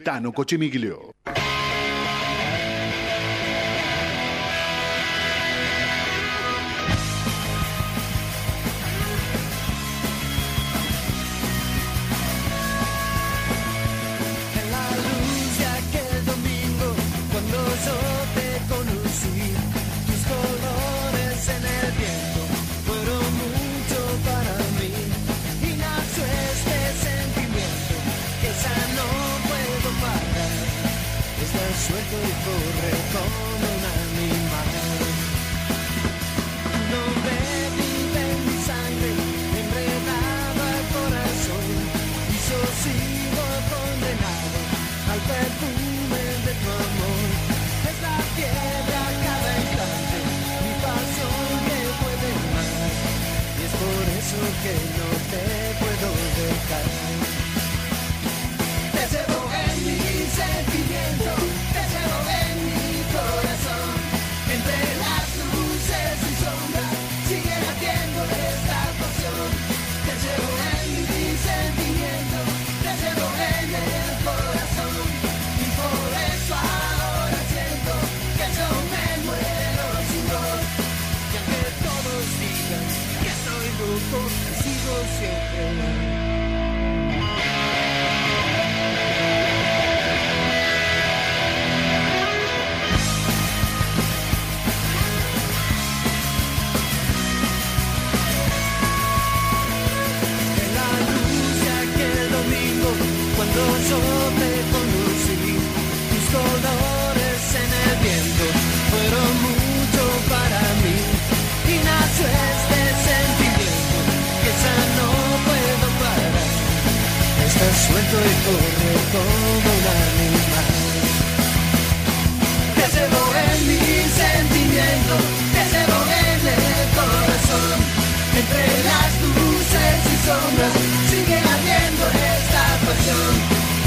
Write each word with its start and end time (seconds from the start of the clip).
Tano 0.00 0.30
Cochimiglio. 0.30 1.17
Que 32.10 32.16
puede 52.00 52.30
más. 52.54 52.70
Y 53.58 53.62
es 53.64 53.72
por 53.82 54.04
eso 54.18 54.40
que 54.62 54.74
no 54.98 55.08
te 55.30 55.42
puedo 55.78 56.08
dejar. 56.36 57.37
Suelto 117.86 118.16
y 118.18 118.34
corre 118.44 118.94
como 119.12 119.38
un 119.54 119.84
animal. 120.02 120.68
Te 122.76 122.86
llevo 122.94 123.22
en 123.46 123.58
mi 123.68 123.86
sentimiento, 124.22 125.14
te 125.54 125.62
llevo 125.72 125.98
en 126.22 126.40
el 126.58 126.84
corazón. 126.98 127.78
Entre 128.40 128.66
las 128.88 129.10
luces 129.36 129.98
y 130.12 130.16
sombras 130.26 130.74
sigue 131.10 131.38
ardiendo 131.54 132.04
esta 132.34 132.64
pasión. 132.86 133.34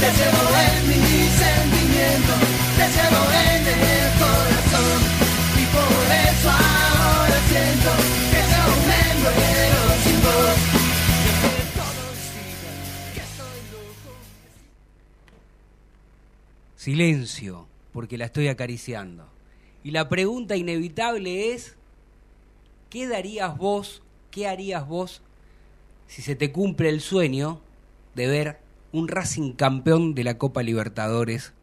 Te 0.02 0.10
llevo 0.18 0.44
en 0.68 0.80
mi 0.90 1.04
sentimiento, 1.44 2.34
te 2.78 2.86
llevo 2.96 3.22
en 3.48 3.64
el 3.68 4.01
Silencio, 16.92 17.70
porque 17.94 18.18
la 18.18 18.26
estoy 18.26 18.50
acariciando. 18.50 19.26
Y 19.82 19.92
la 19.92 20.10
pregunta 20.10 20.58
inevitable 20.58 21.54
es, 21.54 21.78
¿qué 22.90 23.08
darías 23.08 23.58
vos, 23.58 24.04
qué 24.30 24.46
harías 24.46 24.86
vos 24.86 25.22
si 26.08 26.22
se 26.22 26.36
te 26.36 26.52
cumple 26.52 26.90
el 26.90 27.00
sueño 27.00 27.62
de 28.14 28.28
ver 28.28 28.60
un 28.92 29.08
Racing 29.08 29.54
campeón 29.54 30.16
de 30.16 30.26
la 30.26 30.38
Copa 30.38 30.64
Libertadores 30.64 31.54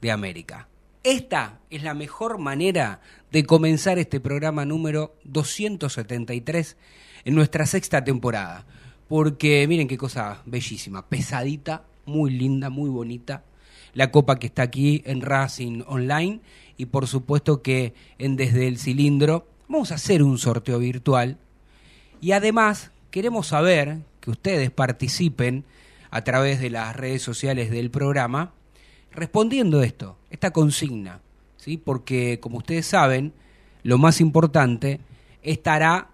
de 0.00 0.10
América? 0.10 0.66
Esta 1.04 1.60
es 1.70 1.84
la 1.84 1.94
mejor 1.94 2.38
manera 2.38 3.00
de 3.30 3.44
comenzar 3.44 4.00
este 4.00 4.18
programa 4.18 4.64
número 4.64 5.14
273 5.22 6.76
en 7.26 7.34
nuestra 7.36 7.64
sexta 7.64 8.02
temporada. 8.02 8.66
Porque 9.06 9.64
miren 9.68 9.86
qué 9.86 9.96
cosa 9.96 10.42
bellísima, 10.46 11.08
pesadita, 11.08 11.84
muy 12.06 12.32
linda, 12.32 12.70
muy 12.70 12.90
bonita. 12.90 13.44
La 13.98 14.12
copa 14.12 14.38
que 14.38 14.46
está 14.46 14.62
aquí 14.62 15.02
en 15.06 15.22
Racing 15.22 15.82
Online 15.88 16.38
y 16.76 16.86
por 16.86 17.08
supuesto 17.08 17.62
que 17.62 17.94
en 18.18 18.36
Desde 18.36 18.68
el 18.68 18.78
Cilindro 18.78 19.48
vamos 19.66 19.90
a 19.90 19.96
hacer 19.96 20.22
un 20.22 20.38
sorteo 20.38 20.78
virtual 20.78 21.36
y 22.20 22.30
además 22.30 22.92
queremos 23.10 23.48
saber 23.48 23.98
que 24.20 24.30
ustedes 24.30 24.70
participen 24.70 25.64
a 26.12 26.22
través 26.22 26.60
de 26.60 26.70
las 26.70 26.94
redes 26.94 27.22
sociales 27.22 27.72
del 27.72 27.90
programa 27.90 28.52
respondiendo 29.10 29.82
esto, 29.82 30.16
esta 30.30 30.52
consigna, 30.52 31.20
¿sí? 31.56 31.76
Porque 31.76 32.38
como 32.38 32.58
ustedes 32.58 32.86
saben, 32.86 33.32
lo 33.82 33.98
más 33.98 34.20
importante 34.20 35.00
estará 35.42 36.06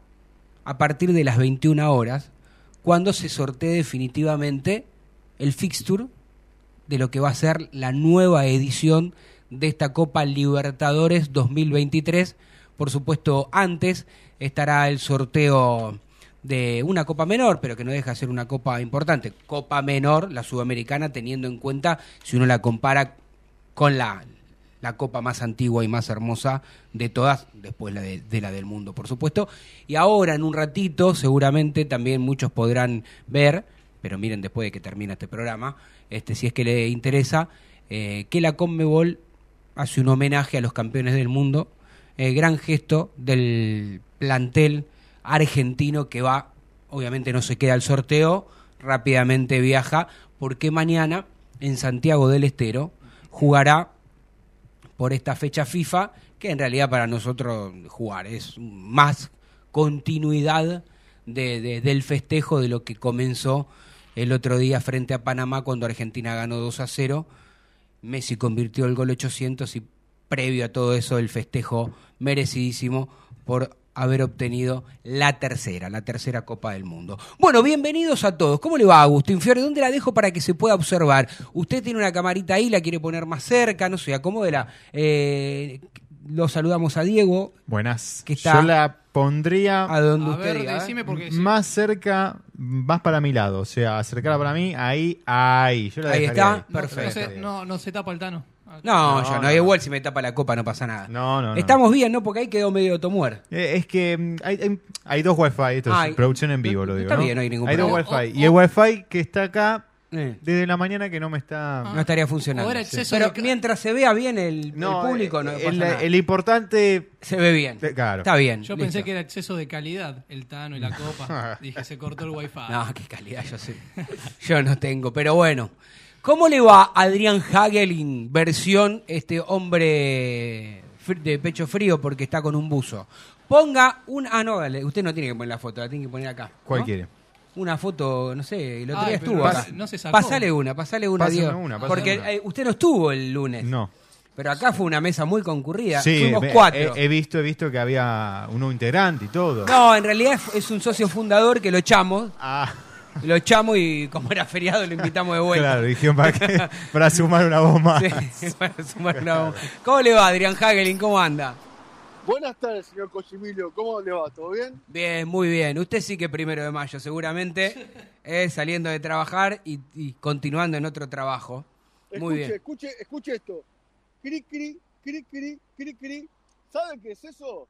a 0.64 0.78
partir 0.78 1.12
de 1.12 1.22
las 1.22 1.36
21 1.36 1.92
horas 1.92 2.30
cuando 2.82 3.12
se 3.12 3.28
sortee 3.28 3.74
definitivamente 3.74 4.86
el 5.38 5.52
fixture 5.52 6.06
de 6.86 6.98
lo 6.98 7.10
que 7.10 7.20
va 7.20 7.30
a 7.30 7.34
ser 7.34 7.68
la 7.72 7.92
nueva 7.92 8.46
edición 8.46 9.14
de 9.50 9.68
esta 9.68 9.92
Copa 9.92 10.24
Libertadores 10.24 11.32
2023. 11.32 12.36
Por 12.76 12.90
supuesto, 12.90 13.48
antes 13.52 14.06
estará 14.40 14.88
el 14.88 14.98
sorteo 14.98 15.98
de 16.42 16.82
una 16.84 17.04
copa 17.04 17.26
menor, 17.26 17.60
pero 17.60 17.76
que 17.76 17.84
no 17.84 17.92
deja 17.92 18.10
de 18.10 18.16
ser 18.16 18.28
una 18.28 18.46
copa 18.46 18.80
importante. 18.80 19.32
Copa 19.46 19.80
menor, 19.82 20.30
la 20.30 20.42
sudamericana, 20.42 21.10
teniendo 21.12 21.48
en 21.48 21.58
cuenta 21.58 21.98
si 22.22 22.36
uno 22.36 22.46
la 22.46 22.60
compara 22.60 23.16
con 23.74 23.96
la, 23.96 24.24
la 24.80 24.96
copa 24.96 25.22
más 25.22 25.42
antigua 25.42 25.84
y 25.84 25.88
más 25.88 26.10
hermosa 26.10 26.62
de 26.92 27.08
todas, 27.08 27.46
después 27.54 27.94
la 27.94 28.02
de, 28.02 28.20
de 28.20 28.40
la 28.40 28.52
del 28.52 28.66
mundo, 28.66 28.92
por 28.94 29.08
supuesto. 29.08 29.48
Y 29.86 29.96
ahora, 29.96 30.34
en 30.34 30.42
un 30.42 30.52
ratito, 30.52 31.14
seguramente 31.14 31.86
también 31.86 32.20
muchos 32.20 32.52
podrán 32.52 33.04
ver, 33.26 33.64
pero 34.04 34.18
miren 34.18 34.42
después 34.42 34.66
de 34.66 34.70
que 34.70 34.80
termine 34.80 35.14
este 35.14 35.28
programa, 35.28 35.76
este, 36.10 36.34
si 36.34 36.46
es 36.46 36.52
que 36.52 36.62
le 36.62 36.88
interesa, 36.88 37.48
eh, 37.88 38.26
que 38.28 38.42
la 38.42 38.52
Conmebol 38.52 39.18
hace 39.76 40.02
un 40.02 40.08
homenaje 40.08 40.58
a 40.58 40.60
los 40.60 40.74
campeones 40.74 41.14
del 41.14 41.30
mundo, 41.30 41.72
eh, 42.18 42.34
gran 42.34 42.58
gesto 42.58 43.10
del 43.16 44.02
plantel 44.18 44.84
argentino 45.22 46.10
que 46.10 46.20
va, 46.20 46.52
obviamente 46.90 47.32
no 47.32 47.40
se 47.40 47.56
queda 47.56 47.72
al 47.72 47.80
sorteo, 47.80 48.46
rápidamente 48.78 49.62
viaja, 49.62 50.08
porque 50.38 50.70
mañana 50.70 51.24
en 51.60 51.78
Santiago 51.78 52.28
del 52.28 52.44
Estero 52.44 52.92
jugará 53.30 53.92
por 54.98 55.14
esta 55.14 55.34
fecha 55.34 55.64
FIFA, 55.64 56.12
que 56.38 56.50
en 56.50 56.58
realidad 56.58 56.90
para 56.90 57.06
nosotros 57.06 57.72
jugar 57.88 58.26
es 58.26 58.58
más 58.58 59.30
continuidad 59.72 60.84
de- 61.24 61.80
del 61.80 62.02
festejo 62.02 62.60
de 62.60 62.68
lo 62.68 62.84
que 62.84 62.96
comenzó 62.96 63.66
el 64.14 64.32
otro 64.32 64.58
día 64.58 64.80
frente 64.80 65.14
a 65.14 65.24
Panamá 65.24 65.62
cuando 65.62 65.86
Argentina 65.86 66.34
ganó 66.34 66.56
2 66.56 66.80
a 66.80 66.86
0. 66.86 67.26
Messi 68.02 68.36
convirtió 68.36 68.84
el 68.84 68.94
gol 68.94 69.10
800 69.10 69.76
y 69.76 69.82
previo 70.28 70.64
a 70.64 70.68
todo 70.68 70.94
eso 70.94 71.18
el 71.18 71.28
festejo 71.28 71.92
merecidísimo 72.18 73.08
por 73.44 73.76
haber 73.94 74.22
obtenido 74.22 74.84
la 75.04 75.38
tercera, 75.38 75.88
la 75.88 76.02
tercera 76.02 76.44
Copa 76.44 76.72
del 76.72 76.84
Mundo. 76.84 77.18
Bueno, 77.38 77.62
bienvenidos 77.62 78.24
a 78.24 78.36
todos. 78.36 78.58
¿Cómo 78.60 78.76
le 78.76 78.84
va, 78.84 79.02
Agustín 79.02 79.40
Fiore? 79.40 79.60
¿Dónde 79.60 79.80
la 79.80 79.90
dejo 79.90 80.12
para 80.12 80.32
que 80.32 80.40
se 80.40 80.54
pueda 80.54 80.74
observar? 80.74 81.28
Usted 81.52 81.82
tiene 81.82 82.00
una 82.00 82.12
camarita 82.12 82.54
ahí, 82.54 82.68
la 82.68 82.80
quiere 82.80 82.98
poner 82.98 83.24
más 83.26 83.44
cerca, 83.44 83.88
no 83.88 83.96
sé, 83.96 84.12
acomódela. 84.12 84.66
Eh, 84.92 85.80
lo 86.28 86.48
saludamos 86.48 86.96
a 86.96 87.02
Diego, 87.02 87.52
Buenas. 87.66 88.22
Que 88.24 88.32
está- 88.34 88.54
Yo 88.54 88.62
la 88.62 88.96
pondría 89.12 89.84
a 89.92 90.00
donde 90.00 90.26
A 90.26 90.30
usted 90.30 90.44
ver, 90.44 90.58
diga, 90.58 90.72
¿eh? 90.72 90.80
decime 90.80 91.04
porque 91.04 91.30
sí. 91.30 91.38
más 91.38 91.66
cerca, 91.66 92.36
más 92.56 93.00
para 93.00 93.20
mi 93.20 93.32
lado. 93.32 93.60
O 93.60 93.64
sea, 93.64 93.98
acercarla 93.98 94.38
para 94.38 94.52
mí, 94.52 94.74
ahí, 94.76 95.20
ahí. 95.26 95.90
Yo 95.90 96.02
la 96.02 96.10
Ahí 96.10 96.24
está. 96.24 96.54
ahí. 96.54 96.62
Perfecto. 96.72 97.20
No 97.20 97.26
se, 97.26 97.36
no, 97.38 97.64
no 97.64 97.78
se 97.78 97.92
tapa 97.92 98.12
el 98.12 98.18
Tano. 98.18 98.44
No, 98.82 99.20
No, 99.20 99.22
yo 99.24 99.34
no, 99.36 99.42
no, 99.42 99.52
igual 99.52 99.80
si 99.80 99.88
me 99.88 100.00
tapa 100.00 100.20
la 100.20 100.34
copa 100.34 100.56
no 100.56 100.64
pasa 100.64 100.84
nada. 100.86 101.06
No, 101.06 101.40
no, 101.40 101.54
no. 101.54 101.56
Estamos 101.56 101.92
bien, 101.92 102.10
¿no? 102.10 102.24
Porque 102.24 102.40
ahí 102.40 102.48
quedó 102.48 102.72
medio 102.72 102.98
tomuer. 102.98 103.42
Eh, 103.52 103.74
es 103.76 103.86
que 103.86 104.16
mm, 104.18 104.36
hay, 104.44 104.56
hay- 104.60 104.78
hay 105.04 105.22
dos 105.22 105.38
wifi, 105.38 105.62
esto 105.76 105.90
es 105.90 105.96
Ay, 105.96 106.12
producción 106.14 106.50
en 106.50 106.60
vivo, 106.62 106.84
lo 106.84 106.96
digo. 106.96 107.04
está 107.06 107.16
¿no? 107.16 107.22
bien, 107.22 107.36
no 107.36 107.42
hay 107.42 107.50
ningún 107.50 107.68
dos 107.68 107.76
problema. 107.76 108.18
wifi. 108.20 108.32
O- 108.36 108.40
y 108.40 108.44
el 108.44 108.50
wifi 108.50 109.04
que 109.08 109.20
está 109.20 109.44
acá 109.44 109.84
Eh, 110.12 110.38
desde 110.42 110.66
la 110.66 110.76
mañana 110.76 111.10
que 111.10 111.18
no 111.18 111.28
me 111.28 111.38
está. 111.38 111.90
no 111.92 112.00
estaría 112.00 112.26
funcionando. 112.26 112.70
Exceso 112.72 113.16
Pero 113.16 113.30
de 113.30 113.42
mientras 113.42 113.80
se 113.80 113.92
vea 113.92 114.12
bien 114.12 114.38
el, 114.38 114.66
el 114.66 114.78
No, 114.78 115.02
público, 115.02 115.40
eh, 115.40 115.44
no 115.44 115.52
pasa 115.52 115.68
el, 115.68 115.78
nada. 115.78 116.02
el 116.02 116.14
importante. 116.14 117.10
Se 117.20 117.36
ve 117.36 117.52
bien. 117.52 117.78
Claro. 117.78 118.22
Está 118.22 118.36
bien. 118.36 118.62
Yo 118.62 118.74
listo. 118.76 118.84
pensé 118.84 119.02
que 119.02 119.10
era 119.10 119.20
exceso 119.20 119.56
de 119.56 119.66
calidad 119.66 120.24
el 120.28 120.46
Tano 120.46 120.76
y 120.76 120.80
la 120.80 120.90
copa. 120.94 121.58
Dije, 121.60 121.82
se 121.82 121.98
cortó 121.98 122.24
el 122.24 122.30
wifi. 122.30 122.60
No, 122.70 122.86
qué 122.94 123.02
calidad, 123.04 123.44
yo 123.44 123.58
sé. 123.58 123.74
Yo 124.40 124.62
no 124.62 124.78
tengo, 124.78 125.12
pero 125.12 125.34
bueno. 125.34 125.70
¿Cómo 126.22 126.48
le 126.48 126.58
va 126.60 126.84
a 126.94 127.02
Adrián 127.02 127.42
Hagelin, 127.52 128.32
versión 128.32 129.02
este 129.08 129.40
hombre 129.40 130.82
fr- 131.06 131.20
de 131.20 131.38
pecho 131.38 131.66
frío 131.66 132.00
porque 132.00 132.24
está 132.24 132.40
con 132.40 132.54
un 132.54 132.68
buzo? 132.68 133.06
Ponga 133.48 134.00
un... 134.06 134.26
Ah, 134.30 134.42
no, 134.42 134.58
dale, 134.58 134.82
usted 134.84 135.02
no 135.02 135.12
tiene 135.12 135.28
que 135.28 135.34
poner 135.34 135.48
la 135.48 135.58
foto, 135.58 135.80
la 135.82 135.88
tiene 135.88 136.06
que 136.06 136.08
poner 136.10 136.28
acá. 136.28 136.50
¿Cuál 136.64 136.80
¿no? 136.80 136.86
quiere? 136.86 137.06
Una 137.56 137.78
foto, 137.78 138.34
no 138.34 138.42
sé, 138.42 138.82
el 138.82 138.90
otro 138.90 139.02
Ay, 139.02 139.06
día 139.08 139.16
estuvo 139.16 139.36
no 139.36 139.46
acá. 139.46 139.62
se- 139.62 139.72
no 139.72 139.86
se 139.86 139.96
sacó. 139.98 140.12
Pasale 140.12 140.50
una, 140.50 140.74
pasale 140.74 141.08
una, 141.08 141.24
Pásame 141.26 141.40
Diego. 141.42 141.58
una, 141.58 141.74
pásame 141.76 141.88
porque 141.88 142.18
una. 142.18 142.30
eh, 142.32 142.40
usted 142.42 142.64
no 142.64 142.70
estuvo 142.70 143.12
el 143.12 143.32
lunes. 143.32 143.64
No. 143.64 143.88
Pero 144.34 144.50
acá 144.50 144.72
fue 144.72 144.86
una 144.86 145.00
mesa 145.00 145.24
muy 145.24 145.42
concurrida. 145.42 146.02
Sí, 146.02 146.18
Fuimos 146.22 146.40
ve- 146.42 146.50
cuatro. 146.52 146.96
He, 146.96 147.04
he 147.04 147.08
visto, 147.08 147.38
he 147.38 147.42
visto 147.42 147.70
que 147.70 147.78
había 147.78 148.46
un 148.50 148.58
nuevo 148.58 148.72
integrante 148.72 149.26
y 149.26 149.28
todo. 149.28 149.64
No, 149.66 149.94
en 149.94 150.02
realidad 150.02 150.32
es- 150.32 150.54
es 150.56 150.70
un 150.72 150.80
socio 150.80 151.08
fundador 151.08 151.60
que 151.60 151.70
lo 151.70 151.78
echamos. 151.78 152.30
Ah, 152.40 152.72
Lo 153.22 153.36
echamos 153.36 153.76
y 153.78 154.08
como 154.08 154.32
era 154.32 154.44
feriado 154.44 154.84
lo 154.84 154.92
invitamos 154.94 155.36
de 155.36 155.40
vuelta. 155.40 155.68
claro, 155.68 155.82
dijeron 155.86 156.16
para, 156.16 156.32
que- 156.32 156.68
para 156.92 157.10
sumar 157.10 157.46
una 157.46 157.60
voz 157.60 157.80
más. 157.80 158.02
Sí, 158.34 158.48
para 158.58 158.74
sumar 158.82 159.18
una 159.22 159.38
voz. 159.44 159.54
¿Cómo 159.84 160.00
le 160.00 160.12
va, 160.14 160.26
Adrián 160.26 160.56
Hagelin? 160.60 160.98
¿Cómo 160.98 161.20
anda? 161.20 161.54
Buenas 162.26 162.56
tardes, 162.58 162.86
señor 162.86 163.10
Cochimilio. 163.10 163.70
¿Cómo 163.72 164.00
le 164.00 164.10
va? 164.10 164.30
¿Todo 164.30 164.50
bien? 164.50 164.80
Bien, 164.86 165.28
muy 165.28 165.48
bien. 165.48 165.76
Usted 165.78 166.00
sí 166.00 166.16
que 166.16 166.28
primero 166.28 166.62
de 166.64 166.70
mayo, 166.70 166.98
seguramente, 166.98 167.86
eh, 168.24 168.48
saliendo 168.48 168.88
de 168.88 168.98
trabajar 168.98 169.60
y, 169.64 169.78
y 169.94 170.14
continuando 170.14 170.76
en 170.78 170.86
otro 170.86 171.06
trabajo. 171.08 171.64
Muy 172.12 172.34
escuche, 172.34 172.36
bien. 172.36 172.52
escuche, 172.52 172.88
escuche 173.00 173.34
esto. 173.34 173.62
Cri, 174.22 174.42
cri, 174.42 174.78
cri, 175.02 175.22
cri, 175.24 175.58
cri, 175.76 175.94
cri. 175.94 176.28
¿Sabe 176.72 176.98
qué 177.02 177.12
es 177.12 177.24
eso? 177.24 177.68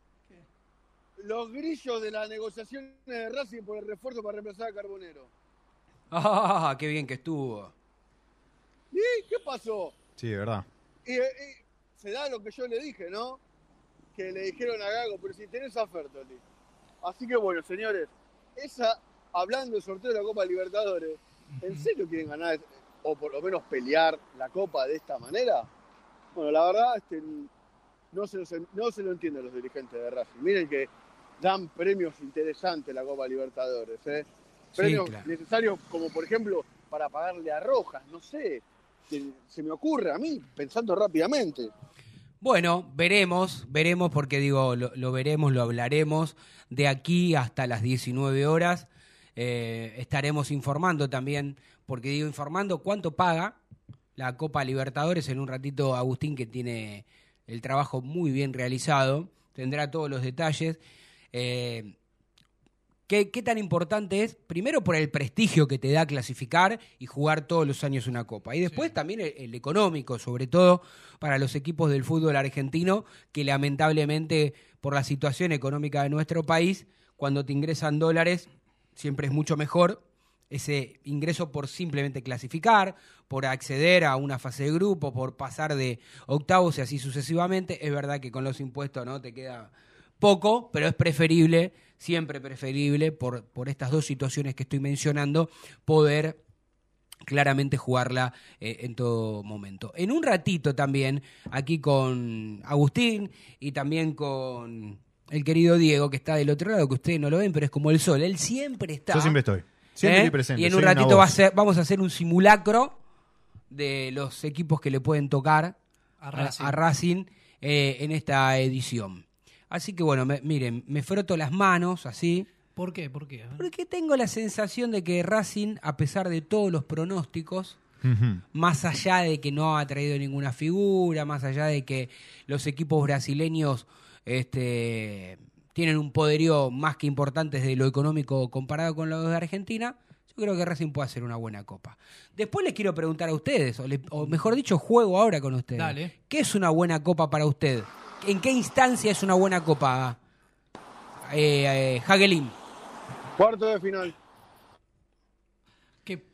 Los 1.25 1.51
grillos 1.53 2.01
de 2.03 2.11
las 2.11 2.29
negociaciones 2.29 2.93
de 3.07 3.29
Racing 3.31 3.63
por 3.63 3.79
el 3.79 3.87
refuerzo 3.89 4.23
para 4.23 4.35
reemplazar 4.35 4.69
a 4.71 4.75
Carbonero. 4.75 5.27
Ah, 6.11 6.77
qué 6.79 6.87
bien 6.87 7.07
que 7.07 7.15
estuvo. 7.15 7.73
¿Y 8.93 8.99
qué 9.29 9.37
pasó? 9.45 9.93
Sí, 10.15 10.29
de 10.29 10.37
verdad. 10.39 10.65
Y, 11.07 11.15
y 11.15 11.21
se 11.97 12.13
da 12.13 12.29
lo 12.29 12.41
que 12.41 12.51
yo 12.53 12.69
le 12.69 12.79
dije, 12.81 13.11
¿no? 13.11 13.41
Que 14.17 14.31
le 14.33 14.43
dijeron 14.43 14.81
a 14.81 14.89
Gago, 14.91 15.19
pero 15.21 15.35
si 15.35 15.47
tenés 15.47 15.77
a 15.77 15.87
Fertoli. 15.87 16.39
Así 17.03 17.27
que 17.27 17.37
bueno, 17.37 17.63
señores, 17.63 18.09
esa, 18.57 18.99
hablando 19.33 19.73
del 19.75 19.83
sorteo 19.83 20.13
de 20.13 20.19
la 20.19 20.25
Copa 20.25 20.45
Libertadores, 20.45 21.19
¿en 21.61 21.77
serio 21.79 22.07
quieren 22.09 22.29
ganar 22.29 22.59
o 23.03 23.15
por 23.17 23.33
lo 23.33 23.43
menos 23.43 23.63
pelear 23.65 24.19
la 24.39 24.49
Copa 24.49 24.87
de 24.87 24.97
esta 24.97 25.19
manera? 25.19 25.63
Bueno, 26.35 26.51
la 26.53 26.67
verdad, 26.67 26.97
este, 26.97 27.23
no, 28.13 28.27
se 28.27 28.39
los- 28.39 28.55
no 28.73 28.91
se 28.91 29.03
lo 29.03 29.13
entienden 29.13 29.45
los 29.45 29.55
dirigentes 29.55 29.93
de 30.01 30.11
Racing. 30.11 30.41
Miren 30.41 30.69
que 30.69 30.89
dan 31.41 31.69
premios 31.69 32.15
interesantes 32.21 32.95
la 32.95 33.03
Copa 33.05 33.27
Libertadores, 33.27 33.99
¿eh? 34.07 34.25
Sí, 34.73 34.77
Premios 34.81 35.11
claro. 35.11 35.27
necesarios 35.29 35.79
como, 35.91 36.09
por 36.11 36.25
ejemplo, 36.25 36.65
para 36.89 37.09
pagarle 37.09 37.51
a 37.53 37.61
Rojas, 37.61 38.03
no 38.11 38.21
sé. 38.21 38.63
Se, 39.11 39.23
se 39.49 39.63
me 39.63 39.71
ocurre 39.73 40.11
a 40.13 40.19
mí, 40.19 40.41
pensando 40.57 40.95
rápidamente. 40.95 41.69
Bueno, 42.45 42.93
veremos, 42.95 43.65
veremos 43.71 44.11
porque 44.11 44.39
digo, 44.39 44.77
lo, 44.77 45.13
veremos, 45.13 45.51
lo 45.51 45.63
hablaremos 45.63 46.37
de 46.69 46.89
aquí 46.89 47.35
hasta 47.35 47.67
las 47.67 47.81
19 47.81 48.47
horas. 48.47 48.87
Eh, 49.35 49.95
estaremos 49.97 50.51
informando 50.51 51.09
también, 51.09 51.57
porque 51.87 52.11
digo 52.11 52.27
informando 52.27 52.83
cuánto 52.83 53.17
paga 53.17 53.57
la 54.15 54.37
Copa 54.37 54.63
Libertadores. 54.63 55.31
En 55.31 55.41
un 55.41 55.49
ratito 55.49 55.97
Agustín, 55.97 56.37
que 56.37 56.45
tiene 56.45 57.07
el 57.47 57.63
trabajo 57.63 58.03
muy 58.03 58.31
bien 58.31 58.53
realizado, 58.53 59.31
tendrá 59.55 59.91
todos 59.91 60.11
los 60.11 60.21
detalles. 60.21 60.79
Eh, 61.33 61.97
¿Qué, 63.07 63.31
qué 63.31 63.43
tan 63.43 63.59
importante 63.59 64.23
es? 64.23 64.35
Primero 64.35 64.83
por 64.83 64.97
el 64.97 65.11
prestigio 65.11 65.69
que 65.69 65.79
te 65.79 65.93
da 65.93 66.07
clasificar 66.07 66.81
y 66.99 67.07
jugar 67.07 67.47
todos 67.47 67.67
los 67.67 67.85
años 67.85 68.07
una 68.07 68.25
copa. 68.25 68.57
Y 68.57 68.61
después 68.61 68.95
también 68.95 69.21
el, 69.21 69.35
el 69.37 69.55
económico, 69.55 70.19
sobre 70.19 70.47
todo 70.47 70.83
para 71.19 71.39
los 71.39 71.55
equipos 71.55 71.91
del 71.91 72.05
fútbol 72.05 72.37
argentino, 72.37 73.05
que 73.33 73.45
lamentablemente 73.45 74.55
por 74.81 74.95
la 74.95 75.05
situación 75.05 75.53
económica 75.53 76.03
de 76.03 76.11
nuestro 76.11 76.45
país, 76.45 76.87
cuando 77.17 77.45
te 77.45 77.53
ingresan 77.53 77.99
dólares, 77.99 78.49
siempre 78.95 79.27
es 79.27 79.33
mucho 79.33 79.57
mejor 79.57 80.03
ese 80.51 81.01
ingreso 81.05 81.51
por 81.51 81.69
simplemente 81.69 82.23
clasificar, 82.23 82.97
por 83.29 83.47
acceder 83.47 84.05
a 84.05 84.17
una 84.17 84.39
fase 84.39 84.65
de 84.65 84.73
grupo, 84.73 85.13
por 85.13 85.37
pasar 85.37 85.75
de 85.75 85.99
octavos 86.27 86.79
y 86.79 86.83
así 86.83 86.99
sucesivamente. 86.99 87.85
Es 87.87 87.93
verdad 87.93 88.21
que 88.21 88.31
con 88.31 88.45
los 88.45 88.61
impuestos 88.61 89.05
no 89.05 89.21
te 89.21 89.33
queda 89.33 89.73
poco, 90.19 90.71
pero 90.73 90.87
es 90.87 90.95
preferible, 90.95 91.73
siempre 91.99 92.41
preferible, 92.41 93.13
por, 93.13 93.45
por 93.45 93.69
estas 93.69 93.91
dos 93.91 94.07
situaciones 94.07 94.55
que 94.55 94.65
estoy 94.65 94.81
mencionando, 94.81 95.51
poder 95.85 96.45
claramente 97.25 97.77
jugarla 97.77 98.33
eh, 98.61 98.79
en 98.81 98.95
todo 98.95 99.43
momento. 99.43 99.93
En 99.97 100.13
un 100.13 100.23
ratito 100.23 100.75
también, 100.75 101.23
aquí 101.51 101.79
con 101.81 102.61
Agustín 102.65 103.31
y 103.59 103.73
también 103.73 104.15
con 104.15 104.99
el 105.31 105.45
querido 105.45 105.77
Diego, 105.77 106.11
que 106.11 106.17
está 106.17 106.37
del 106.37 106.51
otro 106.51 106.71
lado, 106.71 106.87
que 106.87 106.95
ustedes 106.95 107.21
no 107.21 107.31
lo 107.31 107.39
ven, 107.39 107.53
pero 107.53 107.65
es 107.65 107.71
como 107.71 107.91
el 107.91 107.99
sol, 107.99 108.23
él 108.23 108.39
siempre 108.39 108.95
está. 108.95 109.15
Yo 109.15 109.21
siempre 109.21 109.41
estoy. 109.41 109.63
Siempre 109.95 110.17
¿eh? 110.17 110.21
estoy 110.21 110.31
presente. 110.31 110.63
Y 110.63 110.67
en 110.67 110.75
un 110.75 110.83
ratito 110.83 111.17
va 111.17 111.25
a 111.25 111.29
ser, 111.29 111.53
vamos 111.55 111.79
a 111.79 111.83
hacer 111.83 112.01
un 112.01 112.11
simulacro 112.11 112.99
de 113.71 114.11
los 114.13 114.45
equipos 114.45 114.81
que 114.81 114.91
le 114.91 115.01
pueden 115.01 115.29
tocar 115.29 115.79
A 116.21 116.31
Racing. 116.31 116.65
a 116.65 116.71
Racing, 116.71 117.25
eh, 117.61 117.97
en 118.01 118.13
esta 118.13 118.59
edición. 118.59 119.27
Así 119.69 119.93
que 119.93 120.03
bueno, 120.03 120.25
me- 120.25 120.41
miren, 120.43 120.85
me 120.87 121.03
froto 121.03 121.37
las 121.37 121.51
manos 121.53 122.07
así, 122.07 122.47
¿Por 122.75 122.93
qué? 122.93 123.09
¿Por 123.09 123.29
qué? 123.29 123.45
porque 123.57 123.87
tengo 123.87 124.17
la 124.17 124.27
sensación 124.27 124.91
de 124.91 125.05
que 125.05 125.23
Racing, 125.23 125.77
a 125.83 125.97
pesar 125.97 126.29
de 126.29 126.41
todos 126.41 126.73
los 126.73 126.85
pronósticos, 126.85 127.79
más 128.53 128.85
allá 128.85 129.19
de 129.21 129.41
que 129.41 129.51
no 129.51 129.79
ha 129.79 129.87
traído 129.87 130.19
ninguna 130.19 130.53
figura, 130.53 131.25
más 131.25 131.43
allá 131.45 131.65
de 131.67 131.85
que 131.87 132.11
los 132.47 132.67
equipos 132.67 133.03
brasileños 133.03 133.87
este, 134.27 135.39
tienen 135.73 135.97
un 135.99 136.11
poderío 136.13 136.71
más 136.71 136.97
que 136.97 137.07
importante 137.07 137.59
desde 137.59 137.77
lo 137.77 137.87
económico 137.87 138.51
comparado 138.51 138.95
con 138.95 139.09
los 139.09 139.27
de 139.29 139.35
Argentina, 139.37 139.97
yo 140.29 140.35
creo 140.43 140.57
que 140.57 140.65
Racing 140.65 140.91
puede 140.93 141.07
hacer 141.07 141.23
una 141.25 141.37
buena 141.37 141.65
copa. 141.65 141.97
Después 142.37 142.65
les 142.65 142.75
quiero 142.75 142.93
preguntar 142.95 143.29
a 143.29 143.35
ustedes, 143.35 143.79
o, 143.81 143.87
le- 143.89 144.01
o 144.11 144.27
mejor 144.27 144.55
dicho, 144.55 144.79
juego 144.79 145.19
ahora 145.19 145.41
con 145.41 145.55
ustedes. 145.55 145.79
Dale. 145.79 146.13
¿Qué 146.29 146.41
es 146.41 146.55
una 146.55 146.71
buena 146.71 147.03
copa 147.03 147.31
para 147.31 147.47
usted? 147.47 147.83
¿En 148.27 148.41
qué 148.41 148.51
instancia 148.51 149.11
es 149.13 149.23
una 149.23 149.35
buena 149.35 149.63
copa, 149.63 150.17
eh, 151.33 151.97
eh, 151.99 152.03
Hagelin? 152.07 152.51
Cuarto 153.37 153.67
de 153.67 153.81
final. 153.81 154.15
¿Qué? 156.05 156.25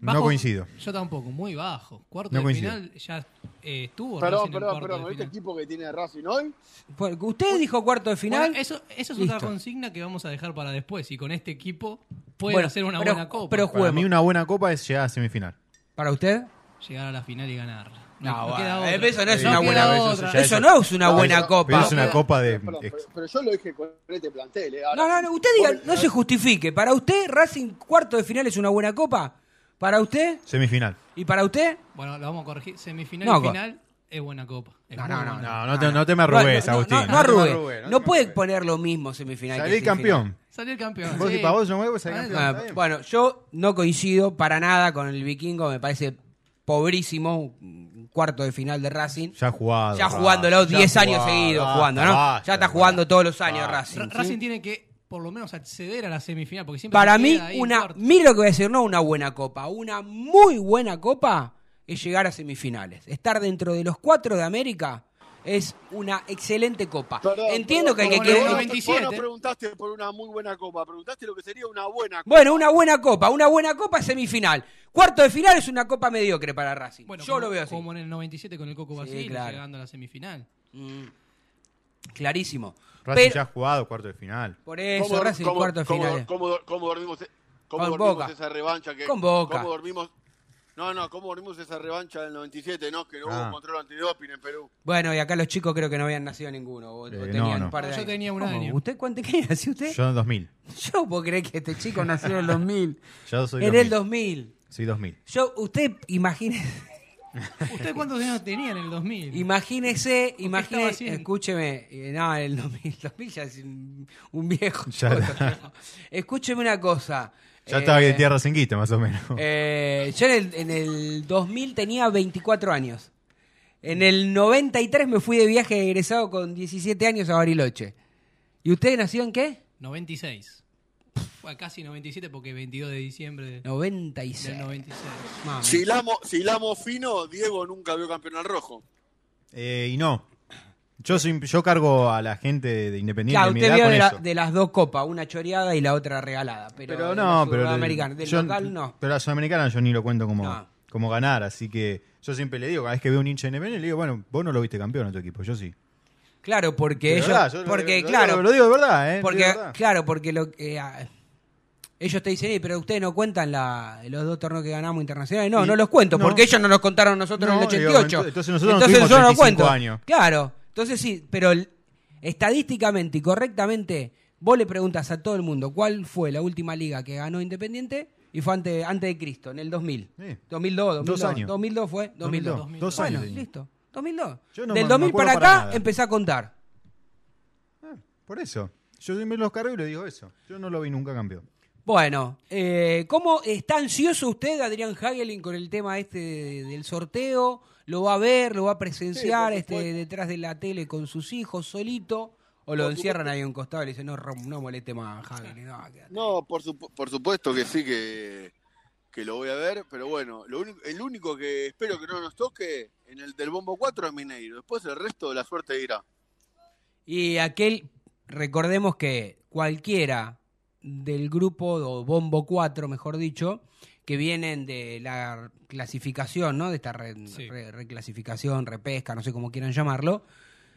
No 0.00 0.20
coincido. 0.20 0.66
Yo 0.80 0.92
tampoco, 0.92 1.30
muy 1.30 1.54
bajo. 1.54 2.02
Cuarto 2.08 2.32
No 2.32 2.38
de 2.38 2.42
coincido. 2.44 2.70
final 2.72 2.92
ya 2.94 3.26
eh, 3.62 3.84
estuvo 3.84 4.18
Perdón, 4.18 4.50
perdón, 4.50 4.80
perdón. 4.80 5.00
Este 5.02 5.12
final. 5.14 5.28
equipo 5.28 5.56
que 5.56 5.66
tiene 5.66 5.92
Racing 5.92 6.24
hoy, 6.26 6.52
Porque 6.96 7.24
Usted 7.24 7.58
dijo 7.58 7.82
cuarto 7.84 8.10
de 8.10 8.16
final. 8.16 8.40
Bueno, 8.50 8.58
eso, 8.58 8.82
eso 8.96 9.12
es 9.12 9.18
Listo. 9.18 9.36
otra 9.36 9.46
consigna 9.48 9.92
que 9.92 10.02
vamos 10.02 10.24
a 10.24 10.30
dejar 10.30 10.52
para 10.54 10.70
después. 10.72 11.10
Y 11.12 11.16
con 11.16 11.30
este 11.30 11.50
equipo 11.52 12.00
puede 12.36 12.54
Bueno, 12.56 12.66
hacer 12.66 12.84
una 12.84 12.98
pero- 12.98 13.12
buena 13.14 13.28
copa. 13.28 13.48
pero- 13.50 13.70
Para 13.72 13.92
mí 13.92 14.04
una 14.04 14.20
buena 14.20 14.44
copa 14.44 14.72
es 14.72 14.86
llegar 14.88 15.04
a 15.04 15.08
semifinal. 15.08 15.54
¿Para 15.94 16.10
usted? 16.10 16.42
Llegar 16.88 17.06
a 17.06 17.12
la 17.12 17.22
final 17.22 17.48
y 17.48 17.56
ganarla. 17.56 18.01
No, 18.30 18.42
bueno, 18.48 18.56
queda 18.56 18.78
otra. 18.80 19.08
eso 19.08 19.24
no 19.26 19.32
es 19.32 19.42
No 19.42 19.50
una 19.50 19.58
buena 19.60 19.96
eso 19.96 20.32
ya 20.32 20.40
Eso 20.40 20.54
es- 20.56 20.60
no 20.62 20.80
es 20.80 20.92
una 20.92 21.06
No, 21.06 21.12
buena 21.14 21.34
pero- 21.36 21.46
copa. 21.48 21.66
Pero 21.66 21.80
es 21.82 21.92
una 21.92 22.10
copa 22.10 22.40
de. 22.42 22.60
perdón, 22.60 22.78
pero, 22.82 22.96
pero 23.14 23.26
yo 23.26 23.42
lo 23.42 23.50
dije 23.52 23.74
con 23.74 23.88
este 24.08 24.30
plantel. 24.30 24.74
¿eh? 24.74 24.84
Ahora, 24.84 25.02
No, 25.02 25.08
no, 25.08 25.22
no, 25.22 25.32
usted 25.32 25.50
diga, 25.58 25.72
no 25.84 25.96
se 25.96 26.08
justifique. 26.08 26.72
Para 26.72 26.92
usted, 26.94 27.28
Racing 27.28 27.70
cuarto 27.74 28.16
de 28.16 28.24
final 28.24 28.46
es 28.46 28.56
una 28.56 28.68
buena 28.68 28.94
copa. 28.94 29.34
Para 29.78 30.00
usted 30.00 30.38
Semifinal. 30.44 30.94
y 31.16 31.24
para 31.24 31.44
usted. 31.44 31.76
Bueno, 31.94 32.16
lo 32.18 32.26
vamos 32.26 32.42
a 32.42 32.44
corregir. 32.44 32.78
Semifinal 32.78 33.26
No, 33.26 33.38
y 33.38 33.48
final 33.48 33.80
es 34.08 34.20
buena 34.20 34.46
copa. 34.46 34.70
Es 34.88 34.96
No, 34.96 35.08
no, 35.08 35.16
buena 35.16 35.30
no, 35.32 35.36
copa. 35.38 35.48
No, 35.48 35.66
no 35.66 35.78
te, 35.78 35.92
no 35.92 36.06
te 36.06 36.14
me 36.16 36.22
arrugues, 36.22 36.66
no, 36.66 36.72
no, 36.72 36.78
Agustín. 36.78 36.98
No, 36.98 37.06
no, 37.06 37.18
arrugues, 37.18 37.50
No, 37.54 37.58
te 37.58 37.88
me 37.90 38.00
puede 38.00 38.20
arrugues. 38.20 38.34
poner 38.34 38.64
lo 38.64 38.78
mismo 38.78 39.12
semifinal. 39.12 39.56
semifinal. 39.58 39.84
campeón. 39.84 40.36
Salió 40.50 40.72
el 40.74 40.78
campeón. 40.78 41.18
Vos, 41.18 41.30
sí. 41.32 41.38
Para 41.38 41.52
vos, 41.54 41.66
yo 41.66 41.78
me 41.78 41.88
voy, 41.88 41.98
salí 41.98 42.14
Ah, 42.14 42.20
campeón. 42.20 42.42
Ah, 42.42 42.48
está 42.50 42.62
bien. 42.64 42.74
bueno, 42.74 43.00
yo 43.00 43.48
no 43.52 43.74
coincido 43.74 44.36
para 44.36 44.60
nada 44.60 44.92
con 44.92 45.08
el 45.08 45.24
vikingo. 45.24 45.68
Me 45.70 45.80
parece 45.80 46.14
pobrísimo. 46.66 47.54
Cuarto 48.12 48.42
de 48.42 48.52
final 48.52 48.82
de 48.82 48.90
Racing. 48.90 49.32
Ya 49.32 49.50
jugado. 49.50 49.96
Ya 49.96 50.08
jugándolo 50.08 50.64
ya 50.66 50.78
10 50.78 50.96
ha 50.96 51.00
años 51.00 51.24
seguidos 51.24 51.68
jugando, 51.74 52.04
¿no? 52.04 52.12
basta, 52.12 52.46
ya 52.46 52.54
está 52.54 52.66
basta. 52.66 52.68
jugando 52.68 53.08
todos 53.08 53.24
los 53.24 53.40
años 53.40 53.60
Basta. 53.66 53.72
Racing. 54.00 54.10
Racing 54.10 54.38
tiene 54.38 54.60
que 54.62 54.92
por 55.08 55.22
lo 55.22 55.30
menos 55.30 55.52
acceder 55.52 56.06
a 56.06 56.08
la 56.08 56.20
semifinal, 56.20 56.64
porque 56.64 56.78
siempre 56.78 56.98
Para 56.98 57.18
mí, 57.18 57.38
una, 57.58 57.88
mire 57.96 58.24
lo 58.24 58.30
que 58.30 58.36
voy 58.36 58.46
a 58.46 58.50
decir, 58.50 58.70
no 58.70 58.82
una 58.82 58.98
buena 59.00 59.34
copa, 59.34 59.66
una 59.68 60.00
muy 60.00 60.56
buena 60.56 61.00
copa 61.00 61.54
es 61.86 62.02
llegar 62.02 62.26
a 62.26 62.32
semifinales. 62.32 63.06
Estar 63.06 63.38
dentro 63.40 63.74
de 63.74 63.84
los 63.84 63.98
cuatro 63.98 64.36
de 64.36 64.42
América 64.42 65.04
es 65.44 65.74
una 65.90 66.22
excelente 66.28 66.88
copa. 66.88 67.20
Perdón, 67.20 67.46
Entiendo 67.50 67.94
perdón, 67.96 68.10
que 68.10 68.16
el 68.16 68.22
que 68.22 68.30
en 68.30 68.34
quiere... 68.34 68.38
el 68.40 68.44
vos, 68.44 68.52
97. 68.52 69.04
vos 69.04 69.12
no 69.12 69.18
preguntaste 69.18 69.76
por 69.76 69.90
una 69.90 70.12
muy 70.12 70.28
buena 70.28 70.56
copa, 70.56 70.84
preguntaste 70.84 71.26
lo 71.26 71.34
que 71.34 71.42
sería 71.42 71.66
una 71.66 71.86
buena 71.86 72.18
copa. 72.22 72.36
Bueno, 72.36 72.54
una 72.54 72.70
buena 72.70 73.00
copa, 73.00 73.30
una 73.30 73.46
buena 73.48 73.74
copa 73.76 73.98
es 73.98 74.06
semifinal. 74.06 74.64
Cuarto 74.92 75.22
de 75.22 75.30
final 75.30 75.56
es 75.56 75.68
una 75.68 75.88
copa 75.88 76.10
mediocre 76.10 76.52
para 76.54 76.74
Racing. 76.74 77.06
Bueno, 77.06 77.24
Yo 77.24 77.32
como, 77.34 77.40
lo 77.40 77.50
veo 77.50 77.62
así. 77.62 77.74
Como 77.74 77.92
en 77.92 77.98
el 77.98 78.08
97 78.08 78.58
con 78.58 78.68
el 78.68 78.74
Coco 78.76 78.92
Sí, 78.94 78.98
Basile, 79.00 79.28
claro. 79.28 79.50
llegando 79.52 79.78
a 79.78 79.80
la 79.80 79.86
semifinal. 79.86 80.46
Mm, 80.72 81.04
clarísimo. 82.12 82.74
Racing 83.04 83.22
Pero- 83.24 83.34
ya 83.34 83.42
ha 83.42 83.46
jugado 83.46 83.88
cuarto 83.88 84.08
de 84.08 84.14
final. 84.14 84.56
por 84.64 84.78
eso, 84.78 85.08
¿Cómo, 85.08 85.22
Racing 85.24 85.44
cómo- 85.44 85.56
cuarto 85.56 85.80
de 85.80 85.86
cómo- 85.86 86.02
final. 86.04 86.26
cómo- 86.26 86.58
cómo 86.64 86.86
dormimos, 86.86 87.18
cómo 87.68 87.82
Con 87.82 87.90
dormimos 87.90 88.14
Boca. 88.16 88.32
esa 88.32 88.48
revancha? 88.48 88.94
Que, 88.94 89.06
Con 89.06 89.20
Boca. 89.20 89.58
¿Cómo 89.58 89.70
dormimos? 89.70 90.10
No, 90.76 90.94
no, 90.94 91.10
¿cómo 91.10 91.28
dormimos 91.28 91.58
esa 91.58 91.78
revancha 91.78 92.22
del 92.22 92.32
97? 92.32 92.90
No, 92.90 93.06
que 93.06 93.20
no 93.20 93.26
Ah. 93.28 93.42
hubo 93.44 93.52
control 93.52 93.80
antidoping 93.80 94.30
en 94.30 94.40
Perú. 94.40 94.70
Bueno, 94.84 95.14
y 95.14 95.18
acá 95.18 95.36
los 95.36 95.46
chicos 95.46 95.74
creo 95.74 95.90
que 95.90 95.98
no 95.98 96.04
habían 96.04 96.24
nacido 96.24 96.50
ninguno. 96.50 96.90
O, 96.92 97.00
o 97.02 97.08
Eh, 97.08 97.10
tenían 97.10 97.44
no, 97.44 97.50
un 97.54 97.60
no. 97.60 97.70
par 97.70 97.84
de 97.84 97.90
yo 97.90 97.96
años. 97.96 98.06
tenía 98.06 98.32
un 98.32 98.40
¿Cómo? 98.40 98.50
año. 98.58 98.74
¿Usted 98.74 98.96
cuánto 98.96 99.20
qué 99.20 99.42
nació 99.48 99.72
usted? 99.72 99.92
Yo 99.92 100.08
en 100.08 100.14
2000. 100.14 100.48
Yo 100.92 101.06
puedo 101.06 101.22
creer 101.22 101.42
que 101.42 101.58
este 101.58 101.74
chico 101.76 102.02
nació 102.04 102.30
en 102.30 102.36
el 102.36 102.46
2000. 102.46 103.00
Yo 103.30 103.46
soy 103.46 103.64
en 103.64 103.66
2000. 103.72 103.80
el 103.82 103.90
2000. 103.90 104.54
Sí, 104.70 104.84
2000. 104.86 105.18
Yo, 105.26 105.52
usted 105.58 105.92
imagine, 106.06 106.64
¿Usted 107.74 107.94
cuántos 107.94 108.20
años 108.22 108.42
tenía 108.42 108.70
en 108.72 108.78
el 108.78 108.88
2000? 108.90 109.36
imagínese, 109.36 110.28
estaba 110.28 110.42
imagínese, 110.42 110.88
haciendo? 110.90 111.16
escúcheme, 111.18 111.88
eh, 111.90 112.12
no, 112.14 112.34
en 112.34 112.42
el 112.42 112.56
2000, 112.56 112.98
2000 113.02 113.30
ya 113.34 113.42
es 113.42 113.58
un, 113.58 114.08
un 114.32 114.48
viejo. 114.48 114.90
Ya 114.90 115.10
choto. 115.10 115.44
¿no? 115.62 115.72
Escúcheme 116.10 116.62
una 116.62 116.80
cosa. 116.80 117.32
Ya 117.66 117.76
eh, 117.76 117.80
estaba 117.80 118.02
en 118.02 118.16
tierra 118.16 118.38
cinquita, 118.38 118.76
más 118.76 118.90
o 118.90 118.98
menos. 118.98 119.20
eh, 119.38 120.12
yo 120.16 120.26
en 120.26 120.32
el, 120.32 120.54
en 120.54 120.70
el 120.70 121.26
2000 121.26 121.74
tenía 121.74 122.08
24 122.08 122.72
años. 122.72 123.10
En 123.82 124.02
el 124.02 124.32
93 124.32 125.08
me 125.08 125.20
fui 125.20 125.36
de 125.38 125.46
viaje 125.46 125.82
egresado 125.82 126.30
con 126.30 126.54
17 126.54 127.04
años 127.06 127.28
a 127.30 127.34
Bariloche. 127.34 127.94
¿Y 128.62 128.72
usted 128.72 128.96
nació 128.96 129.22
en 129.24 129.32
qué? 129.32 129.62
96. 129.80 130.62
Bueno, 131.42 131.58
casi 131.58 131.82
97 131.82 132.30
porque 132.30 132.52
22 132.52 132.90
de 132.90 132.96
diciembre 132.98 133.46
de- 133.46 133.60
96. 133.62 134.48
del 134.56 134.58
96. 134.64 135.10
Mami. 135.44 135.64
Si 135.64 135.78
hilamos, 135.78 136.16
si 136.24 136.36
hilamos 136.38 136.78
fino, 136.84 137.26
Diego 137.26 137.66
nunca 137.66 137.96
vio 137.96 138.08
campeón 138.08 138.36
al 138.36 138.44
rojo. 138.44 138.82
Eh, 139.52 139.90
y 139.92 139.96
no. 139.96 140.24
Yo, 141.04 141.18
soy- 141.18 141.40
yo 141.40 141.62
cargo 141.62 142.10
a 142.10 142.22
la 142.22 142.36
gente 142.36 142.90
de 142.90 142.98
Independiente 142.98 143.36
Claro, 143.38 143.48
de 143.48 143.54
mi 143.54 143.60
usted 143.60 143.68
edad 143.68 143.76
vio 143.76 143.84
con 143.84 143.92
de, 143.92 143.98
la- 143.98 144.06
eso. 144.08 144.18
de 144.18 144.34
las 144.34 144.52
dos 144.52 144.70
copas, 144.70 145.04
una 145.06 145.26
choreada 145.26 145.74
y 145.74 145.80
la 145.80 145.94
otra 145.94 146.20
regalada. 146.20 146.68
Pero, 146.76 146.94
Pero 146.96 147.14
no, 147.14 147.46
pero. 147.50 147.64
sudamericana. 147.64 148.14
Del 148.14 148.28
yo- 148.28 148.42
local 148.42 148.72
no. 148.72 148.94
Pero 149.00 149.12
la 149.12 149.20
Sudamericana 149.20 149.68
yo 149.68 149.80
ni 149.80 149.92
lo 149.92 150.02
cuento 150.02 150.26
como, 150.26 150.44
No. 150.44 150.66
como 150.90 151.08
ganar, 151.10 151.42
así 151.42 151.68
que 151.68 152.02
yo 152.22 152.34
siempre 152.34 152.58
le 152.58 152.68
digo, 152.68 152.82
cada 152.84 152.92
vez 152.94 153.02
que 153.02 153.10
veo 153.10 153.20
un 153.20 153.26
hincha 153.26 153.46
de 153.46 153.48
Independiente, 153.48 153.80
le 153.80 153.86
digo, 153.88 153.96
bueno, 153.96 154.22
vos 154.30 154.44
no 154.44 154.52
lo 154.52 154.60
viste 154.60 154.78
campeón 154.78 155.06
a 155.08 155.12
tu 155.12 155.18
equipo, 155.18 155.42
yo 155.42 155.56
sí. 155.56 155.74
Claro, 156.40 156.74
porque 156.76 157.14
ellos. 157.14 157.26
verdad, 157.28 157.52
yo 157.52 157.64
porque, 157.64 158.02
lo, 158.02 158.08
claro. 158.08 158.36
Lo, 158.36 158.42
lo 158.42 158.52
digo 158.52 158.64
de 158.66 158.70
verdad, 158.72 159.16
¿eh? 159.16 159.20
porque, 159.22 159.38
verdad. 159.44 159.72
claro, 159.74 160.04
porque 160.04 160.32
lo 160.32 160.50
que. 160.50 160.78
ah, 160.78 161.08
ellos 162.00 162.20
te 162.20 162.30
dicen, 162.30 162.50
"Eh, 162.50 162.58
pero 162.60 162.78
ustedes 162.80 163.00
no 163.00 163.14
cuentan 163.14 163.52
la, 163.52 164.00
los 164.08 164.24
dos 164.24 164.38
torneos 164.40 164.64
que 164.64 164.70
ganamos 164.70 165.00
internacionales. 165.00 165.50
No, 165.52 165.64
Y- 165.64 165.68
no 165.68 165.76
los 165.76 165.88
cuento, 165.88 166.18
no. 166.18 166.24
porque 166.24 166.42
ellos 166.42 166.60
no 166.60 166.66
nos 166.66 166.80
contaron 166.80 167.16
nosotros 167.16 167.48
en 167.48 167.62
el 167.62 167.68
digo, 167.78 167.90
88. 167.92 168.24
entonces 168.28 168.52
nosotros 168.52 168.80
no 168.80 168.86
tuvimos 168.86 169.08
35 169.08 169.36
cuento. 169.40 169.68
años. 169.70 170.00
Claro, 170.04 170.52
entonces 170.72 171.00
sí, 171.00 171.26
pero 171.30 171.52
estadísticamente 172.20 173.18
y 173.18 173.20
correctamente, 173.22 174.12
vos 174.40 174.56
le 174.58 174.66
preguntas 174.66 175.10
a 175.10 175.22
todo 175.22 175.36
el 175.36 175.42
mundo 175.42 175.72
cuál 175.72 176.06
fue 176.06 176.32
la 176.32 176.42
última 176.42 176.76
liga 176.76 177.02
que 177.02 177.16
ganó 177.16 177.40
Independiente 177.40 178.10
y 178.32 178.40
fue 178.40 178.54
antes, 178.54 178.84
antes 178.84 179.08
de 179.08 179.18
Cristo, 179.18 179.50
en 179.50 179.58
el 179.58 179.70
2000. 179.70 180.10
Sí. 180.18 180.36
2002, 180.48 180.94
2002. 180.96 181.04
Dos 181.20 181.24
años. 181.30 181.48
2002 181.48 181.90
fue, 181.90 182.12
2002. 182.16 182.56
2002, 182.58 182.80
dos 182.80 182.96
bueno, 182.96 183.08
años 183.08 183.22
tenía. 183.26 183.40
listo. 183.40 183.68
2002. 183.92 184.38
Yo 184.54 184.66
no 184.66 184.74
Del 184.74 184.82
me- 184.84 184.88
me 184.88 184.88
2000 184.88 185.08
acuerdo 185.10 185.26
para 185.28 185.40
para 185.40 185.52
acá 185.56 185.64
nada. 185.66 185.76
empecé 185.76 186.02
a 186.02 186.08
contar. 186.08 186.56
Ah, 187.82 187.96
por 188.24 188.38
eso. 188.38 188.70
Yo 189.00 189.16
siempre 189.16 189.36
los 189.36 189.50
cargo 189.52 189.74
y 189.74 189.76
le 189.76 189.86
digo 189.86 190.06
eso. 190.06 190.32
Yo 190.48 190.58
no 190.58 190.70
lo 190.70 190.80
vi 190.80 190.88
nunca 190.90 191.12
campeón. 191.12 191.48
Bueno, 191.84 192.38
eh, 192.48 193.04
¿cómo 193.08 193.42
está 193.44 193.76
ansioso 193.76 194.28
usted, 194.28 194.60
Adrián 194.60 194.94
Hagelin, 194.98 195.42
con 195.42 195.54
el 195.56 195.68
tema 195.68 195.98
este 195.98 196.18
de- 196.18 196.64
del 196.64 196.84
sorteo? 196.84 197.60
¿Lo 197.92 198.00
va 198.04 198.14
a 198.14 198.18
ver, 198.18 198.56
lo 198.56 198.64
va 198.64 198.70
a 198.72 198.78
presenciar 198.78 199.52
Sí, 199.52 199.58
este, 199.58 199.92
detrás 199.92 200.26
de 200.26 200.38
la 200.38 200.58
tele 200.58 200.88
con 200.88 201.06
sus 201.06 201.30
hijos, 201.34 201.66
solito? 201.66 202.38
¿O 202.64 202.74
lo 202.74 202.84
Por 202.84 202.92
encierran 202.92 203.28
ahí 203.28 203.42
a 203.42 203.46
un 203.46 203.52
costado 203.52 203.82
y 203.82 203.86
le 203.86 203.92
dicen, 203.92 204.06
no, 204.06 204.16
no 204.16 204.62
moleste 204.62 204.94
más, 204.94 205.30
Hagelin? 205.30 205.66
No, 205.66 205.84
quédate"? 205.92 206.06
No, 206.14 206.42
por, 206.48 206.62
supu- 206.62 206.90
por 206.94 207.10
supuesto 207.10 207.52
que 207.52 207.66
sí 207.66 207.84
que, 207.84 208.50
que 209.10 209.26
lo 209.26 209.36
voy 209.36 209.50
a 209.50 209.56
ver, 209.56 209.84
pero 209.90 210.08
bueno, 210.08 210.44
lo 210.48 210.64
el 210.86 211.02
único 211.02 211.36
que 211.36 211.66
espero 211.66 212.00
que 212.00 212.06
no 212.06 212.22
nos 212.22 212.34
toque 212.34 212.92
en 213.08 213.20
el 213.20 213.34
del 213.34 213.50
Bombo 213.50 213.76
4 213.76 214.06
es 214.06 214.12
Mineiro. 214.14 214.56
Después 214.56 214.82
el 214.86 214.96
resto 214.96 215.28
de 215.28 215.34
la 215.34 215.44
suerte 215.44 215.78
irá. 215.78 216.02
Y 217.04 217.36
aquel, 217.36 217.90
recordemos 218.26 218.96
que 218.96 219.38
cualquiera 219.50 220.40
del 220.80 221.28
grupo, 221.28 221.74
o 221.74 222.06
Bombo 222.06 222.46
4, 222.46 222.88
mejor 222.88 223.18
dicho, 223.18 223.60
que 224.04 224.16
vienen 224.16 224.66
de 224.66 224.98
la 225.00 225.50
clasificación, 225.68 226.58
¿no? 226.58 226.70
De 226.70 226.76
esta 226.76 226.92
re- 226.92 227.14
Sí. 227.28 227.48
re- 227.48 227.70
reclasificación, 227.70 228.66
repesca, 228.66 229.14
no 229.14 229.22
sé 229.22 229.32
cómo 229.32 229.50
quieran 229.50 229.72
llamarlo. 229.72 230.24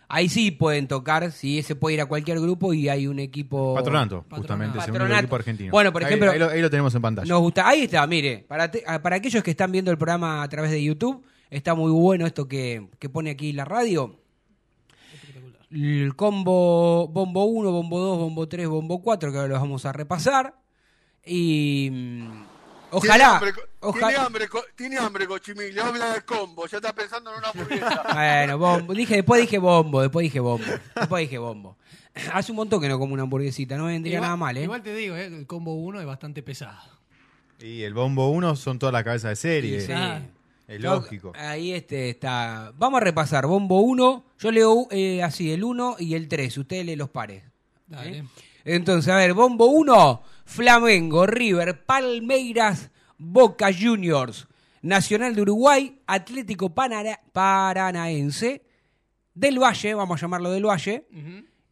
Ahí 0.07 0.29
sí 0.29 0.51
pueden 0.51 0.87
tocar, 0.87 1.31
sí, 1.31 1.57
ese 1.57 1.75
puede 1.75 1.95
ir 1.95 2.01
a 2.01 2.05
cualquier 2.05 2.39
grupo 2.39 2.73
y 2.75 2.87
hay 2.89 3.07
un 3.07 3.17
equipo... 3.17 3.73
Patronato, 3.73 4.17
Patronato. 4.21 4.35
justamente, 4.37 4.77
es 4.77 4.83
el 4.83 4.89
único 4.91 4.99
Patronato. 4.99 5.19
equipo 5.23 5.35
argentino. 5.35 5.71
Bueno, 5.71 5.91
por 5.91 6.03
ejemplo- 6.03 6.29
Ahí, 6.31 6.37
lo, 6.37 6.49
ahí 6.49 6.61
lo 6.61 6.69
tenemos 6.69 6.93
en 6.93 7.01
pantalla. 7.01 7.27
Nos 7.27 7.41
gusta. 7.41 7.67
Ahí 7.67 7.81
está, 7.85 8.05
mire. 8.05 8.45
Para, 8.47 8.69
te- 8.69 8.83
ah, 8.85 9.01
para 9.01 9.15
aquellos 9.15 9.43
que 9.43 9.49
están 9.49 9.71
viendo 9.71 9.89
el 9.89 9.97
programa 9.97 10.43
a 10.43 10.47
través 10.49 10.69
de 10.69 10.83
YouTube, 10.83 11.25
está 11.49 11.73
muy 11.73 11.91
bueno 11.91 12.27
esto 12.27 12.47
que, 12.47 12.87
que 12.99 13.09
pone 13.09 13.31
aquí 13.31 13.51
la 13.51 13.65
radio. 13.65 14.19
El 15.71 16.15
combo 16.15 17.07
Bombo 17.07 17.45
1, 17.45 17.71
Bombo 17.71 17.99
2, 17.99 18.17
Bombo 18.19 18.47
3, 18.47 18.67
Bombo 18.67 19.01
4, 19.01 19.31
que 19.31 19.37
ahora 19.39 19.49
los 19.49 19.59
vamos 19.59 19.85
a 19.87 19.91
repasar. 19.91 20.53
Y. 21.25 22.21
mm, 22.97 23.01
Tiene 23.01 23.15
Ojalá. 23.15 23.35
hambre, 23.35 23.53
ojalá 23.79 24.07
tiene 24.07 24.23
hambre, 24.25 24.47
tiene 24.75 24.97
hambre 24.97 25.27
Cochimil, 25.27 25.79
habla 25.79 26.13
de 26.13 26.21
combo, 26.21 26.65
ya 26.67 26.77
está 26.77 26.93
pensando 26.93 27.31
en 27.31 27.37
una 27.39 27.49
hamburguesa. 27.49 28.03
Bueno, 28.13 28.57
bombo. 28.57 28.93
Dije, 28.93 29.15
después 29.15 29.41
dije 29.41 29.57
bombo, 29.57 30.01
después 30.01 30.23
dije 30.23 30.39
bombo. 30.39 30.65
Después 30.95 31.21
dije 31.21 31.37
bombo. 31.37 31.77
Hace 32.33 32.51
un 32.51 32.55
montón 32.57 32.79
que 32.81 32.87
no 32.87 32.97
como 32.97 33.13
una 33.13 33.23
hamburguesita, 33.23 33.75
no 33.77 33.85
vendría 33.85 34.15
Igual- 34.15 34.21
nada 34.27 34.35
mal, 34.37 34.57
¿eh? 34.57 34.63
Igual 34.63 34.81
te 34.81 34.93
digo, 34.95 35.15
¿eh? 35.15 35.25
el 35.25 35.45
combo 35.47 35.73
1 35.75 35.99
es 35.99 36.05
bastante 36.05 36.41
pesado. 36.43 36.79
Y 37.59 37.83
el 37.83 37.93
bombo 37.93 38.29
1 38.31 38.55
son 38.55 38.79
todas 38.79 38.93
las 38.93 39.03
cabezas 39.03 39.29
de 39.31 39.35
serie. 39.35 39.81
Sí. 39.81 39.91
Ah. 39.93 40.21
Es 40.67 40.81
Yo- 40.81 40.95
lógico. 40.95 41.31
Ahí 41.35 41.73
este 41.73 42.09
está. 42.09 42.71
Vamos 42.77 42.99
a 42.99 43.03
repasar. 43.03 43.45
Bombo 43.45 43.81
1. 43.81 44.25
Yo 44.39 44.51
leo 44.51 44.87
eh, 44.91 45.21
así 45.21 45.51
el 45.51 45.63
1 45.63 45.97
y 45.99 46.15
el 46.15 46.27
3. 46.27 46.57
Usted 46.57 46.83
lee 46.85 46.95
los 46.95 47.09
pares. 47.09 47.43
Dale. 47.87 48.17
¿Eh? 48.19 48.23
Entonces, 48.65 49.11
a 49.13 49.17
ver, 49.17 49.33
Bombo 49.33 49.67
1. 49.67 50.21
Flamengo, 50.45 51.25
River, 51.25 51.85
Palmeiras, 51.85 52.91
Boca 53.17 53.69
Juniors, 53.73 54.47
Nacional 54.81 55.33
de 55.35 55.41
Uruguay, 55.43 55.99
Atlético 56.05 56.69
Panara- 56.75 57.19
Paranaense, 57.31 58.63
Del 59.33 59.59
Valle, 59.59 59.93
vamos 59.95 60.17
a 60.17 60.21
llamarlo 60.25 60.51
Del 60.51 60.65
Valle, 60.65 61.05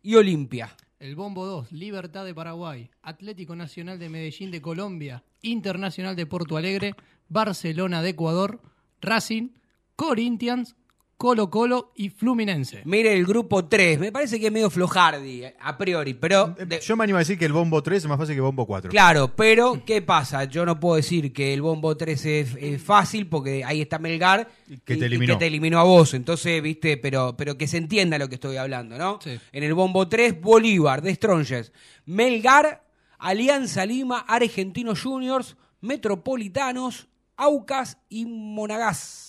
y 0.01 0.15
Olimpia. 0.15 0.75
El 1.00 1.15
Bombo 1.15 1.45
2, 1.45 1.71
Libertad 1.71 2.25
de 2.25 2.33
Paraguay, 2.33 2.89
Atlético 3.01 3.55
Nacional 3.55 4.00
de 4.00 4.09
Medellín 4.09 4.51
de 4.51 4.62
Colombia, 4.62 5.23
Internacional 5.41 6.15
de 6.15 6.25
Porto 6.25 6.57
Alegre, 6.57 6.95
Barcelona 7.29 8.01
de 8.01 8.09
Ecuador, 8.09 8.62
Racing, 9.01 9.50
Corinthians, 9.95 10.75
Colo 11.17 11.50
Colo 11.50 11.93
y 11.96 12.10
Fluminense. 12.10 12.82
Mire 12.86 13.13
el 13.13 13.25
grupo 13.25 13.65
3. 13.65 13.98
Me 14.00 14.12
parece 14.12 14.39
que 14.39 14.48
es 14.48 14.51
medio 14.51 14.70
flojardi, 14.70 15.46
eh, 15.46 15.55
a 15.62 15.77
priori, 15.77 16.13
pero. 16.15 16.55
Eh, 16.60 16.65
de- 16.65 16.79
Yo 16.82 16.98
me 16.98 17.03
animo 17.05 17.17
a 17.17 17.20
decir 17.20 17.38
que 17.38 17.46
el 17.46 17.53
bombo 17.53 17.82
3 17.82 18.03
es 18.03 18.10
más 18.10 18.17
fácil 18.17 18.36
que 18.36 18.41
bombo 18.41 18.65
4. 18.65 18.89
Claro, 18.91 19.34
pero 19.36 19.84
¿qué 19.86 20.01
pasa? 20.01 20.43
Yo 20.46 20.65
no 20.65 20.79
puedo 20.79 20.98
decir 20.98 21.32
que 21.32 21.53
el 21.53 21.62
bombo 21.62 21.96
3 21.96 22.25
es, 22.25 22.55
es 22.60 22.82
fácil 22.82 23.27
porque 23.27 23.63
ahí 23.63 23.79
está 23.82 24.00
Melgar 24.00 24.50
que 24.84 24.98
te 24.98 25.05
eliminó. 25.05 25.34
que 25.36 25.39
te 25.39 25.48
eliminó 25.48 25.79
a 25.79 25.84
vos. 25.84 26.13
Entonces, 26.13 26.62
viste, 26.62 26.98
pero, 26.98 27.36
pero 27.38 27.58
que 27.58 27.67
se 27.67 27.77
entienda 27.77 28.17
lo 28.17 28.27
que 28.27 28.36
estoy 28.36 28.58
hablando, 28.58 28.98
¿no? 28.98 29.20
Sí. 29.24 29.39
En 29.53 29.63
el 29.63 29.74
bombo 29.75 30.10
3, 30.10 30.41
Bolívar, 30.41 31.01
de 31.01 31.15
Strongest, 31.15 31.74
Melgar, 32.05 32.84
Alianza 33.20 33.86
Lima, 33.86 34.20
Argentinos 34.27 35.01
Juniors, 35.01 35.55
Metropolitanos, 35.79 37.08
Aucas 37.38 37.98
y 38.10 38.25
Monagas. 38.25 39.23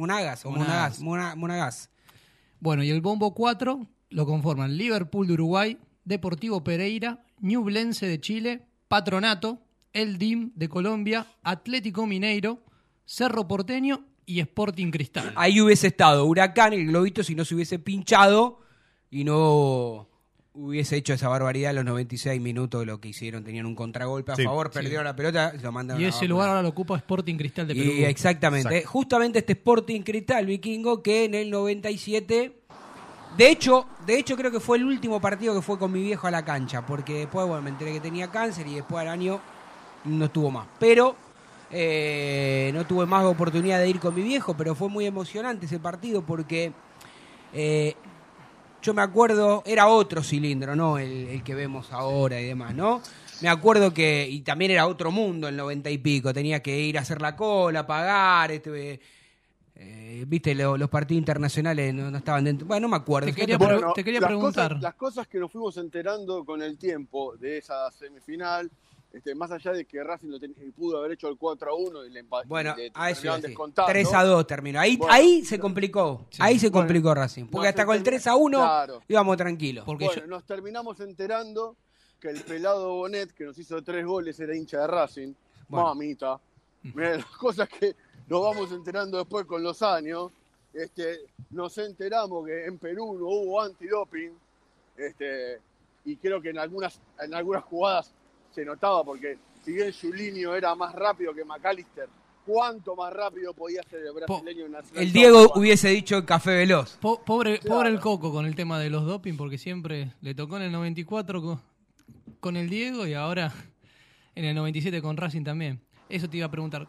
Monagas 0.00 0.44
o 0.44 0.50
Monagas. 0.50 1.00
Monagas. 1.00 1.00
Mona- 1.00 1.34
Monagas. 1.36 1.90
Bueno, 2.58 2.82
y 2.82 2.90
el 2.90 3.00
Bombo 3.00 3.32
4 3.34 3.86
lo 4.10 4.26
conforman 4.26 4.76
Liverpool 4.76 5.26
de 5.26 5.34
Uruguay, 5.34 5.78
Deportivo 6.04 6.64
Pereira, 6.64 7.24
Ñublense 7.40 8.06
de 8.06 8.20
Chile, 8.20 8.66
Patronato, 8.88 9.62
El 9.92 10.18
DIM 10.18 10.52
de 10.54 10.68
Colombia, 10.68 11.26
Atlético 11.42 12.06
Mineiro, 12.06 12.62
Cerro 13.04 13.46
Porteño 13.46 14.04
y 14.26 14.40
Sporting 14.40 14.90
Cristal. 14.90 15.32
Ahí 15.36 15.60
hubiese 15.60 15.86
estado 15.88 16.24
Huracán, 16.26 16.72
el 16.72 16.86
globito, 16.86 17.22
si 17.22 17.34
no 17.34 17.44
se 17.44 17.54
hubiese 17.54 17.78
pinchado 17.78 18.60
y 19.10 19.24
no 19.24 20.08
hubiese 20.54 20.96
hecho 20.96 21.12
esa 21.12 21.28
barbaridad 21.28 21.70
en 21.70 21.76
los 21.76 21.84
96 21.84 22.40
minutos 22.40 22.84
lo 22.86 23.00
que 23.00 23.08
hicieron. 23.08 23.44
Tenían 23.44 23.66
un 23.66 23.74
contragolpe 23.74 24.32
a 24.32 24.36
Sí, 24.36 24.44
favor, 24.44 24.70
perdieron 24.70 25.04
la 25.04 25.14
pelota, 25.14 25.52
lo 25.62 25.72
mandaron 25.72 26.02
Y 26.02 26.06
a 26.06 26.08
ese 26.08 26.18
abajo. 26.18 26.28
lugar 26.28 26.48
ahora 26.48 26.62
lo 26.62 26.68
ocupa 26.70 26.96
Sporting 26.96 27.36
Cristal 27.36 27.66
de 27.68 27.74
Perú. 27.74 27.90
Y 27.92 28.04
exactamente, 28.04 28.68
Exacto. 28.68 28.90
justamente 28.90 29.38
este 29.38 29.52
Sporting 29.52 30.02
Cristal 30.02 30.46
vikingo 30.46 31.02
que 31.02 31.24
en 31.24 31.34
el 31.34 31.50
97 31.50 32.56
de 33.36 33.48
hecho, 33.48 33.86
de 34.06 34.18
hecho 34.18 34.36
creo 34.36 34.50
que 34.50 34.58
fue 34.58 34.76
el 34.78 34.84
último 34.84 35.20
partido 35.20 35.54
que 35.54 35.62
fue 35.62 35.78
con 35.78 35.92
mi 35.92 36.02
viejo 36.02 36.26
a 36.26 36.32
la 36.32 36.44
cancha, 36.44 36.84
porque 36.84 37.14
después 37.20 37.46
bueno, 37.46 37.62
me 37.62 37.70
enteré 37.70 37.92
que 37.92 38.00
tenía 38.00 38.28
cáncer 38.28 38.66
y 38.66 38.74
después 38.74 39.00
al 39.02 39.08
año 39.08 39.40
no 40.04 40.24
estuvo 40.24 40.50
más. 40.50 40.66
Pero 40.80 41.14
eh, 41.70 42.72
no 42.74 42.84
tuve 42.86 43.06
más 43.06 43.24
oportunidad 43.24 43.78
de 43.78 43.88
ir 43.88 44.00
con 44.00 44.16
mi 44.16 44.22
viejo, 44.22 44.56
pero 44.56 44.74
fue 44.74 44.88
muy 44.88 45.06
emocionante 45.06 45.66
ese 45.66 45.78
partido 45.78 46.22
porque 46.22 46.72
eh, 47.52 47.94
yo 48.82 48.94
me 48.94 49.02
acuerdo, 49.02 49.62
era 49.66 49.86
otro 49.88 50.22
cilindro, 50.22 50.74
¿no? 50.76 50.98
El, 50.98 51.28
el 51.28 51.42
que 51.42 51.54
vemos 51.54 51.92
ahora 51.92 52.40
y 52.40 52.46
demás, 52.46 52.74
¿no? 52.74 53.00
Me 53.40 53.48
acuerdo 53.48 53.92
que, 53.94 54.26
y 54.28 54.40
también 54.40 54.70
era 54.70 54.86
otro 54.86 55.10
mundo 55.10 55.48
el 55.48 55.56
noventa 55.56 55.90
y 55.90 55.98
pico, 55.98 56.32
tenía 56.34 56.60
que 56.62 56.78
ir 56.78 56.98
a 56.98 57.02
hacer 57.02 57.20
la 57.22 57.36
cola, 57.36 57.86
pagar, 57.86 58.50
este, 58.52 59.00
eh, 59.76 60.24
viste, 60.26 60.54
lo- 60.54 60.76
los 60.76 60.90
partidos 60.90 61.20
internacionales 61.20 61.94
no, 61.94 62.10
no 62.10 62.18
estaban 62.18 62.44
dentro. 62.44 62.66
Bueno, 62.66 62.82
no 62.86 62.90
me 62.90 62.96
acuerdo. 62.96 63.26
Te 63.28 63.34
quería 63.34 63.58
pre- 63.58 63.80
te 63.94 64.04
quería 64.04 64.20
las 64.20 64.28
preguntar. 64.28 64.68
Cosas, 64.68 64.82
las 64.82 64.94
cosas 64.94 65.26
que 65.26 65.38
nos 65.38 65.50
fuimos 65.50 65.76
enterando 65.78 66.44
con 66.44 66.60
el 66.60 66.76
tiempo 66.76 67.34
de 67.36 67.58
esa 67.58 67.90
semifinal, 67.92 68.70
este, 69.12 69.34
más 69.34 69.50
allá 69.50 69.72
de 69.72 69.84
que 69.84 70.02
Racing 70.04 70.28
lo 70.28 70.38
ten- 70.38 70.54
pudo 70.76 70.98
haber 70.98 71.12
hecho 71.12 71.28
el 71.28 71.36
4 71.36 71.70
a 71.70 71.74
1 71.74 72.04
y 72.04 72.10
le 72.10 72.24
empa- 72.24 72.42
Bueno, 72.46 72.74
y 72.78 72.82
le 72.82 72.90
a 72.94 73.10
eso 73.10 73.38
descontando. 73.38 73.90
3 73.90 74.12
a 74.14 74.24
2 74.24 74.46
terminó. 74.46 74.78
Ahí, 74.80 74.96
Bueno, 74.96 75.12
ahí 75.12 75.44
se 75.44 75.58
complicó. 75.58 76.26
Ahí 76.38 76.58
se 76.58 76.68
Bueno, 76.70 76.86
complicó 76.86 77.14
Racing. 77.14 77.46
Porque 77.46 77.68
hasta 77.68 77.84
con 77.84 77.96
el 77.96 78.02
enten- 78.02 78.04
3 78.04 78.26
a 78.28 78.36
1 78.36 78.58
Claro. 78.58 79.02
íbamos 79.08 79.36
tranquilos. 79.36 79.84
Porque 79.84 80.06
Bueno, 80.06 80.20
yo- 80.22 80.26
nos 80.28 80.44
terminamos 80.44 81.00
enterando 81.00 81.76
que 82.20 82.28
el 82.30 82.40
pelado 82.42 82.94
Bonet, 82.94 83.32
que 83.32 83.44
nos 83.44 83.58
hizo 83.58 83.82
tres 83.82 84.04
goles, 84.06 84.38
era 84.38 84.54
hincha 84.56 84.80
de 84.82 84.86
Racing. 84.86 85.32
Bueno. 85.68 85.86
Mamita. 85.88 86.38
Mirá, 86.82 87.16
las 87.16 87.26
cosas 87.38 87.68
que 87.68 87.94
nos 88.28 88.42
vamos 88.42 88.70
enterando 88.72 89.18
después 89.18 89.44
con 89.46 89.62
los 89.62 89.82
años. 89.82 90.30
Este, 90.72 91.20
nos 91.50 91.76
enteramos 91.78 92.46
que 92.46 92.64
en 92.66 92.78
Perú 92.78 93.16
no 93.18 93.26
hubo 93.26 93.60
antidoping. 93.60 94.30
Este, 94.96 95.58
y 96.04 96.16
creo 96.16 96.40
que 96.40 96.50
en 96.50 96.58
algunas, 96.58 97.00
en 97.20 97.34
algunas 97.34 97.64
jugadas 97.64 98.12
se 98.52 98.64
notaba, 98.64 99.04
porque 99.04 99.38
si 99.64 99.72
bien 99.72 99.92
Julinho 99.92 100.54
era 100.54 100.74
más 100.74 100.94
rápido 100.94 101.32
que 101.34 101.44
McAllister, 101.44 102.08
¿cuánto 102.46 102.96
más 102.96 103.12
rápido 103.12 103.52
podía 103.54 103.82
ser 103.84 104.00
el 104.06 104.12
brasileño 104.12 104.66
en 104.66 104.72
Nacional? 104.72 105.02
El 105.02 105.12
Diego 105.12 105.52
hubiese 105.54 105.88
dicho 105.88 106.24
café 106.24 106.56
veloz. 106.56 106.96
Po- 107.00 107.22
pobre, 107.24 107.58
Claro. 107.58 107.76
pobre 107.76 107.88
el 107.90 108.00
Coco 108.00 108.32
con 108.32 108.46
el 108.46 108.54
tema 108.54 108.78
de 108.78 108.90
los 108.90 109.04
doping, 109.06 109.36
porque 109.36 109.58
siempre 109.58 110.12
le 110.20 110.34
tocó 110.34 110.56
en 110.56 110.62
el 110.64 110.72
94 110.72 111.42
con, 111.42 111.60
con 112.40 112.56
el 112.56 112.68
Diego 112.70 113.06
y 113.06 113.14
ahora 113.14 113.52
en 114.34 114.44
el 114.44 114.54
97 114.54 115.00
con 115.02 115.16
Racing 115.16 115.44
también. 115.44 115.80
Eso 116.08 116.28
te 116.28 116.38
iba 116.38 116.46
a 116.46 116.50
preguntar. 116.50 116.88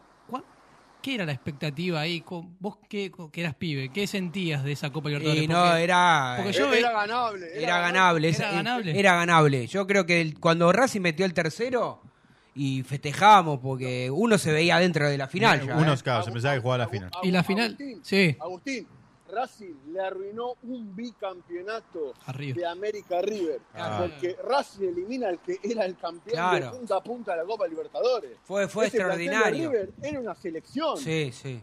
¿Cuál- 1.02 1.02
¿Qué 1.02 1.14
era 1.14 1.24
la 1.26 1.32
expectativa 1.32 2.00
ahí? 2.00 2.24
¿Vos 2.60 2.76
qué, 2.88 3.10
que 3.32 3.40
eras 3.40 3.54
pibe? 3.56 3.88
¿Qué 3.90 4.06
sentías 4.06 4.62
de 4.64 4.72
esa 4.72 4.90
Copa 4.90 5.08
Libertadores? 5.08 5.42
Y 5.44 5.48
no, 5.48 5.62
Porque- 5.62 5.82
era. 5.84 6.34
porque 6.36 6.50
Era, 6.50 6.58
yo 6.58 6.70
ve- 6.70 6.78
era 6.78 6.92
ganable. 6.92 7.46
Era 7.62 7.78
ganable, 7.80 8.28
Era 8.28 8.52
ganable. 8.52 8.98
Era 9.00 9.14
ganable. 9.16 9.66
Yo 9.66 9.86
creo 9.86 10.06
que 10.06 10.20
el- 10.20 10.38
cuando 10.38 10.70
Racing 10.72 11.00
metió 11.00 11.26
el 11.26 11.34
tercero 11.34 12.00
y 12.54 12.82
festejábamos 12.82 13.58
porque 13.60 14.10
uno 14.10 14.38
se 14.38 14.52
veía 14.52 14.78
dentro 14.78 15.08
de 15.08 15.18
la 15.18 15.26
final. 15.28 15.66
ya, 15.66 15.76
Unos 15.76 16.00
¿eh? 16.00 16.04
cabos, 16.04 16.24
se 16.26 16.32
pensaba 16.32 16.54
que 16.54 16.60
jugaba 16.60 16.84
la 16.84 16.88
final. 16.88 17.10
¿Y 17.22 17.30
la 17.30 17.42
final? 17.42 17.66
Agustín, 17.66 18.00
Sí. 18.04 18.36
Agustín, 18.40 18.86
Racing 19.32 19.74
le 19.92 20.00
arruinó 20.00 20.56
un 20.62 20.94
bicampeonato 20.94 22.12
de 22.54 22.66
América 22.66 23.18
a 23.18 23.22
River. 23.22 23.60
Ah. 23.74 23.98
Porque 24.06 24.36
Racing 24.44 24.88
elimina 24.88 25.28
al 25.28 25.40
que 25.40 25.58
era 25.62 25.84
el 25.86 25.96
campeón 25.96 26.34
Claro. 26.34 26.66
de 26.72 26.78
punta 26.78 26.96
a 26.96 27.02
punta 27.02 27.32
de 27.32 27.38
la 27.38 27.44
Copa 27.44 27.66
Libertadores. 27.66 28.38
Fue, 28.44 28.68
fue 28.68 28.86
Ese 28.86 28.98
extraordinario. 28.98 29.70
River 29.70 29.92
era 30.02 30.20
una 30.20 30.34
selección. 30.34 30.96
Sí, 30.98 31.30
sí. 31.32 31.60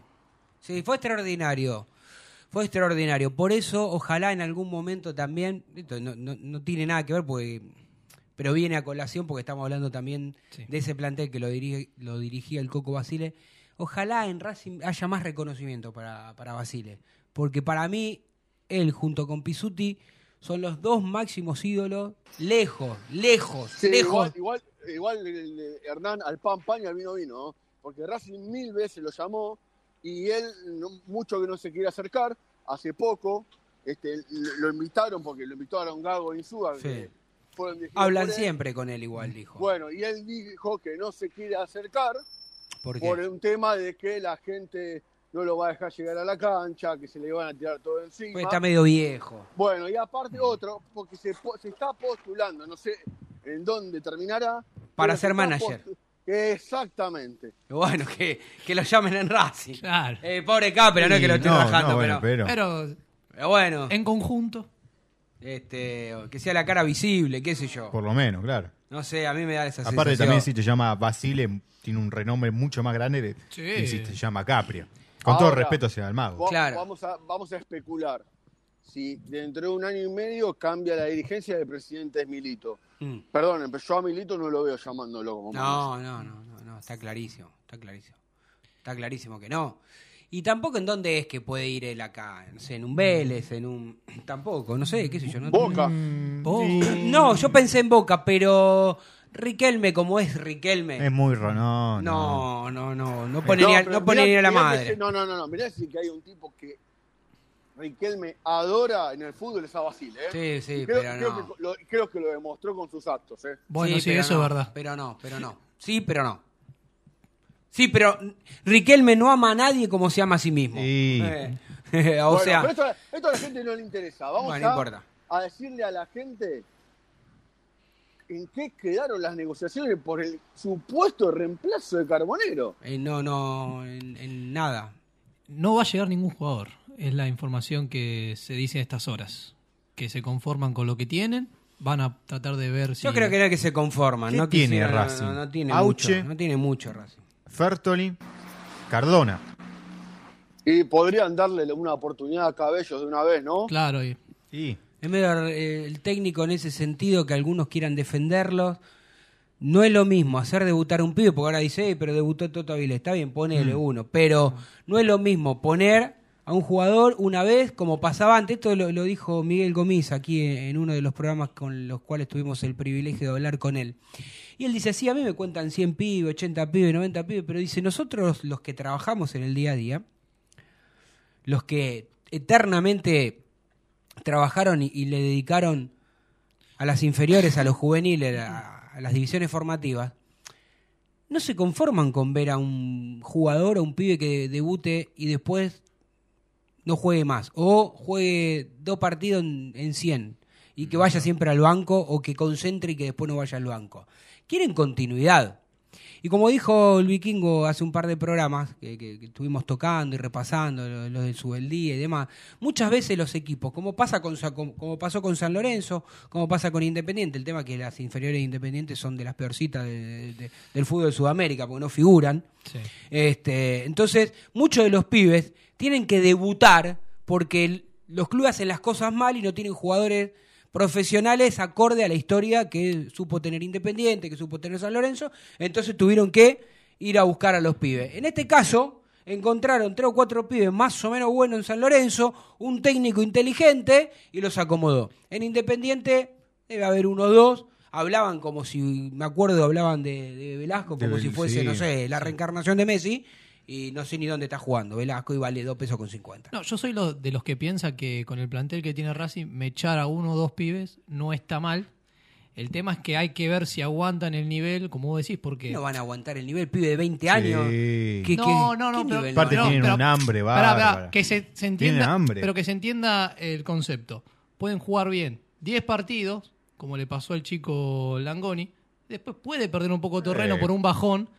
Sí, 0.60 0.82
fue 0.82 0.96
extraordinario. 0.96 1.86
Fue 2.50 2.64
extraordinario. 2.64 3.34
Por 3.34 3.52
eso, 3.52 3.88
ojalá 3.88 4.32
en 4.32 4.40
algún 4.40 4.68
momento 4.68 5.14
también, 5.14 5.64
esto 5.76 6.00
no, 6.00 6.14
no- 6.16 6.36
no 6.38 6.62
tiene 6.62 6.84
nada 6.86 7.06
que 7.06 7.12
ver, 7.12 7.24
porque, 7.24 7.62
pero 8.34 8.52
viene 8.52 8.76
a 8.76 8.82
colación 8.82 9.26
porque 9.28 9.40
estamos 9.42 9.62
hablando 9.62 9.90
también 9.90 10.34
Sí. 10.50 10.64
de 10.68 10.78
ese 10.78 10.94
plantel 10.96 11.30
que 11.30 11.38
lo, 11.38 11.46
dirige, 11.48 11.90
lo 11.98 12.18
dirigía 12.18 12.60
el 12.60 12.68
Coco 12.68 12.90
Basile. 12.92 13.34
Ojalá 13.76 14.26
en 14.26 14.40
Racing 14.40 14.80
haya 14.84 15.08
más 15.08 15.22
reconocimiento 15.22 15.92
para, 15.92 16.34
para 16.34 16.52
Basile. 16.52 16.98
Porque 17.40 17.62
para 17.62 17.88
mí, 17.88 18.22
él 18.68 18.90
junto 18.90 19.26
con 19.26 19.42
Pisuti 19.42 19.96
son 20.40 20.60
los 20.60 20.82
dos 20.82 21.02
máximos 21.02 21.64
ídolos, 21.64 22.12
lejos, 22.38 22.98
lejos, 23.10 23.70
Sí, 23.78 23.88
lejos. 23.88 24.30
igual, 24.36 24.62
igual, 24.86 25.26
Hernán 25.82 26.20
al 26.22 26.36
pan 26.36 26.60
pan 26.60 26.82
y 26.82 26.86
al 26.86 26.94
vino 26.94 27.14
vino, 27.14 27.34
¿no? 27.34 27.54
porque 27.80 28.06
Racing 28.06 28.50
mil 28.50 28.74
veces 28.74 29.02
lo 29.02 29.10
llamó 29.10 29.58
y 30.02 30.28
él, 30.28 30.44
mucho 31.06 31.40
que 31.40 31.46
no 31.46 31.56
se 31.56 31.72
quiere 31.72 31.88
acercar, 31.88 32.36
hace 32.66 32.92
poco 32.92 33.46
este, 33.86 34.18
lo, 34.58 34.68
invitaron, 34.68 35.22
porque 35.22 35.46
lo 35.46 35.54
invitaron 35.54 36.02
Gago 36.02 36.34
y 36.34 36.40
Insúa, 36.40 36.78
Sí. 36.78 37.08
Hablan 37.94 38.30
siempre 38.30 38.74
con 38.74 38.90
él 38.90 39.02
igual, 39.02 39.32
dijo. 39.32 39.58
Bueno, 39.58 39.90
y 39.90 40.04
él 40.04 40.26
dijo 40.26 40.76
que 40.76 40.98
no 40.98 41.10
se 41.10 41.30
quiere 41.30 41.56
acercar 41.56 42.16
por 42.82 43.18
un 43.18 43.40
tema 43.40 43.76
de 43.76 43.96
que 43.96 44.20
la 44.20 44.36
gente 44.36 45.02
no 45.32 45.44
lo 45.44 45.56
va 45.56 45.68
a 45.68 45.72
dejar 45.72 45.92
llegar 45.92 46.18
a 46.18 46.24
la 46.24 46.36
cancha, 46.36 46.96
que 46.98 47.06
se 47.08 47.18
le 47.20 47.32
van 47.32 47.48
a 47.48 47.54
tirar 47.54 47.78
todo 47.80 48.02
encima. 48.04 48.40
Está 48.40 48.58
medio 48.60 48.82
viejo. 48.82 49.46
Bueno, 49.56 49.88
y 49.88 49.96
aparte 49.96 50.38
otro, 50.40 50.82
porque 50.92 51.16
se, 51.16 51.32
se 51.60 51.68
está 51.68 51.92
postulando, 51.92 52.66
no 52.66 52.76
sé 52.76 52.94
en 53.44 53.64
dónde 53.64 54.00
terminará. 54.00 54.60
Para 54.94 55.14
se 55.14 55.22
ser 55.22 55.34
manager. 55.34 55.82
Exactamente. 56.26 57.52
Bueno, 57.68 58.04
que, 58.16 58.40
que 58.66 58.74
lo 58.74 58.82
llamen 58.82 59.14
en 59.16 59.28
Racing. 59.28 59.74
Claro. 59.80 60.18
Eh, 60.22 60.42
pobre 60.42 60.72
Capra, 60.72 61.08
no 61.08 61.14
es 61.14 61.20
que 61.20 61.28
lo 61.28 61.34
Sí, 61.34 61.38
esté 61.38 61.48
no, 61.48 61.58
rajando, 61.58 61.88
no, 61.90 61.94
bueno, 61.96 62.18
pero, 62.20 62.46
pero, 62.46 63.48
bueno, 63.48 63.88
en 63.90 64.04
conjunto. 64.04 64.68
este, 65.40 66.14
que 66.30 66.38
sea 66.38 66.52
la 66.54 66.64
cara 66.64 66.82
visible, 66.82 67.42
qué 67.42 67.54
sé 67.54 67.66
yo. 67.68 67.90
por 67.90 68.02
lo 68.04 68.12
menos, 68.12 68.42
claro. 68.44 68.70
No 68.90 69.02
sé, 69.04 69.26
a 69.26 69.32
mí 69.34 69.44
me 69.46 69.54
da 69.54 69.66
esa 69.66 69.82
Aparte 69.82 69.96
sensación. 70.10 70.18
también 70.18 70.42
si 70.42 70.52
te 70.52 70.62
llama 70.62 70.94
Basile, 70.96 71.60
tiene 71.82 71.98
un 72.00 72.10
renombre 72.10 72.50
mucho 72.50 72.82
más 72.82 72.92
grande 72.94 73.22
de- 73.22 73.34
Sí. 73.48 73.62
que 73.62 73.86
si 73.86 73.98
te 74.00 74.12
llama 74.14 74.44
Capria. 74.44 74.86
Con 75.24 75.38
todo 75.38 75.50
respeto 75.52 75.86
hacia 75.86 76.08
el 76.08 76.14
mago. 76.14 76.44
Va- 76.44 76.48
Claro. 76.50 76.76
Vamos, 76.76 77.02
a, 77.04 77.16
vamos 77.26 77.52
a 77.52 77.56
especular. 77.58 78.24
Si 78.82 79.16
dentro 79.16 79.62
de 79.62 79.68
un 79.68 79.84
año 79.84 80.02
y 80.02 80.08
medio 80.08 80.54
cambia 80.54 80.96
la 80.96 81.04
dirigencia 81.04 81.56
del 81.56 81.66
presidente 81.66 82.22
es 82.22 82.28
Milito. 82.28 82.78
Mm. 82.98 83.18
Perdón, 83.30 83.70
pero 83.70 83.82
yo 83.82 83.98
a 83.98 84.02
Milito 84.02 84.36
no 84.38 84.48
lo 84.50 84.62
veo 84.64 84.76
llamándolo 84.76 85.34
como 85.36 85.52
No, 85.52 85.98
no, 85.98 86.22
no, 86.24 86.42
no, 86.44 86.58
no, 86.64 86.78
está 86.78 86.96
clarísimo, 86.98 87.50
está 87.60 87.78
clarísimo. 87.78 88.16
Está 88.78 88.96
clarísimo 88.96 89.38
que 89.38 89.48
no. 89.48 89.78
Y 90.32 90.42
tampoco 90.42 90.78
en 90.78 90.86
dónde 90.86 91.18
es 91.18 91.26
que 91.26 91.40
puede 91.40 91.68
ir 91.68 91.84
él 91.84 92.00
acá, 92.00 92.46
no 92.52 92.60
sé, 92.60 92.76
en 92.76 92.84
un 92.84 92.94
Vélez, 92.96 93.50
en 93.52 93.66
un... 93.66 94.00
Tampoco, 94.24 94.78
no 94.78 94.86
sé, 94.86 95.10
qué 95.10 95.18
sé 95.20 95.28
yo. 95.28 95.40
No, 95.40 95.50
Boca. 95.50 95.88
Mm, 95.88 96.44
sí. 96.82 97.02
no 97.10 97.34
yo 97.34 97.50
pensé 97.50 97.80
en 97.80 97.88
Boca, 97.88 98.24
pero 98.24 98.96
Riquelme, 99.32 99.92
como 99.92 100.18
es 100.18 100.34
Riquelme... 100.34 101.04
Es 101.04 101.12
muy. 101.12 101.36
No, 101.36 101.52
No, 101.52 102.02
no. 102.02 102.70
no, 102.70 102.94
no, 102.94 103.26
no 103.28 103.42
pone, 103.44 103.64
ni, 103.64 103.74
a, 103.76 103.82
no 103.84 104.04
pone 104.04 104.22
mirá- 104.22 104.26
ni 104.26 104.36
a 104.36 104.42
la 104.42 104.50
madre. 104.50 104.96
no, 104.96 105.12
no, 105.12 105.24
no, 105.24 105.36
no. 105.36 105.46
Mirá 105.46 105.70
si 105.70 105.86
que 105.86 105.98
hay 106.00 106.08
un 106.08 106.20
tipo 106.22 106.52
que 106.58 106.76
Riquelme 107.76 108.36
adora 108.44 109.12
en 109.14 109.22
el 109.22 109.32
fútbol 109.32 109.64
es 109.64 109.74
a 109.74 109.80
Basile. 109.80 110.20
¿eh? 110.32 110.60
Sí, 110.62 110.66
sí, 110.66 110.84
creo, 110.84 111.00
pero 111.00 111.16
creo 111.16 111.30
no. 111.30 111.54
que 111.54 111.62
lo, 111.62 111.74
creo 111.88 112.10
que 112.10 112.20
lo 112.20 112.26
demostró 112.32 112.74
con 112.76 112.90
sus 112.90 113.06
actos. 113.06 113.44
¿eh? 113.44 113.56
Bueno, 113.68 113.98
sí, 114.00 114.10
eso 114.10 114.34
no, 114.34 114.42
es 114.42 114.48
verdad. 114.50 114.70
Pero 114.74 114.96
no, 114.96 115.16
pero 115.22 115.40
no. 115.40 115.56
Sí, 115.78 116.00
pero 116.00 116.22
no. 116.24 116.42
Sí, 117.70 117.86
pero 117.88 118.18
Riquelme 118.64 119.14
no 119.16 119.30
ama 119.30 119.52
a 119.52 119.54
nadie 119.54 119.88
como 119.88 120.10
se 120.10 120.20
ama 120.20 120.34
a 120.34 120.38
sí 120.38 120.50
mismo. 120.50 120.76
Sí. 120.80 121.22
Eh, 121.22 121.56
o 122.22 122.30
Bueno, 122.32 122.38
sea, 122.44 122.60
pero 122.62 122.72
esto, 122.72 122.84
esto 123.12 123.28
a 123.28 123.32
la 123.32 123.38
gente 123.38 123.64
no 123.64 123.74
le 123.76 123.82
interesa. 123.82 124.26
Vamos 124.30 124.46
Bueno, 124.46 124.64
no 124.64 124.68
a, 124.68 124.70
importa. 124.76 125.02
a 125.30 125.40
decirle 125.42 125.84
a 125.84 125.90
la 125.92 126.04
gente 126.06 126.64
en 128.30 128.46
qué 128.48 128.70
quedaron 128.80 129.20
las 129.20 129.36
negociaciones 129.36 129.96
por 130.02 130.22
el 130.22 130.38
supuesto 130.54 131.30
reemplazo 131.30 131.98
de 131.98 132.06
Carbonero. 132.06 132.76
eh, 132.82 132.96
no, 132.98 133.22
no, 133.22 133.84
en, 133.86 134.16
en 134.16 134.52
nada. 134.52 134.92
No 135.48 135.74
va 135.74 135.82
a 135.82 135.84
llegar 135.84 136.08
ningún 136.08 136.30
jugador. 136.30 136.68
Es 136.96 137.12
la 137.14 137.26
información 137.28 137.88
que 137.88 138.34
se 138.36 138.54
dice 138.54 138.78
a 138.78 138.82
estas 138.82 139.08
horas. 139.08 139.54
Que 139.96 140.08
se 140.08 140.22
conforman 140.22 140.72
con 140.74 140.86
lo 140.86 140.96
que 140.96 141.06
tienen. 141.06 141.48
Van 141.80 142.00
a 142.00 142.18
tratar 142.26 142.56
de 142.56 142.70
ver 142.70 142.94
si. 142.94 143.02
Yo 143.04 143.12
creo 143.12 143.28
que 143.30 143.36
era 143.36 143.48
que 143.50 143.56
se 143.56 143.72
conforman. 143.72 144.30
¿Qué 144.32 144.36
no 144.36 144.48
tiene 144.48 144.66
quisiera- 144.76 144.88
no, 144.90 144.94
Racing? 144.96 145.24
No, 145.24 145.32
no 145.34 145.50
tiene 145.50 145.72
Auche. 145.72 146.16
mucho. 146.18 146.28
No 146.28 146.36
tiene 146.36 146.56
mucho 146.56 146.92
Racing. 146.92 147.20
Fertoli, 147.46 148.16
Cardona. 148.90 149.40
Y 150.64 150.84
podrían 150.84 151.34
darle 151.34 151.70
una 151.72 151.94
oportunidad 151.94 152.46
a 152.48 152.52
Cabellos 152.52 153.00
de 153.00 153.06
una 153.06 153.22
vez, 153.22 153.42
¿no? 153.42 153.66
Claro, 153.66 154.04
y 154.04 154.16
Y 154.52 154.76
Es 155.00 155.08
medio 155.08 155.46
eh, 155.46 155.86
el 155.86 156.00
técnico 156.00 156.44
en 156.44 156.50
ese 156.50 156.70
sentido 156.70 157.26
que 157.26 157.34
algunos 157.34 157.68
quieran 157.68 157.94
defenderlos. 157.96 158.78
no 159.58 159.82
es 159.84 159.92
lo 159.92 160.06
mismo 160.06 160.38
hacer 160.38 160.64
debutar 160.64 161.02
un 161.02 161.14
pibe, 161.14 161.32
porque 161.32 161.48
ahora 161.48 161.58
dice, 161.58 161.88
"Ey, 161.88 161.94
pero 161.94 162.14
debutó 162.14 162.50
Toto 162.50 162.72
Avilés, 162.72 162.96
está 162.96 163.12
bien, 163.12 163.30
ponele 163.32 163.74
uno, 163.74 164.06
pero 164.06 164.54
no 164.86 164.98
es 164.98 165.04
lo 165.04 165.18
mismo 165.18 165.60
poner 165.60 166.14
a 166.46 166.52
un 166.54 166.62
jugador 166.62 167.14
una 167.18 167.42
vez, 167.42 167.70
como 167.70 168.00
pasaba 168.00 168.36
antes, 168.36 168.56
esto 168.56 168.74
lo, 168.74 168.90
lo 168.90 169.04
dijo 169.04 169.42
Miguel 169.44 169.74
Gomis 169.74 170.12
aquí 170.12 170.40
en, 170.40 170.56
en 170.58 170.78
uno 170.78 170.94
de 170.94 171.02
los 171.02 171.12
programas 171.12 171.50
con 171.50 171.88
los 171.88 172.00
cuales 172.00 172.26
tuvimos 172.26 172.62
el 172.64 172.74
privilegio 172.74 173.28
de 173.28 173.34
hablar 173.34 173.58
con 173.58 173.76
él. 173.76 173.96
Y 174.56 174.64
él 174.64 174.72
dice, 174.72 174.92
sí, 174.92 175.08
a 175.08 175.14
mí 175.14 175.22
me 175.22 175.34
cuentan 175.34 175.70
100 175.70 175.94
pibes, 175.94 176.30
80 176.34 176.72
pibes, 176.72 176.92
90 176.94 177.26
pibes, 177.26 177.44
pero 177.46 177.58
dice, 177.58 177.82
nosotros 177.82 178.44
los 178.44 178.62
que 178.62 178.74
trabajamos 178.74 179.34
en 179.34 179.42
el 179.42 179.54
día 179.54 179.72
a 179.72 179.76
día, 179.76 180.02
los 181.44 181.64
que 181.64 182.08
eternamente 182.30 183.44
trabajaron 184.22 184.82
y, 184.82 184.90
y 184.92 185.06
le 185.06 185.20
dedicaron 185.20 185.92
a 186.78 186.84
las 186.84 187.02
inferiores, 187.02 187.58
a 187.58 187.64
los 187.64 187.76
juveniles, 187.76 188.38
a, 188.38 188.88
a 188.92 189.00
las 189.00 189.12
divisiones 189.12 189.50
formativas, 189.50 190.12
no 191.28 191.40
se 191.40 191.54
conforman 191.54 192.12
con 192.12 192.32
ver 192.32 192.50
a 192.50 192.58
un 192.58 193.20
jugador 193.22 193.78
o 193.78 193.82
un 193.82 193.94
pibe 193.94 194.18
que 194.18 194.48
debute 194.48 195.10
y 195.16 195.26
después 195.26 195.82
no 196.84 196.96
juegue 196.96 197.24
más. 197.24 197.50
O 197.54 197.88
juegue 197.88 198.70
dos 198.80 198.98
partidos 198.98 199.42
en, 199.42 199.72
en 199.76 199.94
100 199.94 200.36
y 200.74 200.86
que 200.86 200.96
vaya 200.96 201.20
siempre 201.20 201.50
al 201.50 201.60
banco 201.60 201.98
o 201.98 202.20
que 202.20 202.34
concentre 202.34 202.92
y 202.92 202.96
que 202.96 203.04
después 203.04 203.28
no 203.28 203.36
vaya 203.36 203.58
al 203.58 203.64
banco. 203.64 204.06
Quieren 204.46 204.74
continuidad. 204.74 205.59
Y 206.22 206.28
como 206.28 206.48
dijo 206.48 207.00
el 207.00 207.06
vikingo 207.06 207.66
hace 207.66 207.82
un 207.84 207.92
par 207.92 208.06
de 208.06 208.16
programas 208.16 208.74
que, 208.80 208.98
que- 208.98 209.18
que 209.18 209.26
estuvimos 209.26 209.64
tocando 209.66 210.14
y 210.14 210.18
repasando 210.18 210.88
lo, 210.88 211.08
lo 211.08 211.22
del 211.22 211.34
subeldía 211.34 211.94
y 211.94 211.98
demás, 211.98 212.28
muchas 212.60 212.90
veces 212.90 213.16
los 213.16 213.34
equipos, 213.34 213.72
como 213.72 213.94
pasa 213.94 214.20
con 214.20 214.36
como, 214.54 214.74
como 214.76 214.98
pasó 214.98 215.22
con 215.22 215.36
San 215.36 215.52
Lorenzo, 215.52 216.04
como 216.28 216.46
pasa 216.48 216.70
con 216.70 216.82
Independiente, 216.82 217.38
el 217.38 217.44
tema 217.44 217.60
es 217.60 217.64
que 217.66 217.78
las 217.78 217.98
inferiores 218.00 218.38
de 218.38 218.42
Independiente 218.42 218.96
son 218.96 219.16
de 219.16 219.24
las 219.24 219.34
peorcitas 219.34 219.84
de- 219.84 220.34
de- 220.34 220.50
del 220.74 220.86
fútbol 220.86 221.06
de 221.06 221.12
Sudamérica, 221.12 221.66
porque 221.66 221.80
no 221.80 221.88
figuran. 221.88 222.44
Sí. 222.70 222.78
Este, 223.10 223.84
entonces, 223.84 224.32
muchos 224.54 224.84
de 224.84 224.90
los 224.90 225.04
pibes 225.06 225.52
tienen 225.76 226.06
que 226.06 226.20
debutar 226.20 227.00
porque 227.24 227.64
el- 227.64 227.84
los 228.08 228.28
clubes 228.28 228.50
hacen 228.50 228.68
las 228.68 228.80
cosas 228.80 229.12
mal 229.12 229.36
y 229.36 229.42
no 229.42 229.54
tienen 229.54 229.72
jugadores 229.72 230.30
profesionales 230.72 231.58
acorde 231.58 232.04
a 232.04 232.08
la 232.08 232.14
historia 232.14 232.68
que 232.68 233.08
supo 233.12 233.40
tener 233.40 233.62
Independiente, 233.62 234.30
que 234.30 234.36
supo 234.36 234.60
tener 234.60 234.78
San 234.78 234.92
Lorenzo, 234.92 235.30
entonces 235.58 235.96
tuvieron 235.96 236.30
que 236.30 236.60
ir 236.98 237.18
a 237.18 237.24
buscar 237.24 237.54
a 237.54 237.60
los 237.60 237.76
pibes. 237.76 238.14
En 238.14 238.24
este 238.24 238.46
caso, 238.46 239.02
encontraron 239.26 239.94
tres 239.94 240.08
o 240.08 240.14
cuatro 240.14 240.48
pibes 240.48 240.72
más 240.72 241.04
o 241.04 241.10
menos 241.10 241.30
buenos 241.30 241.58
en 241.58 241.64
San 241.64 241.80
Lorenzo, 241.80 242.34
un 242.58 242.82
técnico 242.82 243.22
inteligente 243.22 244.10
y 244.32 244.40
los 244.40 244.58
acomodó. 244.58 245.10
En 245.30 245.42
Independiente 245.42 246.34
debe 246.68 246.84
haber 246.84 247.06
uno 247.06 247.24
o 247.24 247.28
dos. 247.28 247.66
Hablaban 247.92 248.38
como 248.38 248.64
si, 248.64 248.80
me 248.80 249.24
acuerdo, 249.24 249.64
hablaban 249.64 250.04
de, 250.04 250.36
de 250.36 250.56
Velasco 250.56 250.96
como 250.96 251.18
si 251.18 251.30
fuese, 251.30 251.60
sí, 251.60 251.66
no 251.66 251.74
sé, 251.74 252.08
la 252.08 252.20
reencarnación 252.20 252.78
de 252.78 252.86
Messi 252.86 253.26
y 253.72 253.92
no 253.92 254.04
sé 254.04 254.18
ni 254.18 254.26
dónde 254.26 254.46
está 254.46 254.58
jugando. 254.58 254.96
Velasco 254.96 255.32
y 255.32 255.38
vale 255.38 255.62
dos 255.62 255.76
pesos 255.76 255.96
con 255.96 256.08
50. 256.08 256.50
No, 256.52 256.62
yo 256.62 256.76
soy 256.76 256.92
lo, 256.92 257.12
de 257.14 257.30
los 257.30 257.44
que 257.44 257.56
piensa 257.56 257.94
que 257.94 258.24
con 258.26 258.38
el 258.40 258.48
plantel 258.48 258.82
que 258.82 258.92
tiene 258.94 259.14
Racing, 259.14 259.46
me 259.46 259.66
echar 259.66 259.98
a 260.00 260.06
uno 260.08 260.32
o 260.32 260.36
dos 260.36 260.52
pibes 260.52 260.98
no 261.06 261.32
está 261.32 261.60
mal. 261.60 261.86
El 262.56 262.70
tema 262.70 262.92
es 262.94 262.98
que 262.98 263.16
hay 263.16 263.28
que 263.28 263.48
ver 263.48 263.68
si 263.68 263.80
aguantan 263.80 264.34
el 264.34 264.48
nivel, 264.48 264.90
como 264.90 265.06
vos 265.08 265.22
decís, 265.22 265.38
porque... 265.40 265.70
No 265.70 265.82
van 265.82 265.94
a 265.94 266.00
aguantar 266.00 266.36
el 266.36 266.46
nivel, 266.46 266.68
pibe 266.68 266.88
de 266.88 266.96
20 266.96 267.30
años. 267.30 267.62
¿Qué- 267.68 268.34
no, 268.36 268.44
qué- 268.44 268.76
no, 268.76 268.90
no, 268.92 269.06
pero? 269.06 269.20
Aparte 269.30 269.56
tienen 269.56 269.82
pero- 269.82 269.94
un 269.94 270.02
hambre 270.02 270.42
bárbara. 270.42 271.10
que 271.12 271.22
se, 271.22 271.36
se 271.40 271.44
Tienen 271.52 271.72
entienda, 271.74 272.12
hambre. 272.12 272.40
pero 272.40 272.52
que 272.52 272.64
se 272.64 272.72
entienda 272.72 273.36
el 273.38 273.62
concepto. 273.62 274.24
Pueden 274.58 274.80
jugar 274.80 275.08
bien 275.10 275.40
10 275.60 275.82
partidos, 275.84 276.52
como 276.76 276.96
le 276.96 277.06
pasó 277.06 277.34
al 277.34 277.44
chico 277.44 278.18
Langoni, 278.20 278.72
después 279.08 279.36
puede 279.40 279.68
perder 279.68 279.92
un 279.92 280.00
poco 280.00 280.20
de 280.20 280.30
terreno 280.32 280.56
Eh. 280.56 280.58
por 280.58 280.72
un 280.72 280.82
bajón. 280.82 281.30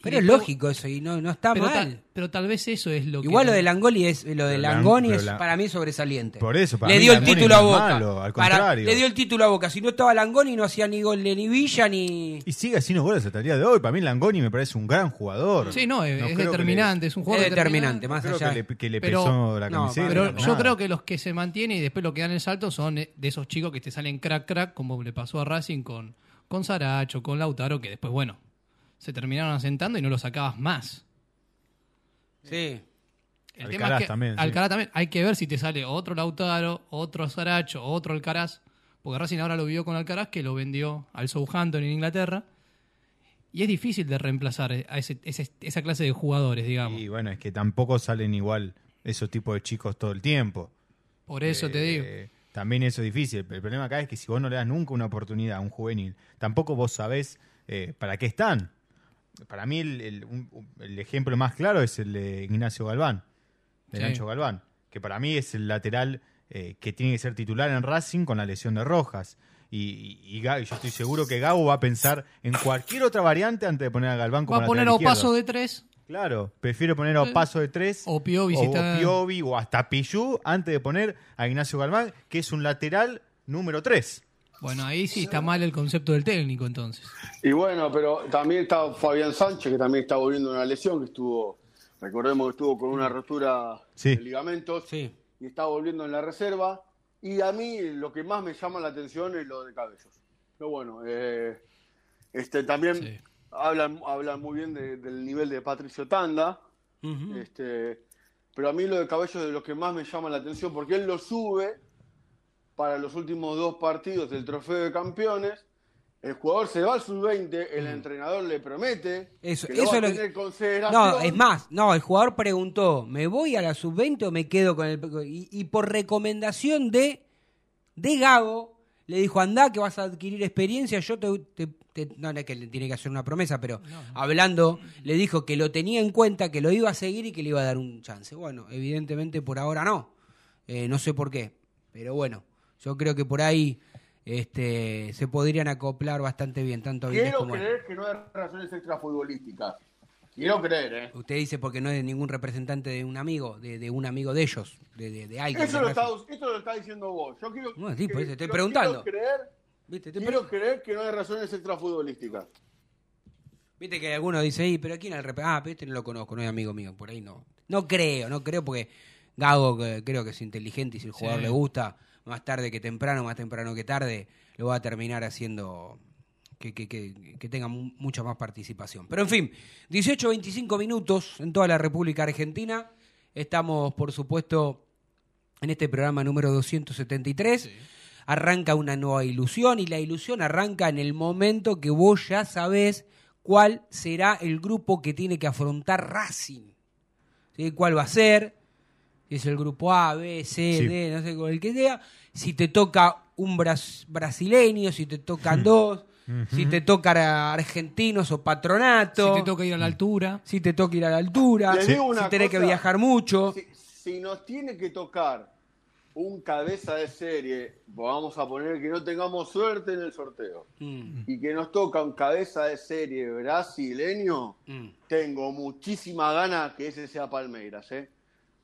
Pero 0.00 0.18
es 0.18 0.22
después- 0.22 0.40
lógico 0.40 0.70
eso 0.70 0.86
y 0.86 1.00
no, 1.00 1.20
no 1.20 1.30
está 1.30 1.52
pero, 1.54 1.64
mal. 1.66 1.74
tal, 1.74 2.00
pero 2.12 2.30
tal 2.30 2.46
vez 2.46 2.68
eso 2.68 2.88
es 2.90 3.04
lo 3.06 3.20
que... 3.20 3.26
Igual 3.26 3.46
lo 3.46 3.52
de 3.52 3.62
Langoni 3.64 4.06
es 4.06 4.24
lo 4.24 4.46
de 4.46 4.56
Langoni 4.56 5.10
es 5.10 5.24
la- 5.24 5.36
para 5.38 5.56
mí 5.56 5.68
sobresaliente. 5.68 6.38
Por 6.38 6.56
eso, 6.56 6.78
para 6.78 6.92
le 6.92 6.98
mí 6.98 7.02
dio 7.04 7.12
el 7.14 7.18
Langoni 7.18 7.34
título 7.34 7.54
a 7.56 7.58
no 7.60 7.66
Boca. 7.66 7.78
malo, 7.80 8.22
al 8.22 8.32
Para- 8.32 8.54
contrario. 8.56 8.84
le 8.86 8.94
dio 8.94 9.06
el 9.06 9.14
título 9.14 9.44
a 9.44 9.48
Boca. 9.48 9.68
Si 9.70 9.80
no 9.80 9.88
estaba 9.88 10.14
Langoni 10.14 10.54
no 10.54 10.62
hacía 10.62 10.86
ni 10.86 11.02
gol 11.02 11.24
de 11.24 11.34
ni 11.34 11.48
Villa 11.48 11.88
ni 11.88 12.38
Y 12.46 12.52
sigue 12.52 12.76
haciendo 12.76 13.02
goles 13.02 13.26
hasta 13.26 13.38
el 13.38 13.44
día 13.44 13.56
de 13.58 13.64
hoy. 13.64 13.80
Para 13.80 13.90
mí 13.90 14.00
Langoni 14.00 14.40
me 14.40 14.52
parece 14.52 14.78
un 14.78 14.86
gran 14.86 15.10
jugador. 15.10 15.72
Sí, 15.72 15.86
no, 15.88 16.04
es, 16.04 16.36
determinante, 16.36 17.06
le- 17.06 17.08
es 17.08 17.16
un 17.16 17.24
jugador 17.24 17.46
es 17.46 17.50
determinante, 17.50 18.06
más 18.06 18.22
creo 18.22 18.36
allá. 18.36 18.50
que 18.50 18.54
le, 18.68 18.76
que 18.76 18.90
le 18.90 19.00
Pero- 19.00 19.24
pesó 19.24 19.58
la 19.58 19.68
no, 19.68 19.82
camiseta. 19.82 20.08
Pero 20.08 20.24
no, 20.32 20.38
yo 20.38 20.46
nada. 20.46 20.58
creo 20.58 20.76
que 20.76 20.86
los 20.88 21.02
que 21.02 21.18
se 21.18 21.32
mantienen 21.34 21.78
y 21.78 21.80
después 21.80 22.04
lo 22.04 22.14
que 22.14 22.20
dan 22.20 22.30
el 22.30 22.40
salto 22.40 22.70
son 22.70 22.98
eh, 22.98 23.10
de 23.16 23.26
esos 23.28 23.48
chicos 23.48 23.72
que 23.72 23.80
te 23.80 23.90
salen 23.90 24.20
crack 24.20 24.46
crack, 24.46 24.74
como 24.74 25.02
le 25.02 25.12
pasó 25.12 25.40
a 25.40 25.44
Racing 25.44 25.82
con, 25.82 26.14
con 26.46 26.62
Saracho, 26.62 27.20
con 27.20 27.40
Lautaro, 27.40 27.80
que 27.80 27.90
después, 27.90 28.12
bueno, 28.12 28.36
se 28.98 29.12
terminaron 29.12 29.52
asentando 29.54 29.98
y 29.98 30.02
no 30.02 30.08
lo 30.10 30.18
sacabas 30.18 30.58
más. 30.58 31.04
Sí. 32.42 32.80
El 33.54 33.66
Alcaraz 33.66 33.70
tema 33.78 33.94
es 33.96 34.00
que 34.02 34.06
también, 34.06 34.32
sí. 34.34 34.40
Alcaraz 34.40 34.68
también, 34.68 34.90
hay 34.94 35.06
que 35.08 35.24
ver 35.24 35.34
si 35.36 35.46
te 35.46 35.58
sale 35.58 35.84
otro 35.84 36.14
Lautaro, 36.14 36.82
otro 36.90 37.28
Saracho, 37.28 37.82
otro 37.82 38.14
Alcaraz, 38.14 38.60
porque 39.02 39.18
Racing 39.18 39.38
ahora 39.38 39.56
lo 39.56 39.64
vio 39.64 39.84
con 39.84 39.96
Alcaraz, 39.96 40.28
que 40.28 40.42
lo 40.42 40.54
vendió 40.54 41.06
al 41.12 41.28
Southampton 41.28 41.82
en 41.82 41.90
Inglaterra, 41.92 42.44
y 43.52 43.62
es 43.62 43.68
difícil 43.68 44.06
de 44.06 44.18
reemplazar 44.18 44.72
a 44.72 44.98
ese- 44.98 45.18
ese- 45.24 45.50
esa 45.60 45.82
clase 45.82 46.04
de 46.04 46.12
jugadores, 46.12 46.66
digamos. 46.66 47.00
Y 47.00 47.08
bueno, 47.08 47.30
es 47.30 47.38
que 47.38 47.50
tampoco 47.50 47.98
salen 47.98 48.34
igual 48.34 48.74
esos 49.04 49.30
tipos 49.30 49.54
de 49.54 49.62
chicos 49.62 49.98
todo 49.98 50.12
el 50.12 50.20
tiempo. 50.20 50.70
Por 51.24 51.42
eso 51.44 51.68
te 51.70 51.80
digo. 51.82 52.04
Eh, 52.06 52.30
También 52.52 52.82
eso 52.82 53.02
es 53.02 53.12
difícil. 53.12 53.40
El 53.50 53.60
problema 53.60 53.84
acá 53.84 54.00
es 54.00 54.08
que 54.08 54.16
si 54.16 54.26
vos 54.26 54.40
no 54.40 54.48
le 54.48 54.56
das 54.56 54.66
nunca 54.66 54.92
una 54.94 55.04
oportunidad 55.04 55.58
a 55.58 55.60
un 55.60 55.70
juvenil, 55.70 56.16
tampoco 56.38 56.74
vos 56.76 56.92
sabés 56.92 57.38
eh, 57.68 57.92
para 57.98 58.16
qué 58.16 58.26
están. 58.26 58.72
Para 59.46 59.66
mí 59.66 59.80
el, 59.80 60.00
el- 60.00 60.24
un- 60.24 60.48
un- 60.52 60.68
el 60.80 60.98
ejemplo 60.98 61.36
más 61.36 61.54
claro 61.54 61.82
es 61.82 61.98
el 61.98 62.12
de 62.12 62.44
Ignacio 62.44 62.86
Galván, 62.86 63.24
de 63.88 63.98
Sí. 63.98 64.04
Nacho 64.04 64.26
Galván, 64.26 64.62
que 64.90 65.00
para 65.00 65.18
mí 65.20 65.36
es 65.36 65.54
el 65.54 65.68
lateral 65.68 66.20
eh, 66.50 66.76
que 66.80 66.92
tiene 66.94 67.12
que 67.12 67.18
ser 67.18 67.34
titular 67.34 67.68
en 67.70 67.82
Racing 67.82 68.24
con 68.24 68.38
la 68.38 68.46
lesión 68.46 68.74
de 68.74 68.82
Rojas. 68.82 69.36
Y, 69.70 70.40
yo 70.40 70.54
estoy 70.54 70.90
seguro 70.90 71.26
que 71.26 71.38
Gabo 71.40 71.66
va 71.66 71.74
a 71.74 71.80
pensar 71.80 72.24
en 72.42 72.54
cualquier 72.54 73.02
otra 73.02 73.20
variante 73.20 73.66
antes 73.66 73.84
de 73.84 73.90
poner 73.90 74.08
a 74.08 74.16
Galván 74.16 74.46
como 74.46 74.58
Va 74.58 74.64
a 74.64 74.66
poner 74.66 74.86
lateral 74.86 74.94
a 74.94 74.96
izquierdo. 75.12 75.14
paso 75.14 75.32
de 75.34 75.42
tres 75.42 75.84
Claro, 76.06 76.54
prefiero 76.60 76.96
poner 76.96 77.18
a 77.18 77.26
Sí. 77.26 77.32
paso 77.34 77.60
de 77.60 77.68
tres 77.68 78.02
o 78.06 78.24
Piovi 78.24 78.56
si 78.56 78.66
o, 78.66 78.70
o 78.70 78.98
Piovi 78.98 79.42
o 79.42 79.58
hasta 79.58 79.90
Pillú 79.90 80.40
antes 80.42 80.72
de 80.72 80.80
poner 80.80 81.16
a 81.36 81.46
Ignacio 81.46 81.78
Galván, 81.78 82.14
que 82.30 82.38
es 82.38 82.50
un 82.50 82.62
lateral 82.62 83.20
número 83.44 83.82
3. 83.82 84.24
Bueno, 84.60 84.84
ahí 84.84 85.06
sí 85.06 85.24
está 85.24 85.40
mal 85.40 85.62
el 85.62 85.72
concepto 85.72 86.12
del 86.12 86.24
técnico, 86.24 86.66
entonces. 86.66 87.06
Y 87.42 87.52
bueno, 87.52 87.90
pero 87.92 88.24
también 88.30 88.62
está 88.62 88.92
Fabián 88.92 89.32
Sánchez, 89.32 89.72
que 89.72 89.78
también 89.78 90.02
está 90.02 90.16
volviendo 90.16 90.50
una 90.50 90.64
lesión, 90.64 90.98
que 90.98 91.04
estuvo, 91.06 91.58
recordemos 92.00 92.46
que 92.48 92.50
estuvo 92.50 92.76
con 92.78 92.88
una 92.90 93.08
rotura 93.08 93.80
Sí. 93.94 94.16
de 94.16 94.22
ligamentos 94.22 94.84
Sí. 94.88 95.14
y 95.40 95.46
está 95.46 95.66
volviendo 95.66 96.04
en 96.04 96.12
la 96.12 96.20
reserva. 96.20 96.82
Y 97.22 97.40
a 97.40 97.52
mí 97.52 97.80
lo 97.94 98.12
que 98.12 98.22
más 98.24 98.42
me 98.42 98.54
llama 98.54 98.80
la 98.80 98.88
atención 98.88 99.36
es 99.38 99.46
lo 99.46 99.64
de 99.64 99.74
Cabellos. 99.74 100.20
Pero 100.56 100.70
bueno, 100.70 101.00
eh, 101.06 101.60
este, 102.32 102.62
también 102.64 102.96
Sí. 102.96 103.18
hablan, 103.50 104.00
hablan 104.06 104.40
muy 104.40 104.58
bien 104.58 104.74
de- 104.74 104.96
del 104.96 105.24
nivel 105.24 105.48
de 105.48 105.62
Patricio 105.62 106.06
Tanda. 106.08 106.60
Este, 107.36 108.04
pero 108.56 108.68
a 108.68 108.72
mí 108.72 108.84
lo 108.86 108.98
de 108.98 109.06
Cabello 109.06 109.40
es 109.40 109.46
de 109.46 109.52
lo 109.52 109.62
que 109.62 109.74
más 109.74 109.94
me 109.94 110.04
llama 110.04 110.28
la 110.30 110.38
atención, 110.38 110.72
porque 110.72 110.96
él 110.96 111.06
lo 111.06 111.16
sube 111.18 111.80
para 112.78 112.96
los 112.96 113.16
últimos 113.16 113.56
dos 113.56 113.74
partidos 113.74 114.30
del 114.30 114.44
Trofeo 114.44 114.76
de 114.84 114.92
Campeones. 114.92 115.66
El 116.22 116.34
jugador 116.34 116.68
se 116.68 116.80
va 116.82 116.94
al 116.94 117.00
sub-20, 117.02 117.66
el 117.72 117.86
entrenador 117.88 118.44
le 118.44 118.60
promete 118.60 119.30
Eso- 119.42 119.66
que 119.66 119.74
lo 119.74 119.82
eso 119.82 119.92
va 119.92 119.98
a 119.98 120.00
lo 120.02 120.06
tener 120.08 120.26
que- 120.28 120.32
consideración. 120.32 120.92
No, 121.10 121.20
es 121.20 121.34
más, 121.34 121.66
no, 121.70 121.92
el 121.92 122.00
jugador 122.00 122.36
preguntó, 122.36 123.04
¿me 123.04 123.26
voy 123.26 123.56
a 123.56 123.62
la 123.62 123.74
sub-20 123.74 124.26
o 124.26 124.30
me 124.30 124.48
quedo 124.48 124.76
con 124.76 124.86
el... 124.86 125.00
Y, 125.26 125.48
y 125.50 125.64
por 125.64 125.90
recomendación 125.92 126.90
de, 126.92 127.24
de 127.96 128.16
Gago, 128.16 128.80
le 129.06 129.18
dijo, 129.20 129.40
andá 129.40 129.72
que 129.72 129.80
vas 129.80 129.98
a 129.98 130.04
adquirir 130.04 130.40
experiencia, 130.44 131.00
yo 131.00 131.18
te... 131.18 131.38
te- 131.54 131.66
te-". 131.92 132.14
no, 132.16 132.32
no 132.32 132.38
es 132.38 132.44
que 132.44 132.54
le 132.54 132.68
tiene 132.68 132.86
que 132.88 132.94
hacer 132.94 133.10
una 133.10 133.24
promesa, 133.24 133.60
pero 133.60 133.80
hablando, 134.14 134.78
le 135.02 135.14
dijo 135.14 135.44
que 135.44 135.56
lo 135.56 135.70
tenía 135.72 136.00
en 136.00 136.10
cuenta, 136.10 136.50
que 136.52 136.60
lo 136.60 136.70
iba 136.70 136.90
a 136.90 136.94
seguir 136.94 137.26
y 137.26 137.32
que 137.32 137.42
le 137.42 137.48
iba 137.50 137.60
a 137.60 137.64
dar 137.64 137.76
un 137.78 138.02
chance. 138.02 138.34
Bueno, 138.36 138.66
evidentemente 138.70 139.40
por 139.42 139.58
ahora 139.58 139.84
no. 139.84 140.14
Eh, 140.66 140.86
no 140.88 140.98
sé 140.98 141.14
por 141.14 141.30
qué, 141.30 141.54
pero 141.92 142.14
bueno, 142.14 142.42
yo 142.80 142.96
creo 142.96 143.14
que 143.14 143.24
por 143.24 143.40
ahí 143.42 143.80
este, 144.24 145.12
se 145.14 145.26
podrían 145.28 145.68
acoplar 145.68 146.20
bastante 146.20 146.62
bien, 146.62 146.82
tanto 146.82 147.06
Avilés 147.06 147.34
Quiero 147.34 147.44
él. 147.54 147.60
creer 147.60 147.84
que 147.86 147.94
no 147.94 148.06
hay 148.06 148.14
razones 148.34 148.72
extrafutbolísticas. 148.72 149.74
Quiero 150.34 150.62
creer, 150.62 150.92
¿eh? 150.94 151.10
Usted 151.14 151.34
dice 151.34 151.58
porque 151.58 151.80
no 151.80 151.90
es 151.90 152.04
ningún 152.04 152.28
representante 152.28 152.90
de 152.90 153.04
un 153.04 153.16
amigo, 153.16 153.58
de, 153.58 153.78
de 153.80 153.90
un 153.90 154.06
amigo 154.06 154.32
de 154.34 154.42
ellos, 154.42 154.78
de, 154.96 155.10
de, 155.10 155.26
de 155.26 155.40
alguien. 155.40 155.64
Eso 155.66 155.80
lo, 155.80 155.88
está, 155.88 156.06
esto 156.28 156.46
lo 156.52 156.58
está 156.58 156.74
diciendo 156.74 157.10
vos. 157.10 157.36
Yo 157.42 157.50
quiero, 157.52 157.72
No, 157.76 157.96
sí, 157.96 158.06
por 158.06 158.22
eso 158.22 158.32
estoy 158.32 158.36
quiero- 158.46 158.52
preguntando. 158.52 159.02
Quiero 159.02 159.18
creer, 159.18 160.12
quiero 160.12 160.46
pre- 160.46 160.58
creer 160.60 160.82
que 160.82 160.92
no 160.94 161.00
hay 161.02 161.10
razones 161.10 161.52
extrafutbolísticas. 161.52 162.46
Viste 163.80 164.00
que 164.00 164.14
alguno 164.14 164.40
dice, 164.40 164.64
"Ey, 164.64 164.78
pero 164.78 164.96
¿quién 164.98 165.12
es 165.12 165.18
el 165.20 165.24
representante? 165.24 165.56
Ah, 165.58 165.62
pero 165.62 165.72
este 165.72 165.86
no 165.86 165.94
lo 165.94 166.04
conozco, 166.04 166.36
no 166.36 166.42
es 166.42 166.48
amigo 166.48 166.72
mío, 166.74 166.94
por 166.96 167.10
ahí 167.10 167.20
no. 167.20 167.44
No 167.68 167.86
creo, 167.88 168.28
no 168.28 168.42
creo 168.44 168.64
porque 168.64 168.88
Gago 169.36 169.76
que 169.78 170.02
creo 170.04 170.24
que 170.24 170.30
es 170.30 170.42
inteligente 170.42 170.96
y 170.96 171.00
si 171.00 171.06
el 171.06 171.12
jugador 171.12 171.38
Sí. 171.40 171.44
le 171.44 171.48
gusta, 171.50 171.96
más 172.28 172.44
tarde 172.44 172.70
que 172.70 172.78
temprano, 172.80 173.24
más 173.24 173.34
temprano 173.36 173.74
que 173.74 173.84
tarde, 173.84 174.28
lo 174.56 174.66
va 174.66 174.76
a 174.76 174.82
terminar 174.82 175.24
haciendo 175.24 175.98
que, 176.58 176.74
que- 176.74 176.88
que- 176.88 177.36
que 177.38 177.48
tenga 177.48 177.68
mu- 177.68 177.92
mucha 177.98 178.22
más 178.22 178.36
participación. 178.36 179.06
Pero 179.08 179.22
en 179.22 179.28
fin, 179.28 179.52
18-25 179.90 180.78
minutos 180.78 181.34
en 181.40 181.52
toda 181.52 181.66
la 181.68 181.78
República 181.78 182.24
Argentina. 182.24 182.90
Estamos, 183.34 183.94
por 183.94 184.10
supuesto, 184.12 184.84
en 185.60 185.70
este 185.70 185.88
programa 185.88 186.24
número 186.24 186.50
273. 186.52 187.70
Arranca 188.26 188.74
una 188.74 188.96
nueva 188.96 189.24
ilusión 189.24 189.78
y 189.78 189.86
la 189.86 189.98
ilusión 190.00 190.42
arranca 190.42 190.88
en 190.88 190.98
el 190.98 191.14
momento 191.14 191.80
que 191.80 191.90
vos 191.90 192.28
ya 192.28 192.44
sabés 192.44 193.06
cuál 193.42 193.86
será 193.88 194.34
el 194.40 194.60
grupo 194.60 195.00
que 195.00 195.14
tiene 195.14 195.38
que 195.38 195.46
afrontar 195.46 196.12
Racing. 196.12 196.72
¿Sí? 197.56 197.70
¿Cuál 197.70 197.96
va 197.96 198.02
a 198.02 198.06
ser? 198.08 198.57
Si 199.28 199.34
es 199.34 199.46
el 199.46 199.56
grupo 199.56 199.92
A, 199.92 200.14
B, 200.14 200.44
C, 200.44 200.78
Sí. 200.78 200.86
D, 200.88 201.10
no 201.14 201.22
sé 201.22 201.36
cuál 201.36 201.52
el 201.52 201.60
que 201.60 201.72
sea. 201.72 202.00
Si 202.32 202.54
te 202.54 202.68
toca 202.68 203.16
un 203.36 203.56
bras- 203.56 204.04
brasileño, 204.08 204.90
si 204.92 205.06
te 205.06 205.18
tocan 205.18 205.62
dos, 205.62 206.04
si 206.50 206.66
te 206.66 206.80
tocan 206.82 207.16
a 207.18 207.52
argentinos 207.54 208.30
o 208.32 208.42
patronato, 208.42 209.34
Si 209.34 209.40
te 209.40 209.44
toca 209.46 209.64
ir 209.64 209.74
a 209.74 209.78
la 209.78 209.86
altura. 209.86 210.40
si 210.44 210.60
te 210.60 210.72
toca 210.72 210.96
ir 210.96 211.04
a 211.04 211.10
la 211.10 211.16
altura, 211.18 211.74
si, 211.82 211.96
tenés 212.30 212.50
que 212.50 212.58
viajar 212.58 212.98
mucho. 212.98 213.52
Si, 213.52 213.66
si 213.74 214.20
nos 214.20 214.44
tiene 214.44 214.76
que 214.76 214.90
tocar 214.90 215.52
un 216.14 216.40
cabeza 216.40 216.96
de 216.96 217.06
serie, 217.06 217.74
vamos 217.86 218.36
a 218.38 218.48
poner 218.48 218.80
que 218.82 218.88
no 218.88 219.04
tengamos 219.04 219.50
suerte 219.52 219.92
en 219.92 220.00
el 220.00 220.12
sorteo, 220.12 220.66
Mm, 220.80 221.22
y 221.28 221.38
que 221.38 221.54
nos 221.54 221.70
toca 221.70 222.02
un 222.02 222.12
cabeza 222.12 222.64
de 222.64 222.76
serie 222.76 223.30
brasileño, 223.30 224.56
mm. 224.66 224.88
tengo 225.06 225.52
muchísima 225.52 226.32
gana 226.32 226.74
que 226.76 226.88
ese 226.88 227.06
sea 227.06 227.28
Palmeiras, 227.30 227.90
¿eh? 227.92 228.08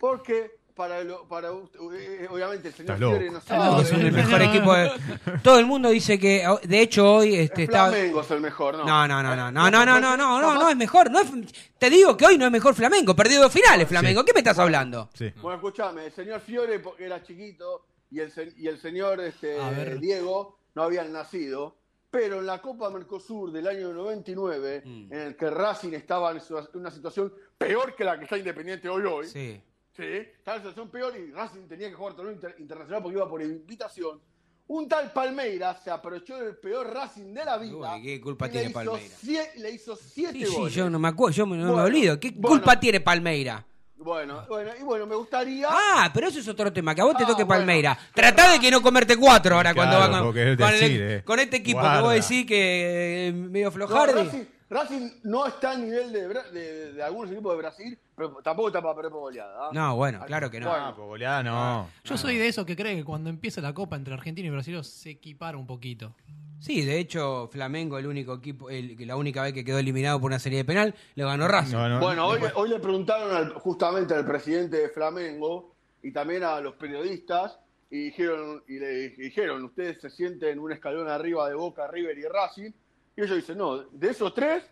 Porque 0.04 0.50
para, 0.74 1.02
lo- 1.02 1.26
para 1.26 1.48
eh, 1.48 2.28
obviamente 2.30 2.68
el 2.68 2.74
señor. 2.74 2.98
Fiore 2.98 3.30
no 3.30 3.40
sabe. 3.40 3.80
Es 3.82 3.92
el 3.92 4.12
mejor 4.12 4.42
equipo 4.42 4.74
de... 4.74 4.90
Todo 5.42 5.58
el 5.58 5.64
mundo 5.66 5.88
dice 5.88 6.18
que, 6.18 6.44
de 6.64 6.80
hecho, 6.80 7.14
hoy 7.14 7.36
este, 7.36 7.62
está... 7.62 7.88
Flamengo 7.88 8.20
es 8.20 8.30
el 8.32 8.40
mejor, 8.40 8.76
¿no? 8.76 8.84
No, 8.84 9.08
no, 9.08 9.22
no, 9.22 9.34
no, 9.36 9.50
no, 9.50 9.70
no, 9.70 9.86
no, 9.86 10.00
no, 10.00 10.16
no, 10.16 10.40
no, 10.42 10.54
no 10.56 10.68
es 10.68 10.76
mejor. 10.76 11.10
No 11.10 11.20
es... 11.20 11.30
Te 11.78 11.88
digo 11.88 12.16
que 12.18 12.26
hoy 12.26 12.36
no 12.36 12.44
es 12.44 12.52
mejor 12.52 12.74
Flamengo. 12.74 13.16
Perdió 13.16 13.40
dos 13.40 13.52
finales 13.52 13.88
Flamengo. 13.88 14.24
¿Qué 14.26 14.32
me 14.34 14.40
estás 14.40 14.58
hablando? 14.58 15.08
Sí. 15.14 15.32
Bueno, 15.40 15.56
escúchame, 15.56 16.06
el 16.06 16.12
señor 16.12 16.40
Fiore 16.40 16.80
porque 16.80 17.06
era 17.06 17.22
chiquito 17.22 17.86
y 18.10 18.20
el, 18.20 18.30
y 18.58 18.66
el 18.68 18.78
señor 18.78 19.20
este. 19.20 19.56
Diego 20.00 20.58
no 20.74 20.82
habían 20.82 21.12
nacido, 21.12 21.76
pero 22.10 22.40
en 22.40 22.46
la 22.46 22.60
Copa 22.60 22.90
Mercosur 22.90 23.52
del 23.52 23.68
año 23.68 23.92
99, 23.92 24.82
Mm. 24.84 25.12
en 25.12 25.18
el 25.20 25.36
que 25.36 25.48
Racing 25.48 25.92
estaba 25.94 26.30
en 26.32 26.40
una 26.74 26.90
situación 26.90 27.32
peor 27.56 27.94
que 27.94 28.04
la 28.04 28.18
que 28.18 28.24
está 28.24 28.36
Independiente 28.36 28.88
hoy 28.88 29.04
hoy, 29.04 29.28
Sí. 29.28 29.62
¿Sí? 29.96 30.02
estaba 30.02 30.56
en 30.56 30.62
situación 30.62 30.88
peor 30.90 31.14
y 31.16 31.30
Racing 31.32 31.66
tenía 31.68 31.88
que 31.88 31.94
jugar 31.94 32.14
torneo 32.14 32.32
inter- 32.34 32.56
internacional 32.58 33.02
porque 33.02 33.16
iba 33.18 33.28
por 33.28 33.42
invitación. 33.42 34.20
Un 34.66 34.88
tal 34.88 35.12
Palmeiras 35.12 35.82
se 35.84 35.90
aprovechó 35.90 36.38
del 36.38 36.56
peor 36.56 36.90
Racing 36.92 37.34
de 37.34 37.44
la 37.44 37.58
vida. 37.58 37.96
Uy, 37.96 38.02
¿qué 38.02 38.20
culpa 38.20 38.46
y 38.46 38.50
tiene 38.50 38.64
le 38.64 38.70
hizo 38.70 38.90
Palmeiras? 38.90 39.24
le 39.56 39.70
hizo 39.70 39.96
siete 39.96 40.32
Sí, 40.38 40.46
sí, 40.46 40.54
goles. 40.56 40.74
yo 40.74 40.88
no 40.88 40.98
me 40.98 41.08
acuerdo, 41.08 41.36
yo 41.36 41.46
me- 41.46 41.56
no 41.58 41.64
me 41.64 41.70
Bueno, 41.72 41.84
olvido. 41.86 42.18
¿Qué 42.18 42.30
bueno. 42.30 42.48
culpa 42.48 42.80
tiene 42.80 43.00
Palmeira? 43.00 43.66
Bueno, 43.96 44.44
bueno, 44.48 44.70
y 44.78 44.82
bueno, 44.82 45.06
me 45.06 45.14
gustaría... 45.16 45.68
Ah, 45.70 46.10
pero 46.12 46.28
eso 46.28 46.38
es 46.40 46.48
otro 46.48 46.70
tema, 46.72 46.94
que 46.94 47.00
a 47.00 47.04
vos 47.04 47.16
te 47.16 47.22
Ah, 47.24 47.26
toque 47.26 47.44
bueno. 47.44 47.60
Palmeira. 47.60 47.96
Tratá 48.14 48.52
de 48.52 48.58
que 48.60 48.70
no 48.70 48.82
comerte 48.82 49.16
cuatro 49.16 49.54
ahora 49.56 49.72
cuando 49.74 49.98
va 49.98 50.10
con, 50.18 50.36
el- 50.38 51.00
eh. 51.02 51.22
con 51.24 51.38
este 51.40 51.56
equipo 51.58 51.78
que 51.80 51.86
Guarda. 51.86 52.00
vos 52.02 52.12
decís 52.14 52.44
que 52.46 53.28
eh, 53.28 53.32
medio 53.32 53.66
No, 53.66 53.72
flojardi. 53.72 54.12
Racing, 54.24 54.44
Racing 54.74 55.08
no 55.22 55.46
está 55.46 55.70
a 55.72 55.76
nivel 55.78 56.12
de, 56.12 56.28
Bra- 56.28 56.50
de, 56.50 56.92
de 56.92 57.02
algunos 57.02 57.30
equipos 57.30 57.52
de 57.52 57.58
Brasil, 57.58 57.98
pero 58.16 58.30
tampoco 58.42 58.68
está 58.68 58.82
para 58.82 58.94
perder 58.94 59.10
por 59.12 59.20
goleada. 59.20 59.66
¿ah? 59.66 59.70
No, 59.72 59.96
bueno, 59.96 60.20
claro 60.26 60.50
que 60.50 60.60
no. 60.60 60.68
Bueno. 60.68 60.84
Ah, 60.86 60.92
pues 60.94 61.06
goleada 61.06 61.42
no. 61.42 61.90
Yo 62.04 62.16
soy 62.18 62.36
de 62.36 62.48
esos 62.48 62.66
que 62.66 62.74
creen 62.76 62.98
que 62.98 63.04
cuando 63.04 63.30
empieza 63.30 63.60
la 63.60 63.72
copa 63.72 63.96
entre 63.96 64.12
Argentina 64.14 64.46
y 64.48 64.50
Brasil 64.50 64.82
se 64.84 65.10
equipara 65.10 65.56
un 65.56 65.66
poquito. 65.66 66.14
Sí, 66.60 66.82
de 66.84 66.98
hecho, 66.98 67.48
Flamengo, 67.52 67.98
el 67.98 68.06
único 68.06 68.34
equipo, 68.34 68.70
el, 68.70 68.96
que 68.96 69.04
la 69.04 69.16
única 69.16 69.42
vez 69.42 69.52
que 69.52 69.64
quedó 69.64 69.78
eliminado 69.78 70.18
por 70.20 70.30
una 70.30 70.38
serie 70.38 70.58
de 70.58 70.64
penal, 70.64 70.94
le 71.14 71.24
ganó 71.24 71.46
Racing. 71.46 71.74
No, 71.74 71.88
no. 71.88 72.00
Bueno, 72.00 72.26
hoy, 72.26 72.40
hoy 72.54 72.68
le 72.70 72.78
preguntaron 72.80 73.34
al- 73.36 73.52
justamente 73.54 74.14
al 74.14 74.24
presidente 74.26 74.78
de 74.78 74.88
Flamengo 74.88 75.74
y 76.02 76.10
también 76.10 76.42
a 76.42 76.60
los 76.60 76.74
periodistas 76.76 77.58
y 77.90 78.04
dijeron, 78.06 78.62
y 78.66 78.78
le 78.78 79.10
dijeron, 79.10 79.62
ustedes 79.64 80.00
se 80.00 80.08
sienten 80.10 80.58
un 80.58 80.72
escalón 80.72 81.08
arriba 81.08 81.48
de 81.48 81.54
Boca, 81.54 81.86
River 81.86 82.16
y 82.18 82.24
Racing. 82.24 82.70
Y 83.16 83.22
ellos 83.22 83.36
dicen, 83.36 83.58
no, 83.58 83.78
de 83.78 84.10
esos 84.10 84.34
tres 84.34 84.64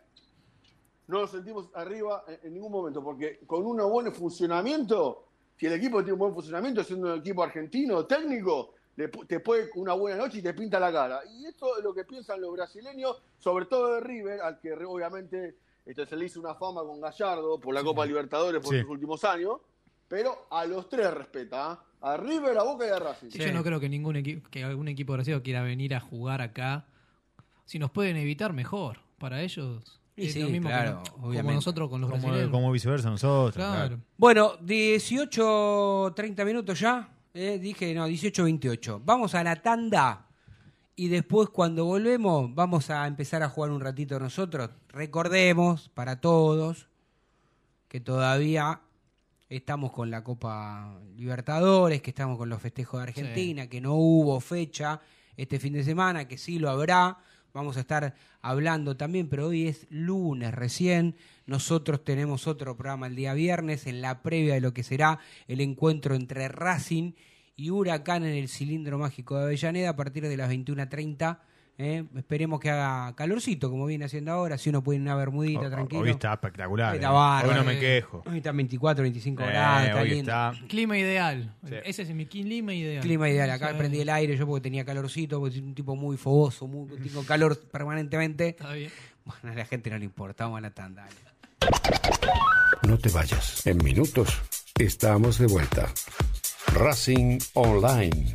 no 1.07 1.20
nos 1.20 1.31
sentimos 1.31 1.68
arriba 1.74 2.24
en, 2.26 2.38
en 2.48 2.55
ningún 2.55 2.72
momento, 2.72 3.02
porque 3.02 3.40
con 3.46 3.64
un 3.66 3.76
buen 3.90 4.12
funcionamiento, 4.12 5.26
si 5.57 5.66
el 5.66 5.74
equipo 5.74 5.98
tiene 5.98 6.14
un 6.14 6.18
buen 6.18 6.35
funcionamiento, 6.35 6.83
siendo 6.85 7.12
un 7.12 7.20
equipo 7.20 7.42
argentino, 7.42 8.05
técnico, 8.07 8.74
le 8.96 9.09
te 9.09 9.40
puede 9.40 9.70
una 9.76 9.94
buena 9.94 10.18
noche 10.18 10.38
y 10.38 10.42
te 10.42 10.55
pinta 10.55 10.78
la 10.81 10.92
cara. 10.92 11.20
Y 11.26 11.46
esto 11.46 11.78
es 11.78 11.85
lo 11.85 11.94
que 11.94 12.05
piensan 12.05 12.40
los 12.40 12.52
brasileños, 12.52 13.22
sobre 13.38 13.66
todo 13.66 13.94
de 13.94 14.00
River, 14.00 14.40
al 14.40 14.59
que 14.61 14.72
obviamente 14.72 15.57
este, 15.87 16.07
se 16.07 16.16
le 16.16 16.26
hizo 16.26 16.40
una 16.40 16.55
fama 16.55 16.83
con 16.83 17.00
Gallardo 17.00 17.59
por 17.59 17.74
la 17.74 17.83
Copa 17.83 18.05
Libertadores 18.07 18.61
por 18.62 18.74
Sí. 18.74 18.81
sus 18.81 18.90
últimos 18.90 19.24
años, 19.24 19.59
pero 20.09 20.46
a 20.50 20.64
los 20.66 20.88
tres 20.88 21.12
respeta, 21.12 21.72
¿ah? 21.72 21.85
a 22.02 22.16
River, 22.16 22.59
a 22.59 22.62
Boca 22.64 22.87
y 22.87 22.90
a 22.90 22.98
Racing. 22.98 23.31
Sí, 23.31 23.38
Yo 23.38 23.52
no 23.52 23.62
creo 23.62 23.81
que 23.81 23.88
ningún 23.88 24.16
equipo, 24.16 24.48
que 24.50 24.62
algún 24.64 24.88
equipo 24.88 25.12
brasileño 25.14 25.42
quiera 25.42 25.62
venir 25.62 25.94
a 25.94 26.00
jugar 26.00 26.42
acá. 26.42 26.87
Si 27.64 27.79
nos 27.79 27.90
pueden 27.90 28.16
evitar, 28.16 28.53
mejor. 28.53 28.98
Para 29.18 29.40
ellos 29.42 30.01
Y 30.16 30.27
es 30.27 30.33
sí, 30.35 30.40
lo 30.40 30.48
mismo 30.48 30.68
que 30.68 30.75
claro, 30.75 31.03
como 31.20 31.53
nosotros 31.53 31.88
con 31.88 32.01
los 32.01 32.11
Como, 32.11 32.22
brasileños. 32.22 32.51
como 32.51 32.72
viceversa 32.72 33.09
nosotros. 33.11 33.55
claro. 33.55 33.88
claro. 33.96 34.03
Bueno, 34.18 34.57
18, 34.61 36.12
30 36.14 36.44
minutos 36.44 36.81
ya. 36.81 37.09
eh, 37.35 37.59
dije, 37.61 37.94
no, 37.94 38.07
18, 38.07 38.44
28. 38.44 39.01
Vamos 39.05 39.35
a 39.35 39.42
la 39.44 39.57
tanda. 39.57 40.27
Y 40.94 41.09
después, 41.09 41.48
cuando 41.48 41.85
volvemos, 41.87 42.55
vamos 42.55 42.90
a 42.90 43.07
empezar 43.07 43.42
a 43.42 43.48
jugar 43.48 43.70
un 43.70 43.81
ratito 43.81 44.18
nosotros. 44.20 44.70
Recordemos, 44.88 45.88
para 45.88 46.20
todos, 46.20 46.88
que 47.88 48.01
todavía 48.01 48.81
estamos 49.48 49.92
con 49.92 50.11
la 50.11 50.22
Copa 50.22 50.98
Libertadores, 51.16 52.03
que 52.03 52.11
estamos 52.11 52.37
con 52.37 52.48
los 52.51 52.61
festejos 52.61 52.98
de 53.01 53.05
Argentina, 53.05 53.66
que 53.68 53.81
no 53.81 53.94
hubo 53.94 54.38
fecha 54.40 55.01
este 55.37 55.59
fin 55.59 55.72
de 55.72 55.85
semana, 55.85 56.29
que 56.29 56.37
sí 56.37 56.59
lo 56.59 56.68
habrá. 56.70 57.18
Vamos 57.55 57.77
a 57.77 57.81
estar 57.81 58.15
hablando 58.41 58.97
también, 58.97 59.29
pero 59.29 59.49
hoy 59.49 59.69
es 59.69 59.87
lunes 59.91 60.55
recién. 60.55 61.17
Nosotros 61.45 62.03
tenemos 62.03 62.47
otro 62.47 62.77
programa 62.77 63.07
el 63.07 63.15
día 63.15 63.35
viernes 63.35 63.87
en 63.87 64.01
la 64.01 64.23
previa 64.23 64.55
de 64.55 64.62
lo 64.62 64.73
que 64.73 64.83
será 64.83 65.19
el 65.49 65.61
encuentro 65.61 66.15
entre 66.15 66.49
Racing 66.49 67.12
y 67.55 67.69
Huracán 67.69 68.25
en 68.25 68.35
el 68.35 68.49
cilindro 68.49 68.99
mágico 68.99 69.37
de 69.37 69.45
Avellaneda 69.45 69.91
a 69.91 69.97
partir 69.97 70.27
de 70.27 70.37
las 70.37 70.51
21.30. 70.51 71.41
¿eh? 71.79 72.05
Esperemos 72.17 72.61
que 72.61 72.71
haga 72.71 73.15
calorcito, 73.15 73.71
como 73.71 73.87
viene 73.87 74.05
haciendo 74.05 74.33
ahora. 74.33 74.59
Si 74.59 74.71
uno 74.71 74.83
puede 74.83 74.97
ir 74.97 75.03
una 75.03 75.15
bermudita, 75.15 75.61
Hoy- 75.61 75.71
tranquilo. 75.71 76.03
Hoy 76.03 76.11
está 76.11 76.33
espectacular. 76.35 76.93
Hoy 76.93 76.97
está 76.99 77.41
eh. 77.43 77.49
Hoy 77.49 77.55
no 77.55 77.65
me 77.65 77.73
eh. 77.75 77.81
quejo. 77.81 78.23
Hoy 78.27 78.37
está 78.39 78.53
24, 78.53 79.03
25 79.03 79.43
Eh, 79.43 79.47
grados, 79.47 79.89
está 79.89 80.01
hoy 80.03 80.09
lindo. 80.11 80.21
está. 80.31 80.53
Clima 80.69 80.99
ideal. 80.99 81.55
Sí. 81.69 81.75
Ese 81.85 82.03
es 82.03 82.11
mi 82.11 82.27
clima 82.27 82.75
ideal. 82.75 83.03
Clima 83.03 83.29
ideal. 83.29 83.51
Acá 83.51 83.71
Sí. 83.71 83.75
prendí 83.79 84.01
el 84.01 84.09
aire 84.11 84.37
yo 84.37 84.47
porque 84.47 84.63
tenía 84.63 84.85
calorcito, 84.85 85.39
porque 85.41 85.55
soy 85.57 85.63
un 85.65 85.75
tipo 85.75 85.97
muy 85.97 86.17
fogoso, 86.17 86.67
muy, 86.67 86.89
tengo 86.99 87.25
calor 87.25 87.59
permanentemente. 87.71 88.49
Está 88.49 88.73
bien. 88.73 88.91
Bueno, 89.25 89.53
a 89.53 89.55
la 89.55 89.65
gente 89.65 89.89
no 89.91 89.99
le 89.99 90.05
importa, 90.05 90.45
vamos 90.45 90.59
a 90.59 90.61
la 90.63 90.71
tanda. 90.71 91.03
dale. 91.03 91.17
No 92.89 92.99
te 92.99 93.09
vayas. 93.11 93.67
En 93.67 93.79
minutos 93.79 94.41
estamos 94.79 95.39
de 95.39 95.47
vuelta. 95.47 95.89
Racing 96.75 97.39
Online. 97.55 98.35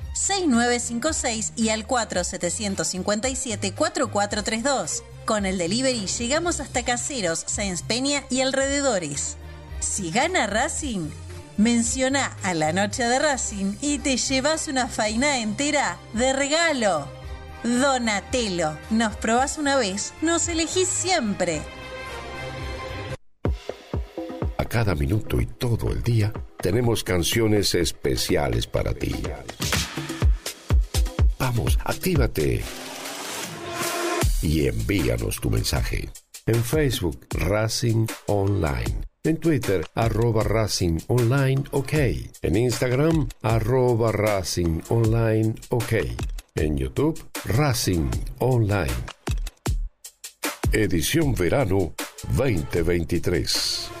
6956 0.13 1.53
y 1.55 1.69
al 1.69 1.85
4757 1.85 3.73
4432. 3.73 5.03
Con 5.25 5.45
el 5.45 5.57
delivery 5.57 6.07
llegamos 6.07 6.59
hasta 6.59 6.83
Caseros, 6.83 7.43
Sáenz 7.47 7.83
Peña 7.83 8.23
y 8.29 8.41
alrededores. 8.41 9.37
Si 9.79 10.11
gana 10.11 10.47
Racing, 10.47 11.09
menciona 11.57 12.35
a 12.43 12.53
la 12.53 12.73
noche 12.73 13.03
de 13.03 13.19
Racing 13.19 13.75
y 13.81 13.99
te 13.99 14.17
llevas 14.17 14.67
una 14.67 14.87
faina 14.87 15.39
entera 15.39 15.97
de 16.13 16.33
regalo. 16.33 17.07
Donatello, 17.63 18.77
nos 18.89 19.15
probás 19.17 19.57
una 19.57 19.75
vez, 19.75 20.13
nos 20.21 20.47
elegís 20.47 20.87
siempre. 20.87 21.61
A 24.57 24.65
cada 24.65 24.95
minuto 24.95 25.39
y 25.39 25.45
todo 25.45 25.91
el 25.91 26.01
día 26.01 26.33
tenemos 26.59 27.03
canciones 27.03 27.75
especiales 27.75 28.65
para 28.65 28.93
ti. 28.93 29.15
Vamos, 31.41 31.79
actívate 31.83 32.61
y 34.43 34.67
envíanos 34.67 35.41
tu 35.41 35.49
mensaje. 35.49 36.07
En 36.45 36.63
Facebook, 36.63 37.25
Racing 37.31 38.05
Online. 38.27 39.01
En 39.23 39.37
Twitter, 39.37 39.83
arroba 39.95 40.43
Racing 40.43 40.99
Online 41.07 41.63
OK. 41.71 41.93
En 42.43 42.55
Instagram, 42.55 43.27
arroba 43.41 44.11
Racing 44.11 44.81
Online 44.89 45.55
OK. 45.69 45.93
En 46.53 46.77
YouTube, 46.77 47.19
Racing 47.45 48.11
Online. 48.37 48.93
Edición 50.71 51.33
Verano 51.33 51.95
2023. 52.37 54.00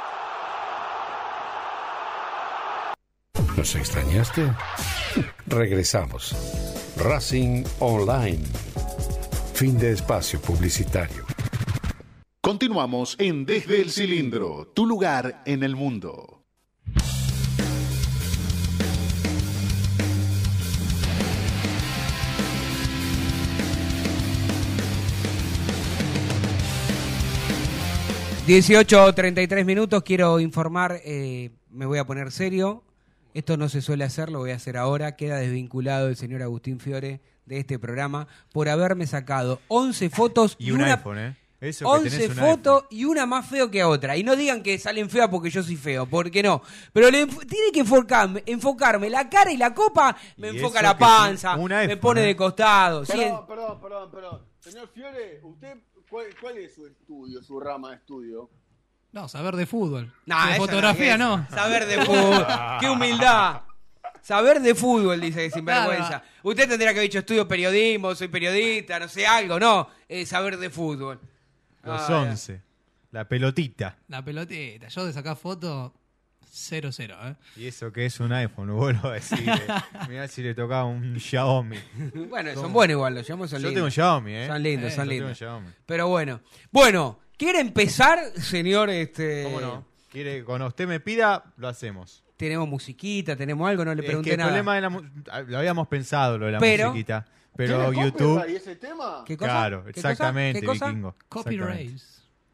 ¿Nos 3.57 3.75
extrañaste? 3.75 4.51
Regresamos. 5.45 6.35
Racing 6.97 7.63
Online. 7.79 8.43
Fin 9.53 9.77
de 9.77 9.91
espacio 9.91 10.41
publicitario. 10.41 11.25
Continuamos 12.41 13.15
en 13.19 13.45
Desde 13.45 13.81
el 13.81 13.91
Cilindro, 13.91 14.71
tu 14.73 14.85
lugar 14.85 15.43
en 15.45 15.63
el 15.63 15.75
mundo. 15.75 16.43
Dieciocho 28.47 29.13
treinta 29.13 29.41
y 29.41 29.47
tres 29.47 29.65
minutos, 29.65 30.01
quiero 30.03 30.39
informar, 30.39 30.99
eh, 31.05 31.51
me 31.69 31.85
voy 31.85 31.99
a 31.99 32.05
poner 32.05 32.31
serio, 32.31 32.83
esto 33.33 33.57
no 33.57 33.69
se 33.69 33.81
suele 33.81 34.03
hacer, 34.03 34.29
lo 34.31 34.39
voy 34.39 34.51
a 34.51 34.55
hacer 34.55 34.77
ahora, 34.77 35.15
queda 35.15 35.37
desvinculado 35.37 36.07
el 36.07 36.15
señor 36.15 36.41
Agustín 36.41 36.79
Fiore 36.79 37.21
de 37.45 37.57
este 37.59 37.79
programa 37.79 38.27
por 38.53 38.69
haberme 38.69 39.07
sacado 39.07 39.59
11 39.67 40.09
fotos 40.09 40.55
Y 40.59 40.71
un 40.71 40.81
una, 40.81 40.93
iPhone, 40.95 41.17
¿eh? 41.19 41.37
Eso 41.59 41.85
que 41.85 41.91
11 41.91 42.09
tenés 42.09 42.29
un 42.29 42.35
fotos 42.43 42.85
y 42.89 43.05
una 43.05 43.27
más 43.27 43.47
feo 43.47 43.69
que 43.69 43.83
otra. 43.83 44.17
Y 44.17 44.23
no 44.23 44.35
digan 44.35 44.63
que 44.63 44.79
salen 44.79 45.11
feas 45.11 45.29
porque 45.29 45.51
yo 45.51 45.61
soy 45.61 45.75
feo, 45.75 46.07
porque 46.07 46.41
no. 46.41 46.61
Pero 46.91 47.11
le 47.11 47.27
enf- 47.27 47.45
tiene 47.47 47.71
que 47.71 47.81
enfocarme, 47.81 48.41
enfocarme 48.47 49.11
la 49.11 49.29
cara 49.29 49.51
y 49.51 49.57
la 49.57 49.71
copa, 49.73 50.17
me 50.37 50.49
enfoca 50.49 50.81
la 50.81 50.97
panza, 50.97 51.55
me 51.55 51.97
pone 51.97 52.23
¿eh? 52.23 52.27
de 52.27 52.35
costado. 52.35 53.05
sí, 53.05 53.13
Perdón, 53.13 53.45
perdón, 53.47 53.79
perdón, 53.79 54.11
perdón. 54.11 54.41
Señor 54.59 54.87
Fiore, 54.87 55.39
¿usted 55.43 55.77
cuál, 56.09 56.25
cuál 56.41 56.57
es 56.57 56.73
su 56.73 56.87
estudio, 56.87 57.43
su 57.43 57.59
rama 57.59 57.91
de 57.91 57.95
estudio? 57.97 58.49
No, 59.11 59.27
saber 59.27 59.55
de 59.55 59.65
fútbol. 59.65 60.11
Nah, 60.25 60.51
de 60.53 60.55
fotografía 60.57 61.17
no. 61.17 61.45
Saber 61.49 61.85
de 61.85 62.01
fútbol. 62.05 62.45
¡Qué 62.79 62.89
humildad! 62.89 63.61
Saber 64.21 64.61
de 64.61 64.75
fútbol, 64.75 65.19
dice 65.19 65.43
que 65.45 65.51
sinvergüenza. 65.51 66.07
Claro. 66.07 66.23
Usted 66.43 66.69
tendría 66.69 66.91
que 66.93 66.99
haber 66.99 67.09
dicho 67.09 67.19
estudio 67.19 67.47
periodismo, 67.47 68.13
soy 68.15 68.27
periodista, 68.27 68.99
no 68.99 69.07
sé, 69.07 69.25
algo, 69.25 69.59
no. 69.59 69.89
Eh, 70.07 70.25
saber 70.25 70.57
de 70.57 70.69
fútbol. 70.69 71.19
Los 71.83 72.01
Ah, 72.09 72.21
11. 72.29 72.61
La 73.11 73.27
pelotita. 73.27 73.97
La 74.07 74.23
pelotita. 74.23 74.87
Yo 74.89 75.05
de 75.05 75.11
sacar 75.11 75.35
foto, 75.35 75.93
0-0, 76.53 77.15
¿eh? 77.31 77.35
Y 77.57 77.67
eso 77.67 77.91
que 77.91 78.05
es 78.05 78.19
un 78.19 78.31
iPhone, 78.31 78.71
vuelvo 78.75 79.07
a 79.09 79.13
decirle. 79.13 79.59
Mirá 80.07 80.27
si 80.27 80.43
le 80.43 80.53
tocaba 80.53 80.85
un 80.85 81.19
Xiaomi. 81.19 81.77
Bueno, 82.29 82.53
son 82.53 82.71
buenos 82.71 82.93
igual, 82.93 83.15
los 83.15 83.27
llamamos 83.27 83.49
son 83.49 83.59
Yo 83.61 83.69
lindos. 83.69 83.75
tengo 83.75 83.85
un 83.85 83.91
Xiaomi, 83.91 84.33
¿eh? 84.35 84.47
Son 84.47 84.61
lindos, 84.63 84.91
Eh, 84.91 84.95
son 84.95 85.07
lindos. 85.07 85.37
Xiaomi. 85.37 85.67
Pero 85.85 86.07
bueno. 86.09 86.41
Bueno, 86.71 87.19
¿quiere 87.41 87.59
empezar, 87.59 88.19
señor? 88.39 88.91
Este, 88.91 89.43
¿Cómo 89.45 89.59
no? 89.61 89.85
Quiere 90.11 90.37
que 90.37 90.43
cuando 90.43 90.67
usted 90.67 90.87
me 90.87 90.99
pida, 90.99 91.43
lo 91.57 91.67
hacemos. 91.67 92.23
Tenemos 92.37 92.67
musiquita, 92.69 93.35
tenemos 93.35 93.67
algo, 93.67 93.83
no 93.83 93.95
le 93.95 94.01
Es 94.01 94.05
pregunté 94.05 94.29
que 94.29 94.33
el 94.35 94.37
nada. 94.39 94.49
problema 94.49 94.75
de 94.75 94.81
la 94.81 94.89
mu- 94.89 95.01
ah, 95.31 95.41
lo 95.41 95.57
habíamos 95.57 95.87
pensado 95.87 96.37
lo 96.37 96.45
de 96.45 96.51
la 96.51 96.59
Pero- 96.59 96.89
musiquita, 96.89 97.25
pero 97.55 97.89
¿Tiene 97.91 98.03
YouTube, 98.05 98.35
copyright 98.37 98.57
ese 98.61 98.75
tema? 98.75 99.23
¿Qué 99.25 99.37
cosa? 99.37 99.49
claro, 99.51 99.83
¿Qué 99.85 99.93
cosa? 99.93 100.11
exactamente, 100.11 100.59
¿Qué 100.59 100.65
cosa? 100.67 100.85
vikingo. 100.87 101.15
Copyright. 101.29 101.99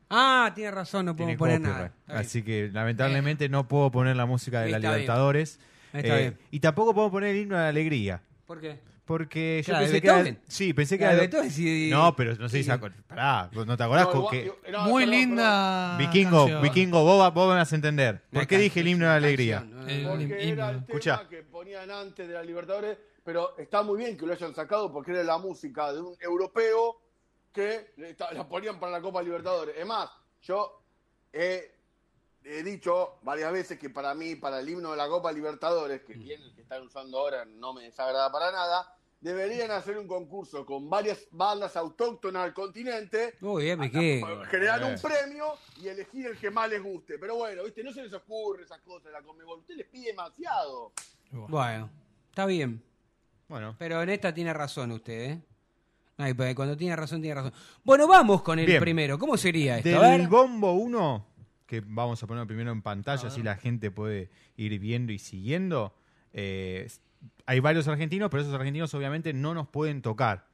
Ah, 0.10 0.52
tiene 0.56 0.72
razón, 0.72 1.06
no 1.06 1.16
Tiene 1.18 1.38
podemos 1.38 1.40
poner 1.40 1.58
copyright. 1.60 1.76
nada. 1.78 1.94
Está 2.00 2.14
bien. 2.14 2.26
Así 2.26 2.44
que 2.44 2.70
lamentablemente 2.72 3.50
no 3.50 3.68
puedo 3.68 3.92
poner 3.92 4.16
la 4.16 4.26
música 4.26 4.62
de 4.62 4.70
la 4.72 4.78
Está 4.78 4.90
bien. 4.90 5.00
Libertadores. 5.02 5.60
Está 5.94 6.16
Eh, 6.18 6.20
bien. 6.22 6.38
y 6.52 6.60
tampoco 6.62 6.94
puedo 6.94 7.12
poner 7.12 7.32
el 7.36 7.42
himno 7.42 7.56
de 7.58 7.62
la 7.64 7.70
alegría. 7.70 8.22
¿Por 8.46 8.62
qué? 8.62 8.80
Porque 9.08 9.64
yo 9.66 9.72
Claro, 9.72 9.80
pensé 9.86 9.94
de 9.94 10.02
que. 10.02 10.08
Beethoven. 10.12 10.42
Sí, 10.48 10.74
pensé 10.74 10.98
que 10.98 11.04
La 11.06 11.12
era. 11.14 11.22
de 11.22 11.28
Beethoven, 11.28 11.50
sí. 11.52 11.90
No, 11.90 12.16
pero 12.16 12.36
no 12.36 12.50
sé 12.50 12.58
si 12.62 12.70
Sí. 12.70 12.78
Pará, 13.08 13.50
¿vos 13.54 13.66
¿no 13.66 13.78
te 13.78 13.84
acordás? 13.84 14.08
No, 14.14 14.28
que- 14.28 14.54
no, 14.70 14.82
Muy 14.84 15.04
perdón, 15.06 15.20
linda. 15.20 15.98
Vikingo, 15.98 16.40
canción. 16.42 16.62
Vikingo, 16.62 17.04
vos, 17.04 17.34
vos 17.34 17.50
me 17.50 17.56
vas 17.56 17.72
a 17.72 17.76
entender. 17.76 18.22
¿Por 18.32 18.46
qué 18.46 18.58
dije 18.58 18.82
el 18.82 18.88
himno 18.90 19.06
de 19.06 19.10
la 19.12 19.16
alegría? 19.16 19.66
El- 19.88 20.06
Porque 20.06 20.24
himno. 20.24 20.36
era 20.36 20.70
el 20.70 20.76
tema 20.76 20.86
Escuchá. 20.88 21.28
que 21.30 21.42
ponían 21.44 21.90
antes 21.90 22.28
de 22.28 22.34
la 22.34 22.44
Libertadores, 22.44 22.98
pero 23.24 23.58
está 23.58 23.82
muy 23.82 23.98
bien 23.98 24.18
que 24.18 24.26
lo 24.26 24.34
hayan 24.34 24.54
sacado 24.54 24.92
porque 24.92 25.12
era 25.12 25.24
la 25.24 25.38
música 25.38 25.92
de 25.94 26.02
un 26.02 26.16
europeo 26.20 26.98
que 27.54 27.94
la 28.32 28.48
ponían 28.48 28.80
para 28.80 28.92
la 28.92 29.02
Copa 29.02 29.24
Libertadores. 29.24 29.76
Es 29.78 29.86
más, 29.86 30.10
yo 30.44 30.84
he, 31.34 31.72
he 32.44 32.62
dicho 32.64 33.20
varias 33.24 33.52
veces 33.52 33.80
que 33.80 33.90
para 33.90 34.14
mí, 34.14 34.36
para 34.36 34.60
el 34.60 34.70
himno 34.70 34.92
de 34.92 34.98
la 34.98 35.08
Copa 35.08 35.32
Libertadores, 35.32 36.02
que 36.02 36.14
bien 36.14 36.42
el 36.42 36.54
que 36.54 36.62
están 36.62 36.84
usando 36.84 37.18
ahora 37.20 37.46
no 37.46 37.74
me 37.74 37.84
desagrada 37.84 38.32
para 38.32 38.52
nada, 38.52 38.94
deberían 39.28 39.72
hacer 39.72 39.98
un 39.98 40.08
concurso 40.08 40.66
con 40.66 40.90
varias 40.90 41.28
bandas 41.32 41.76
autóctonas 41.76 42.46
del 42.46 42.54
continente 42.54 43.36
Muy 43.42 43.66
bien, 43.66 43.80
Vicky. 43.80 44.22
generar 44.50 44.84
un 44.84 44.96
premio 45.02 45.54
y 45.82 45.88
elegir 45.88 46.26
el 46.28 46.38
que 46.38 46.50
más 46.50 46.70
les 46.70 46.82
guste. 46.82 47.18
Pero 47.20 47.36
bueno, 47.36 47.64
viste, 47.64 47.84
no 47.84 47.92
se 47.92 48.04
les 48.04 48.14
ocurre 48.14 48.64
esas 48.64 48.80
cosas 48.82 49.12
la 49.12 49.22
Conmebol. 49.22 49.60
Usted 49.60 49.76
les 49.76 49.88
pide 49.88 50.08
demasiado. 50.08 50.94
Bueno, 51.32 51.90
está 52.30 52.46
bien. 52.46 52.82
Bueno, 53.48 53.76
Pero 53.80 54.02
en 54.02 54.10
esta 54.10 54.34
tiene 54.34 54.54
razón 54.54 54.92
usted, 54.92 55.32
¿eh? 55.32 55.42
Ay, 56.18 56.34
pues, 56.34 56.56
cuando 56.56 56.76
tiene 56.76 56.96
razón, 56.96 57.22
tiene 57.22 57.36
razón. 57.36 57.54
Bueno, 57.84 58.08
vamos 58.08 58.42
con 58.42 58.58
el 58.60 58.66
Bien. 58.66 58.82
primero. 58.82 59.20
¿Cómo 59.20 59.38
sería 59.38 59.78
esto? 59.78 60.00
A 60.02 60.10
Del 60.10 60.22
ver. 60.22 60.28
bombo 60.30 60.74
1, 60.74 61.28
que 61.66 61.82
vamos 61.86 62.22
a 62.24 62.28
poner 62.28 62.46
primero 62.48 62.72
en 62.72 62.82
pantalla, 62.82 63.28
así 63.28 63.44
la 63.44 63.56
gente 63.56 63.92
puede 63.92 64.30
ir 64.58 64.78
viendo 64.80 65.12
y 65.14 65.20
siguiendo. 65.20 65.94
eh, 66.34 66.88
hay 67.46 67.60
varios 67.60 67.88
argentinos, 67.88 68.30
pero 68.30 68.42
esos 68.42 68.54
argentinos 68.54 68.94
obviamente 68.94 69.34
no 69.34 69.54
nos 69.54 69.68
pueden 69.68 70.02
tocar. 70.02 70.46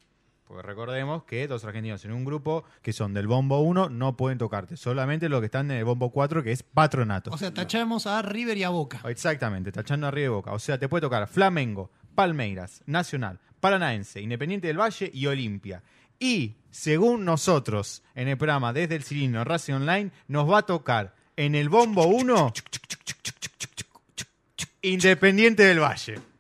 Porque 0.46 0.68
recordemos 0.68 1.24
que 1.24 1.48
dos 1.48 1.64
argentinos 1.64 2.04
en 2.06 2.12
un 2.12 2.26
grupo 2.26 2.64
que 2.82 2.94
son 2.94 3.14
del 3.14 3.28
bombo 3.28 3.62
1 3.62 3.90
no 3.90 4.18
pueden 4.18 4.38
tocarte. 4.38 4.78
Solamente 4.78 5.30
los 5.30 5.40
que 5.40 5.46
están 5.46 5.72
en 5.72 5.78
el 5.78 5.86
bombo 5.86 6.12
4, 6.12 6.44
que 6.44 6.52
es 6.52 6.64
patronato. 6.64 7.32
O 7.32 7.38
sea, 7.38 7.54
tachamos 7.54 8.08
a 8.08 8.22
River 8.22 8.58
y 8.58 8.64
a 8.64 8.70
Boca. 8.70 9.02
Exactamente, 9.06 9.72
tachando 9.72 10.08
arriba 10.08 10.24
de 10.24 10.30
boca. 10.30 10.52
O 10.52 10.60
sea, 10.60 10.78
te 10.78 10.90
puede 10.90 11.02
tocar 11.02 11.28
Flamengo, 11.28 11.92
Palmeiras, 12.14 12.84
Nacional, 12.86 13.40
Paranaense, 13.60 14.22
Independiente 14.22 14.68
del 14.68 14.80
Valle 14.80 15.10
y 15.14 15.26
Olimpia. 15.28 15.82
Y, 16.20 16.58
según 16.70 17.26
nosotros, 17.26 18.04
en 18.14 18.28
el 18.28 18.38
programa 18.38 18.74
Desde 18.74 18.96
el 18.96 19.04
Cilindro 19.04 19.42
en 19.42 19.46
Racing 19.48 19.74
Online, 19.74 20.12
nos 20.28 20.50
va 20.50 20.60
a 20.60 20.66
tocar 20.66 21.16
en 21.36 21.56
el 21.56 21.70
bombo 21.70 22.06
1 22.06 22.54
Independiente 24.84 25.64
del 25.64 25.80
Valle. 25.80 26.33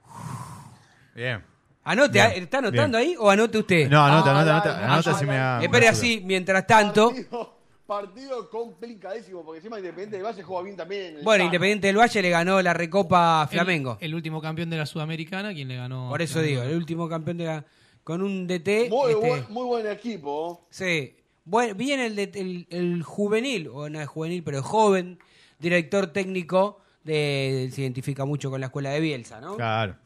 Bien. 1.15 1.43
Anote, 1.85 2.13
Bien, 2.13 2.43
¿está 2.43 2.59
anotando 2.59 2.97
bien. 2.97 3.09
ahí 3.11 3.15
o 3.19 3.29
anote 3.29 3.57
usted? 3.57 3.89
No, 3.89 4.03
anota, 4.05 4.31
Ah, 4.31 4.39
anota, 4.39 4.53
anota, 4.55 4.93
anota 4.93 5.13
si 5.19 5.25
me 5.25 5.35
da. 5.35 5.61
Espere 5.61 5.81
me 5.85 5.87
así, 5.89 6.21
mientras 6.25 6.65
tanto. 6.65 7.09
Partido, 7.09 7.53
partido 7.85 8.49
complicadísimo, 8.49 9.43
porque 9.43 9.57
encima 9.57 9.77
Independiente 9.79 10.15
del 10.15 10.25
Valle 10.25 10.43
juega 10.43 10.63
bien 10.63 10.77
también. 10.77 11.17
Bueno. 11.23 11.43
Independiente 11.43 11.87
del 11.87 11.97
Valle 11.97 12.21
le 12.21 12.29
ganó 12.29 12.61
la 12.61 12.73
Recopa 12.73 13.41
a 13.41 13.47
Flamengo. 13.47 13.97
El, 13.99 14.07
el 14.11 14.15
último 14.15 14.41
campeón 14.41 14.69
de 14.69 14.77
la 14.77 14.85
Sudamericana, 14.85 15.53
quien 15.53 15.67
le 15.67 15.75
ganó. 15.75 16.07
Por 16.09 16.21
eso 16.21 16.35
Flamengo. 16.39 16.61
digo, 16.61 16.71
el 16.71 16.77
último 16.77 17.09
campeón 17.09 17.37
de 17.37 17.45
la, 17.45 17.65
con 18.05 18.21
un 18.21 18.47
DT. 18.47 18.89
Muy, 18.89 19.11
este, 19.11 19.15
buen, 19.15 19.45
muy 19.49 19.65
buen 19.65 19.87
equipo. 19.91 20.65
Sí. 20.69 21.17
Bueno, 21.43 21.75
bien 21.75 21.99
el, 21.99 22.17
el, 22.17 22.65
el 22.69 23.03
juvenil, 23.03 23.67
o 23.67 23.89
no 23.89 23.99
es 23.99 24.07
juvenil, 24.07 24.41
pero 24.43 24.63
joven 24.63 25.19
director 25.59 26.07
técnico 26.07 26.79
de, 27.03 27.69
se 27.73 27.81
identifica 27.81 28.23
mucho 28.23 28.49
con 28.49 28.61
la 28.61 28.67
escuela 28.67 28.91
de 28.91 29.01
Bielsa, 29.01 29.41
¿no? 29.41 29.57
Claro. 29.57 29.97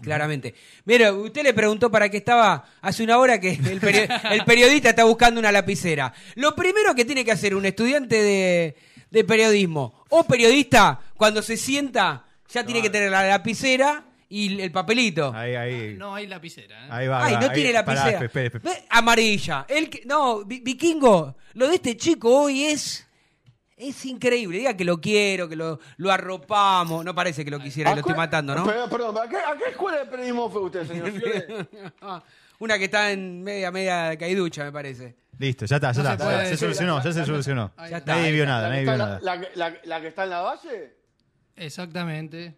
Claramente. 0.00 0.54
Mira, 0.84 1.12
usted 1.12 1.42
le 1.42 1.54
preguntó 1.54 1.90
para 1.90 2.08
qué 2.08 2.16
estaba 2.18 2.64
hace 2.80 3.02
una 3.02 3.18
hora 3.18 3.40
que 3.40 3.50
el, 3.50 3.80
peri- 3.80 4.08
el 4.32 4.44
periodista 4.44 4.90
está 4.90 5.04
buscando 5.04 5.40
una 5.40 5.52
lapicera. 5.52 6.12
Lo 6.36 6.54
primero 6.54 6.94
que 6.94 7.04
tiene 7.04 7.24
que 7.24 7.32
hacer 7.32 7.54
un 7.54 7.64
estudiante 7.66 8.22
de, 8.22 8.76
de 9.10 9.24
periodismo 9.24 10.04
o 10.10 10.24
periodista, 10.24 11.00
cuando 11.16 11.42
se 11.42 11.56
sienta, 11.56 12.24
ya 12.50 12.64
tiene 12.64 12.80
que 12.82 12.90
tener 12.90 13.10
la 13.10 13.26
lapicera 13.26 14.04
y 14.28 14.60
el 14.60 14.70
papelito. 14.72 15.32
Ahí, 15.34 15.54
ahí. 15.54 15.94
No 15.96 16.14
hay 16.14 16.26
lapicera. 16.26 16.86
¿eh? 16.86 16.88
Ahí 16.90 17.06
va. 17.06 17.24
Ay, 17.24 17.34
va, 17.34 17.40
no 17.40 17.46
ahí- 17.48 17.54
tiene 17.54 17.72
pará, 17.84 17.94
lapicera. 17.94 18.24
espera, 18.24 18.46
espera, 18.46 18.70
espera. 18.72 18.86
Amarilla. 18.90 19.66
El 19.68 19.88
que- 19.90 20.02
no, 20.06 20.44
vi- 20.44 20.60
vikingo, 20.60 21.36
lo 21.54 21.68
de 21.68 21.74
este 21.76 21.96
chico 21.96 22.42
hoy 22.42 22.64
es. 22.64 23.06
Es 23.76 24.04
increíble. 24.06 24.58
Diga 24.58 24.76
que 24.76 24.84
lo 24.84 25.00
quiero, 25.00 25.48
que 25.48 25.56
lo, 25.56 25.80
lo 25.96 26.12
arropamos. 26.12 27.04
No 27.04 27.14
parece 27.14 27.44
que 27.44 27.50
lo 27.50 27.58
quisiera, 27.58 27.90
y 27.90 27.94
lo 27.94 27.98
¿A 27.98 28.00
estoy 28.00 28.14
matando, 28.14 28.54
¿no? 28.54 28.64
Perdón, 28.64 28.88
perdón, 28.90 29.18
¿a 29.18 29.28
qué, 29.28 29.36
a 29.36 29.56
qué 29.56 29.70
escuela 29.70 29.98
de 29.98 30.06
periodismo 30.06 30.48
fue 30.50 30.62
usted, 30.62 30.86
señor 30.86 31.10
Fiore? 31.12 31.66
Una 32.60 32.78
que 32.78 32.84
está 32.84 33.10
en 33.10 33.42
media, 33.42 33.70
media 33.72 34.16
caiducha, 34.16 34.62
me 34.64 34.70
parece. 34.72 35.16
Listo, 35.38 35.66
ya 35.66 35.76
está, 35.76 35.90
ya 35.90 36.02
No 36.02 36.10
está. 36.10 36.16
se 36.18 36.24
puede 36.24 36.36
ya 36.36 36.44
se 36.44 36.50
decir. 36.50 36.58
solucionó, 36.58 37.02
ya 37.02 37.12
se 37.12 37.24
solucionó. 37.26 37.72
Ya 37.90 37.96
está. 37.98 38.14
Nadie 38.16 38.30
vio 38.32 38.46
nada, 38.46 38.62
¿La, 38.62 38.68
nadie 38.68 38.80
que 38.80 38.84
vio 38.84 38.92
está, 38.92 39.04
nada. 39.06 39.20
la, 39.22 39.36
la- 39.36 39.70
la- 39.70 39.76
la 39.84 40.00
que 40.00 40.06
está 40.06 40.22
en 40.24 40.30
la 40.30 40.40
valle? 40.42 40.94
Exactamente. 41.56 42.54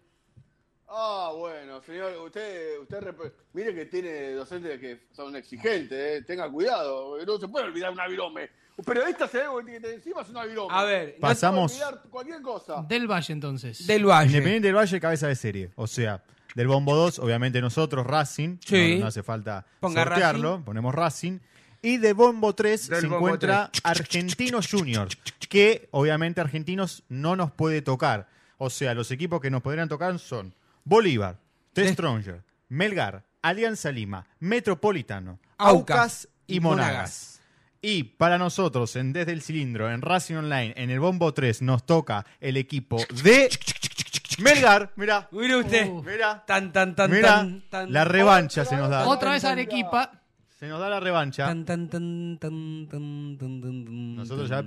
Ah, 0.89 1.31
bueno, 1.35 1.81
señor, 1.81 2.13
usted, 2.25 2.79
usted 2.79 2.99
rep- 3.01 3.33
mire 3.53 3.75
que 3.75 3.85
tiene 3.87 4.31
docentes 4.33 4.79
que 4.79 5.07
son 5.13 5.35
exigentes, 5.35 6.21
eh, 6.21 6.23
tenga 6.25 6.49
cuidado, 6.49 7.17
no 7.25 7.37
se 7.37 7.47
puede 7.49 7.65
olvidar 7.65 7.91
un 7.91 7.99
avirome. 7.99 8.49
Un 8.77 8.85
periodista 8.85 9.27
se 9.27 9.39
debe 9.39 9.65
que 9.65 9.79
te 9.81 9.93
encima 9.95 10.21
es 10.21 10.29
un 10.29 10.37
avirome. 10.37 10.73
A 10.73 10.83
ver, 10.83 11.15
No 11.19 11.27
Pasamos- 11.27 11.71
se 11.73 11.79
puede 11.79 11.89
olvidar 11.91 12.09
cualquier 12.09 12.41
cosa. 12.41 12.85
Del 12.87 13.07
Valle, 13.11 13.33
entonces. 13.33 13.85
Del 13.87 14.05
Valle. 14.05 14.27
Independiente 14.27 14.67
del 14.67 14.75
Valle, 14.75 14.99
cabeza 15.01 15.27
de 15.27 15.35
serie. 15.35 15.71
O 15.75 15.87
sea, 15.87 16.23
del 16.55 16.67
Bombo 16.67 16.95
2, 16.95 17.19
obviamente 17.19 17.59
nosotros, 17.59 18.05
Racing. 18.07 18.57
Sí. 18.65 18.93
No, 18.95 19.01
no 19.01 19.07
hace 19.07 19.23
falta 19.23 19.65
Ponga 19.79 20.03
sortearlo. 20.03 20.51
Racing. 20.51 20.63
Ponemos 20.65 20.95
Racing. 20.95 21.39
Y 21.81 21.97
de 21.97 22.13
Bombo 22.13 22.53
3 22.55 22.87
Del 22.89 23.01
se 23.01 23.07
Bombo 23.07 23.27
encuentra 23.27 23.71
Argentinos 23.83 24.67
Juniors. 24.71 25.17
Que 25.49 25.89
obviamente 25.91 26.39
Argentinos 26.39 27.03
no 27.09 27.35
nos 27.35 27.51
puede 27.51 27.81
tocar. 27.81 28.27
O 28.59 28.69
sea, 28.69 28.93
los 28.93 29.11
equipos 29.11 29.41
que 29.41 29.49
nos 29.51 29.61
podrían 29.61 29.87
tocar 29.89 30.17
son 30.19 30.53
Bolívar, 30.87 31.37
The. 31.73 31.91
Stronger, 31.91 32.43
Melgar, 32.69 33.25
Alianza 33.41 33.91
Lima, 33.91 34.25
Metropolitano, 34.39 35.37
Aucas 35.57 36.29
y 36.47 36.61
Monagas. 36.61 37.41
Y 37.81 38.03
para 38.03 38.37
nosotros, 38.37 38.95
en 38.95 39.11
Desde 39.11 39.33
el 39.33 39.41
Cilindro, 39.41 39.91
en 39.91 40.01
Racing 40.01 40.35
Online, 40.35 40.73
en 40.77 40.89
el 40.89 41.01
Bombo 41.01 41.33
3, 41.33 41.61
nos 41.61 41.85
toca 41.85 42.25
el 42.39 42.55
equipo 42.55 43.03
de 43.21 43.49
Melgar. 44.39 44.93
Mirá, 44.95 45.27
Mire 45.31 45.57
usted. 45.57 45.89
Uh. 45.89 46.01
mirá, 46.03 46.45
Tan, 46.45 46.71
tan, 46.71 46.95
tan, 46.95 47.11
mirá. 47.11 47.35
tan, 47.35 47.69
tan. 47.69 47.91
La 47.91 48.05
revancha 48.05 48.63
se 48.63 48.77
nos 48.77 48.89
da. 48.89 49.07
Otra 49.07 49.31
vez 49.31 49.43
Arequipa. 49.43 50.21
Se 50.57 50.67
nos 50.67 50.79
da 50.79 50.89
la 50.89 50.99
revancha. 50.99 51.45
Tan, 51.45 51.65
tan, 51.65 51.87
tan, 51.87 52.39
tan, 52.39 52.87
tan, 52.89 53.37
tan, 53.37 53.61
tan, 53.61 53.61
tan, 53.61 54.15
Nosotros 54.15 54.49
ya-. 54.49 54.65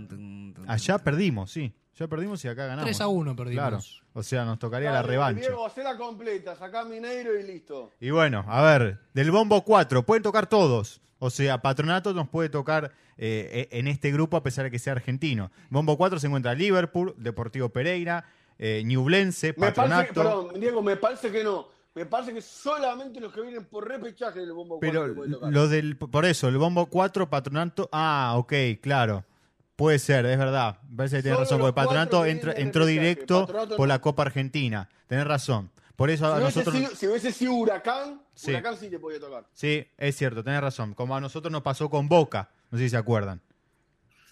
Allá 0.68 0.98
perdimos, 0.98 1.50
sí. 1.50 1.72
Ya 1.96 2.06
perdimos 2.06 2.44
y 2.44 2.48
acá 2.48 2.66
ganamos. 2.66 2.84
3 2.84 3.00
a 3.00 3.08
1 3.08 3.34
perdimos. 3.36 3.60
Claro. 3.60 3.80
O 4.12 4.22
sea, 4.22 4.44
nos 4.44 4.60
tocaría 4.60 4.92
la 4.92 5.02
revancha. 5.02 5.40
Diego, 5.40 5.66
hacela 5.66 5.96
completa, 5.96 6.54
sacá 6.54 6.84
Mineiro 6.84 7.38
y 7.38 7.42
listo. 7.42 7.90
Y 8.00 8.10
bueno, 8.10 8.44
a 8.46 8.62
ver, 8.62 9.00
del 9.14 9.32
bombo 9.32 9.62
4, 9.64 10.06
pueden 10.06 10.22
tocar 10.22 10.46
todos. 10.46 11.00
O 11.18 11.28
sea, 11.28 11.60
Patronato 11.60 12.14
nos 12.14 12.28
puede 12.28 12.48
tocar 12.48 12.92
eh, 13.18 13.68
en 13.72 13.88
este 13.88 14.12
grupo 14.12 14.36
a 14.36 14.42
pesar 14.44 14.64
de 14.64 14.70
que 14.70 14.78
sea 14.78 14.92
argentino. 14.92 15.50
Bombo 15.70 15.98
4 15.98 16.20
se 16.20 16.28
encuentra 16.28 16.54
Liverpool, 16.54 17.14
Deportivo 17.18 17.68
Pereira, 17.68 18.24
eh, 18.58 18.82
Ñublense, 18.86 19.48
Me 19.48 19.52
parece, 19.54 19.74
Patronato. 19.74 20.14
perdón, 20.14 20.60
Diego, 20.60 20.82
me 20.82 20.96
parece 20.96 21.32
que 21.32 21.42
no. 21.42 21.79
Me 21.94 22.06
parece 22.06 22.32
que 22.32 22.40
solamente 22.40 23.20
los 23.20 23.32
que 23.32 23.40
vienen 23.40 23.64
por 23.64 23.86
repechaje 23.88 24.40
del 24.40 24.52
bombo 24.52 24.78
pero 24.78 25.00
cuatro 25.00 25.14
pueden 25.16 25.32
tocar. 25.32 25.52
lo 25.52 25.68
del, 25.68 25.96
por 25.96 26.24
eso, 26.24 26.48
el 26.48 26.56
bombo 26.56 26.86
4, 26.86 27.28
Patronato. 27.28 27.88
Ah, 27.92 28.34
ok, 28.36 28.52
claro. 28.80 29.24
Puede 29.74 29.98
ser, 29.98 30.24
es 30.26 30.38
verdad. 30.38 30.78
Me 30.88 30.98
parece 30.98 31.16
que 31.16 31.22
tenés 31.22 31.36
Solo 31.38 31.44
razón, 31.44 31.60
porque 31.60 31.74
Patronato 31.74 32.24
entró 32.26 32.86
directo 32.86 33.40
Patronato 33.40 33.76
por 33.76 33.88
no. 33.88 33.94
la 33.94 34.00
Copa 34.00 34.22
Argentina. 34.22 34.88
Tenés 35.08 35.26
razón. 35.26 35.70
Por 35.96 36.10
eso 36.10 36.26
si, 36.26 36.30
a 36.32 36.34
hubiese 36.36 36.58
nosotros. 36.60 36.74
sido, 36.76 36.90
si 36.96 37.06
hubiese 37.08 37.32
sido 37.32 37.52
Huracán, 37.54 38.22
Sí. 38.34 38.50
Huracán 38.52 38.76
sí 38.76 38.88
te 38.88 38.98
podía 38.98 39.18
tocar. 39.20 39.44
Sí, 39.52 39.86
es 39.98 40.16
cierto, 40.16 40.44
tenés 40.44 40.60
razón. 40.60 40.94
Como 40.94 41.16
a 41.16 41.20
nosotros 41.20 41.50
nos 41.50 41.62
pasó 41.62 41.90
con 41.90 42.08
Boca. 42.08 42.50
No 42.70 42.78
sé 42.78 42.84
si 42.84 42.90
se 42.90 42.96
acuerdan. 42.96 43.40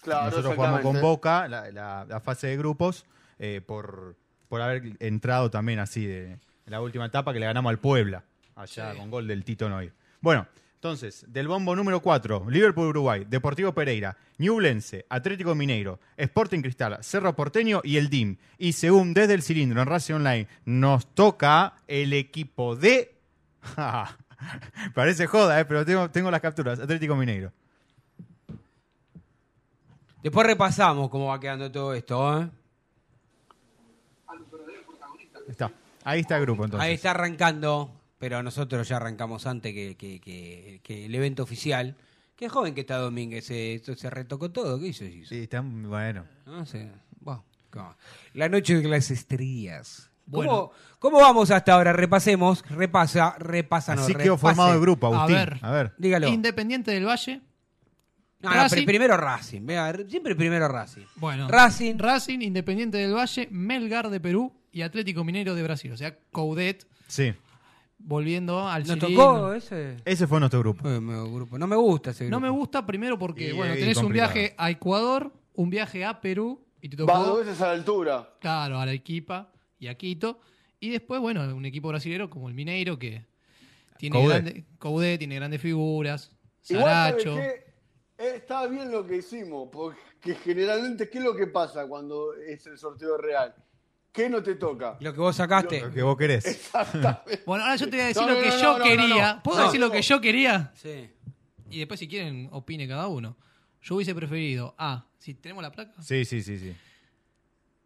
Claro, 0.01 0.25
Nosotros 0.29 0.55
jugamos 0.55 0.79
con. 0.81 1.01
Boca 1.01 1.47
la, 1.47 1.69
la- 1.71 2.05
la 2.07 2.19
fase 2.21 2.47
de 2.47 2.57
grupos 2.57 3.05
eh, 3.37 3.61
por, 3.65 4.15
por 4.47 4.61
haber 4.61 4.95
entrado 4.99 5.51
también 5.51 5.79
así 5.79 6.05
de, 6.05 6.39
en 6.69 6.73
la 6.73 6.81
última 6.81 7.07
etapa 7.07 7.33
que 7.33 7.39
le 7.39 7.47
ganamos 7.47 7.71
al 7.71 7.79
Puebla, 7.79 8.23
allá 8.55 8.93
con 8.93 9.09
gol 9.09 9.27
del 9.27 9.43
Tito 9.43 9.67
Noy. 9.67 9.91
Bueno, 10.21 10.47
entonces, 10.75 11.25
del 11.27 11.47
bombo 11.47 11.75
número 11.75 11.99
4, 11.99 12.45
Liverpool 12.47 12.89
Uruguay, 12.89 13.25
Deportivo 13.27 13.73
Pereira, 13.73 14.15
Ñublense, 14.37 15.03
Atlético 15.09 15.55
Mineiro, 15.55 15.99
Sporting 16.15 16.61
Cristal, 16.61 16.99
Cerro 17.01 17.35
Porteño 17.35 17.81
y 17.83 17.97
el 17.97 18.07
DIM. 18.11 18.37
Y 18.59 18.73
según 18.73 19.15
desde 19.15 19.33
el 19.33 19.41
cilindro 19.41 19.81
en 19.81 19.87
Racing 19.87 20.13
Online, 20.13 20.47
nos 20.65 21.07
toca 21.15 21.73
el 21.87 22.13
equipo 22.13 22.75
de... 22.75 23.15
Parece 24.93 25.25
joda, 25.25 25.59
eh, 25.59 25.65
pero 25.65 25.83
tengo, 25.83 26.11
tengo 26.11 26.29
las 26.29 26.39
capturas. 26.39 26.79
Atlético 26.79 27.15
Mineiro. 27.15 27.51
Después 30.21 30.45
repasamos 30.45 31.09
cómo 31.09 31.29
va 31.29 31.39
quedando 31.39 31.71
todo 31.71 31.95
esto, 31.95 32.41
¿eh? 32.41 32.49
Está. 35.47 35.71
Ahí 36.03 36.21
está 36.21 36.37
el 36.37 36.43
grupo 36.43 36.65
entonces. 36.65 36.87
Ahí 36.87 36.95
está 36.95 37.11
arrancando, 37.11 37.91
pero 38.17 38.41
nosotros 38.43 38.87
ya 38.87 38.97
arrancamos 38.97 39.45
antes 39.47 39.73
que, 39.73 39.95
que- 39.95 40.19
que- 40.19 40.79
que 40.83 41.05
el 41.05 41.15
evento 41.15 41.43
oficial. 41.43 41.95
Qué 42.35 42.47
joven 42.49 42.73
que 42.73 42.81
está 42.81 42.97
Domínguez, 42.97 43.45
se, 43.45 43.81
se 43.95 44.09
retocó 44.09 44.49
todo, 44.51 44.79
¿qué 44.79 44.87
hizo? 44.87 45.03
hizo? 45.03 45.29
Sí, 45.29 45.39
está 45.39 45.61
bueno. 45.61 46.25
No 46.45 46.65
sé. 46.65 46.89
Bueno. 47.19 47.43
La 48.33 48.47
noche 48.49 48.75
de 48.81 48.87
las 48.87 49.11
estrellas. 49.11 50.09
¿Cómo, 50.31 50.37
Bueno. 50.43 50.71
¿Cómo 50.99 51.19
vamos 51.19 51.51
hasta 51.51 51.73
ahora? 51.73 51.91
Repasemos. 51.93 52.63
Repasa, 52.69 53.35
repásanos. 53.39 54.05
Así 54.05 54.15
quedó 54.15 54.37
formado 54.37 54.73
el 54.73 54.79
grupo, 54.79 55.07
A 55.07 55.23
Agustín. 55.23 55.35
ver. 55.35 55.59
A 55.61 55.71
ver. 55.71 55.93
Dígalo. 55.97 56.27
Independiente 56.29 56.91
del 56.91 57.05
Valle. 57.07 57.41
No, 58.41 58.49
no, 58.49 58.55
Racing. 58.55 58.75
pri- 58.77 58.85
primero 58.85 59.17
Racing. 59.17 59.65
Vea, 59.65 59.93
siempre 60.07 60.33
primero 60.35 60.67
Racing. 60.67 61.05
Bueno. 61.17 61.47
Racing. 61.49 61.97
Racing, 61.97 62.39
Independiente 62.41 62.97
del 62.99 63.13
Valle, 63.13 63.47
Melgar 63.51 64.09
de 64.09 64.19
Perú 64.19 64.53
y 64.71 64.81
Atlético 64.81 65.23
Mineiro 65.23 65.55
de 65.55 65.63
Brasil. 65.63 65.91
O 65.91 65.97
sea, 65.97 66.17
Coudet 66.31 66.87
Sí. 67.07 67.33
volviendo 67.97 68.67
al 68.67 68.85
¿Nos 68.87 68.99
tocó 68.99 69.53
ese? 69.53 69.97
Ese 70.05 70.27
fue 70.27 70.39
nuestro 70.39 70.59
grupo. 70.59 70.89
Eh, 70.89 70.99
grupo. 70.99 71.57
No 71.57 71.67
me 71.67 71.75
gusta 71.75 72.11
ese 72.11 72.25
No 72.25 72.37
grupo. 72.37 72.41
me 72.41 72.49
gusta 72.59 72.85
primero 72.85 73.17
porque, 73.17 73.49
Y- 73.49 73.51
bueno, 73.53 73.75
y 73.75 73.79
tenés 73.79 73.97
un 73.97 74.03
complicado. 74.03 74.33
viaje 74.33 74.55
a 74.57 74.69
Ecuador, 74.69 75.33
un 75.55 75.69
viaje 75.69 76.05
a 76.05 76.21
Perú 76.21 76.65
y 76.81 76.89
te 76.89 76.97
tocó, 76.97 77.11
Vas 77.11 77.25
dos 77.25 77.39
veces 77.45 77.61
a 77.61 77.67
la 77.67 77.73
altura. 77.73 78.29
claro, 78.39 78.77
a 78.77 78.83
Arequipa 78.83 79.51
y 79.77 79.87
a 79.87 79.95
Quito. 79.95 80.39
Y 80.79 80.89
después, 80.91 81.19
bueno, 81.19 81.43
un 81.55 81.65
equipo 81.65 81.89
brasilero 81.89 82.29
como 82.29 82.47
el 82.47 82.53
Mineiro 82.55 82.97
que 82.97 83.25
tiene 83.97 84.15
Coudet. 84.15 84.43
grande, 84.43 84.65
Coudet 84.77 85.19
tiene 85.19 85.35
grandes 85.35 85.61
figuras. 85.61 86.31
Igual, 86.69 86.85
¿sabes 86.85 87.23
Saracho. 87.23 87.35
qué? 87.35 87.69
Eh, 88.17 88.33
Está 88.35 88.67
bien 88.67 88.91
lo 88.91 89.05
que 89.05 89.17
hicimos, 89.17 89.69
porque 89.71 90.35
generalmente, 90.43 91.09
¿qué 91.09 91.17
es 91.19 91.23
lo 91.23 91.35
que 91.35 91.47
pasa 91.47 91.87
cuando 91.87 92.33
es 92.33 92.65
el 92.67 92.77
sorteo 92.77 93.17
real? 93.17 93.55
¿Qué 94.11 94.29
no 94.29 94.41
te 94.41 94.55
toca? 94.55 94.97
Lo 94.99 95.13
que 95.13 95.19
vos 95.19 95.35
sacaste. 95.35 95.81
Lo 95.81 95.91
que 95.91 96.01
vos 96.01 96.17
querés. 96.17 96.45
Exactamente. 96.47 97.43
Bueno, 97.45 97.63
ahora 97.63 97.75
yo 97.75 97.85
te 97.89 97.95
voy 97.97 98.03
a 98.03 98.07
decir 98.07 98.21
No, 98.23 98.27
lo 98.29 98.35
no, 98.35 98.41
que 98.41 98.49
no, 98.49 98.57
yo 98.57 98.71
no, 98.73 98.77
no, 98.79 98.83
quería. 98.83 99.33
no. 99.35 99.43
¿Puedo 99.43 99.57
No, 99.59 99.65
decir 99.65 99.79
lo 99.79 99.91
que 99.91 100.01
yo 100.01 100.19
quería? 100.21 100.71
Sí. 100.75 101.09
Y 101.69 101.79
después, 101.79 101.99
si 101.99 102.07
quieren, 102.07 102.49
opine 102.51 102.87
cada 102.87 103.07
uno. 103.07 103.37
Yo 103.81 103.95
hubiese 103.95 104.13
preferido 104.15 104.75
A, 104.77 105.05
si 105.17 105.35
tenemos 105.35 105.61
la 105.63 105.71
placa, 105.71 105.93
Sí, 106.01 106.25
sí, 106.25 106.41
sí, 106.41 106.57
sí. 106.57 106.75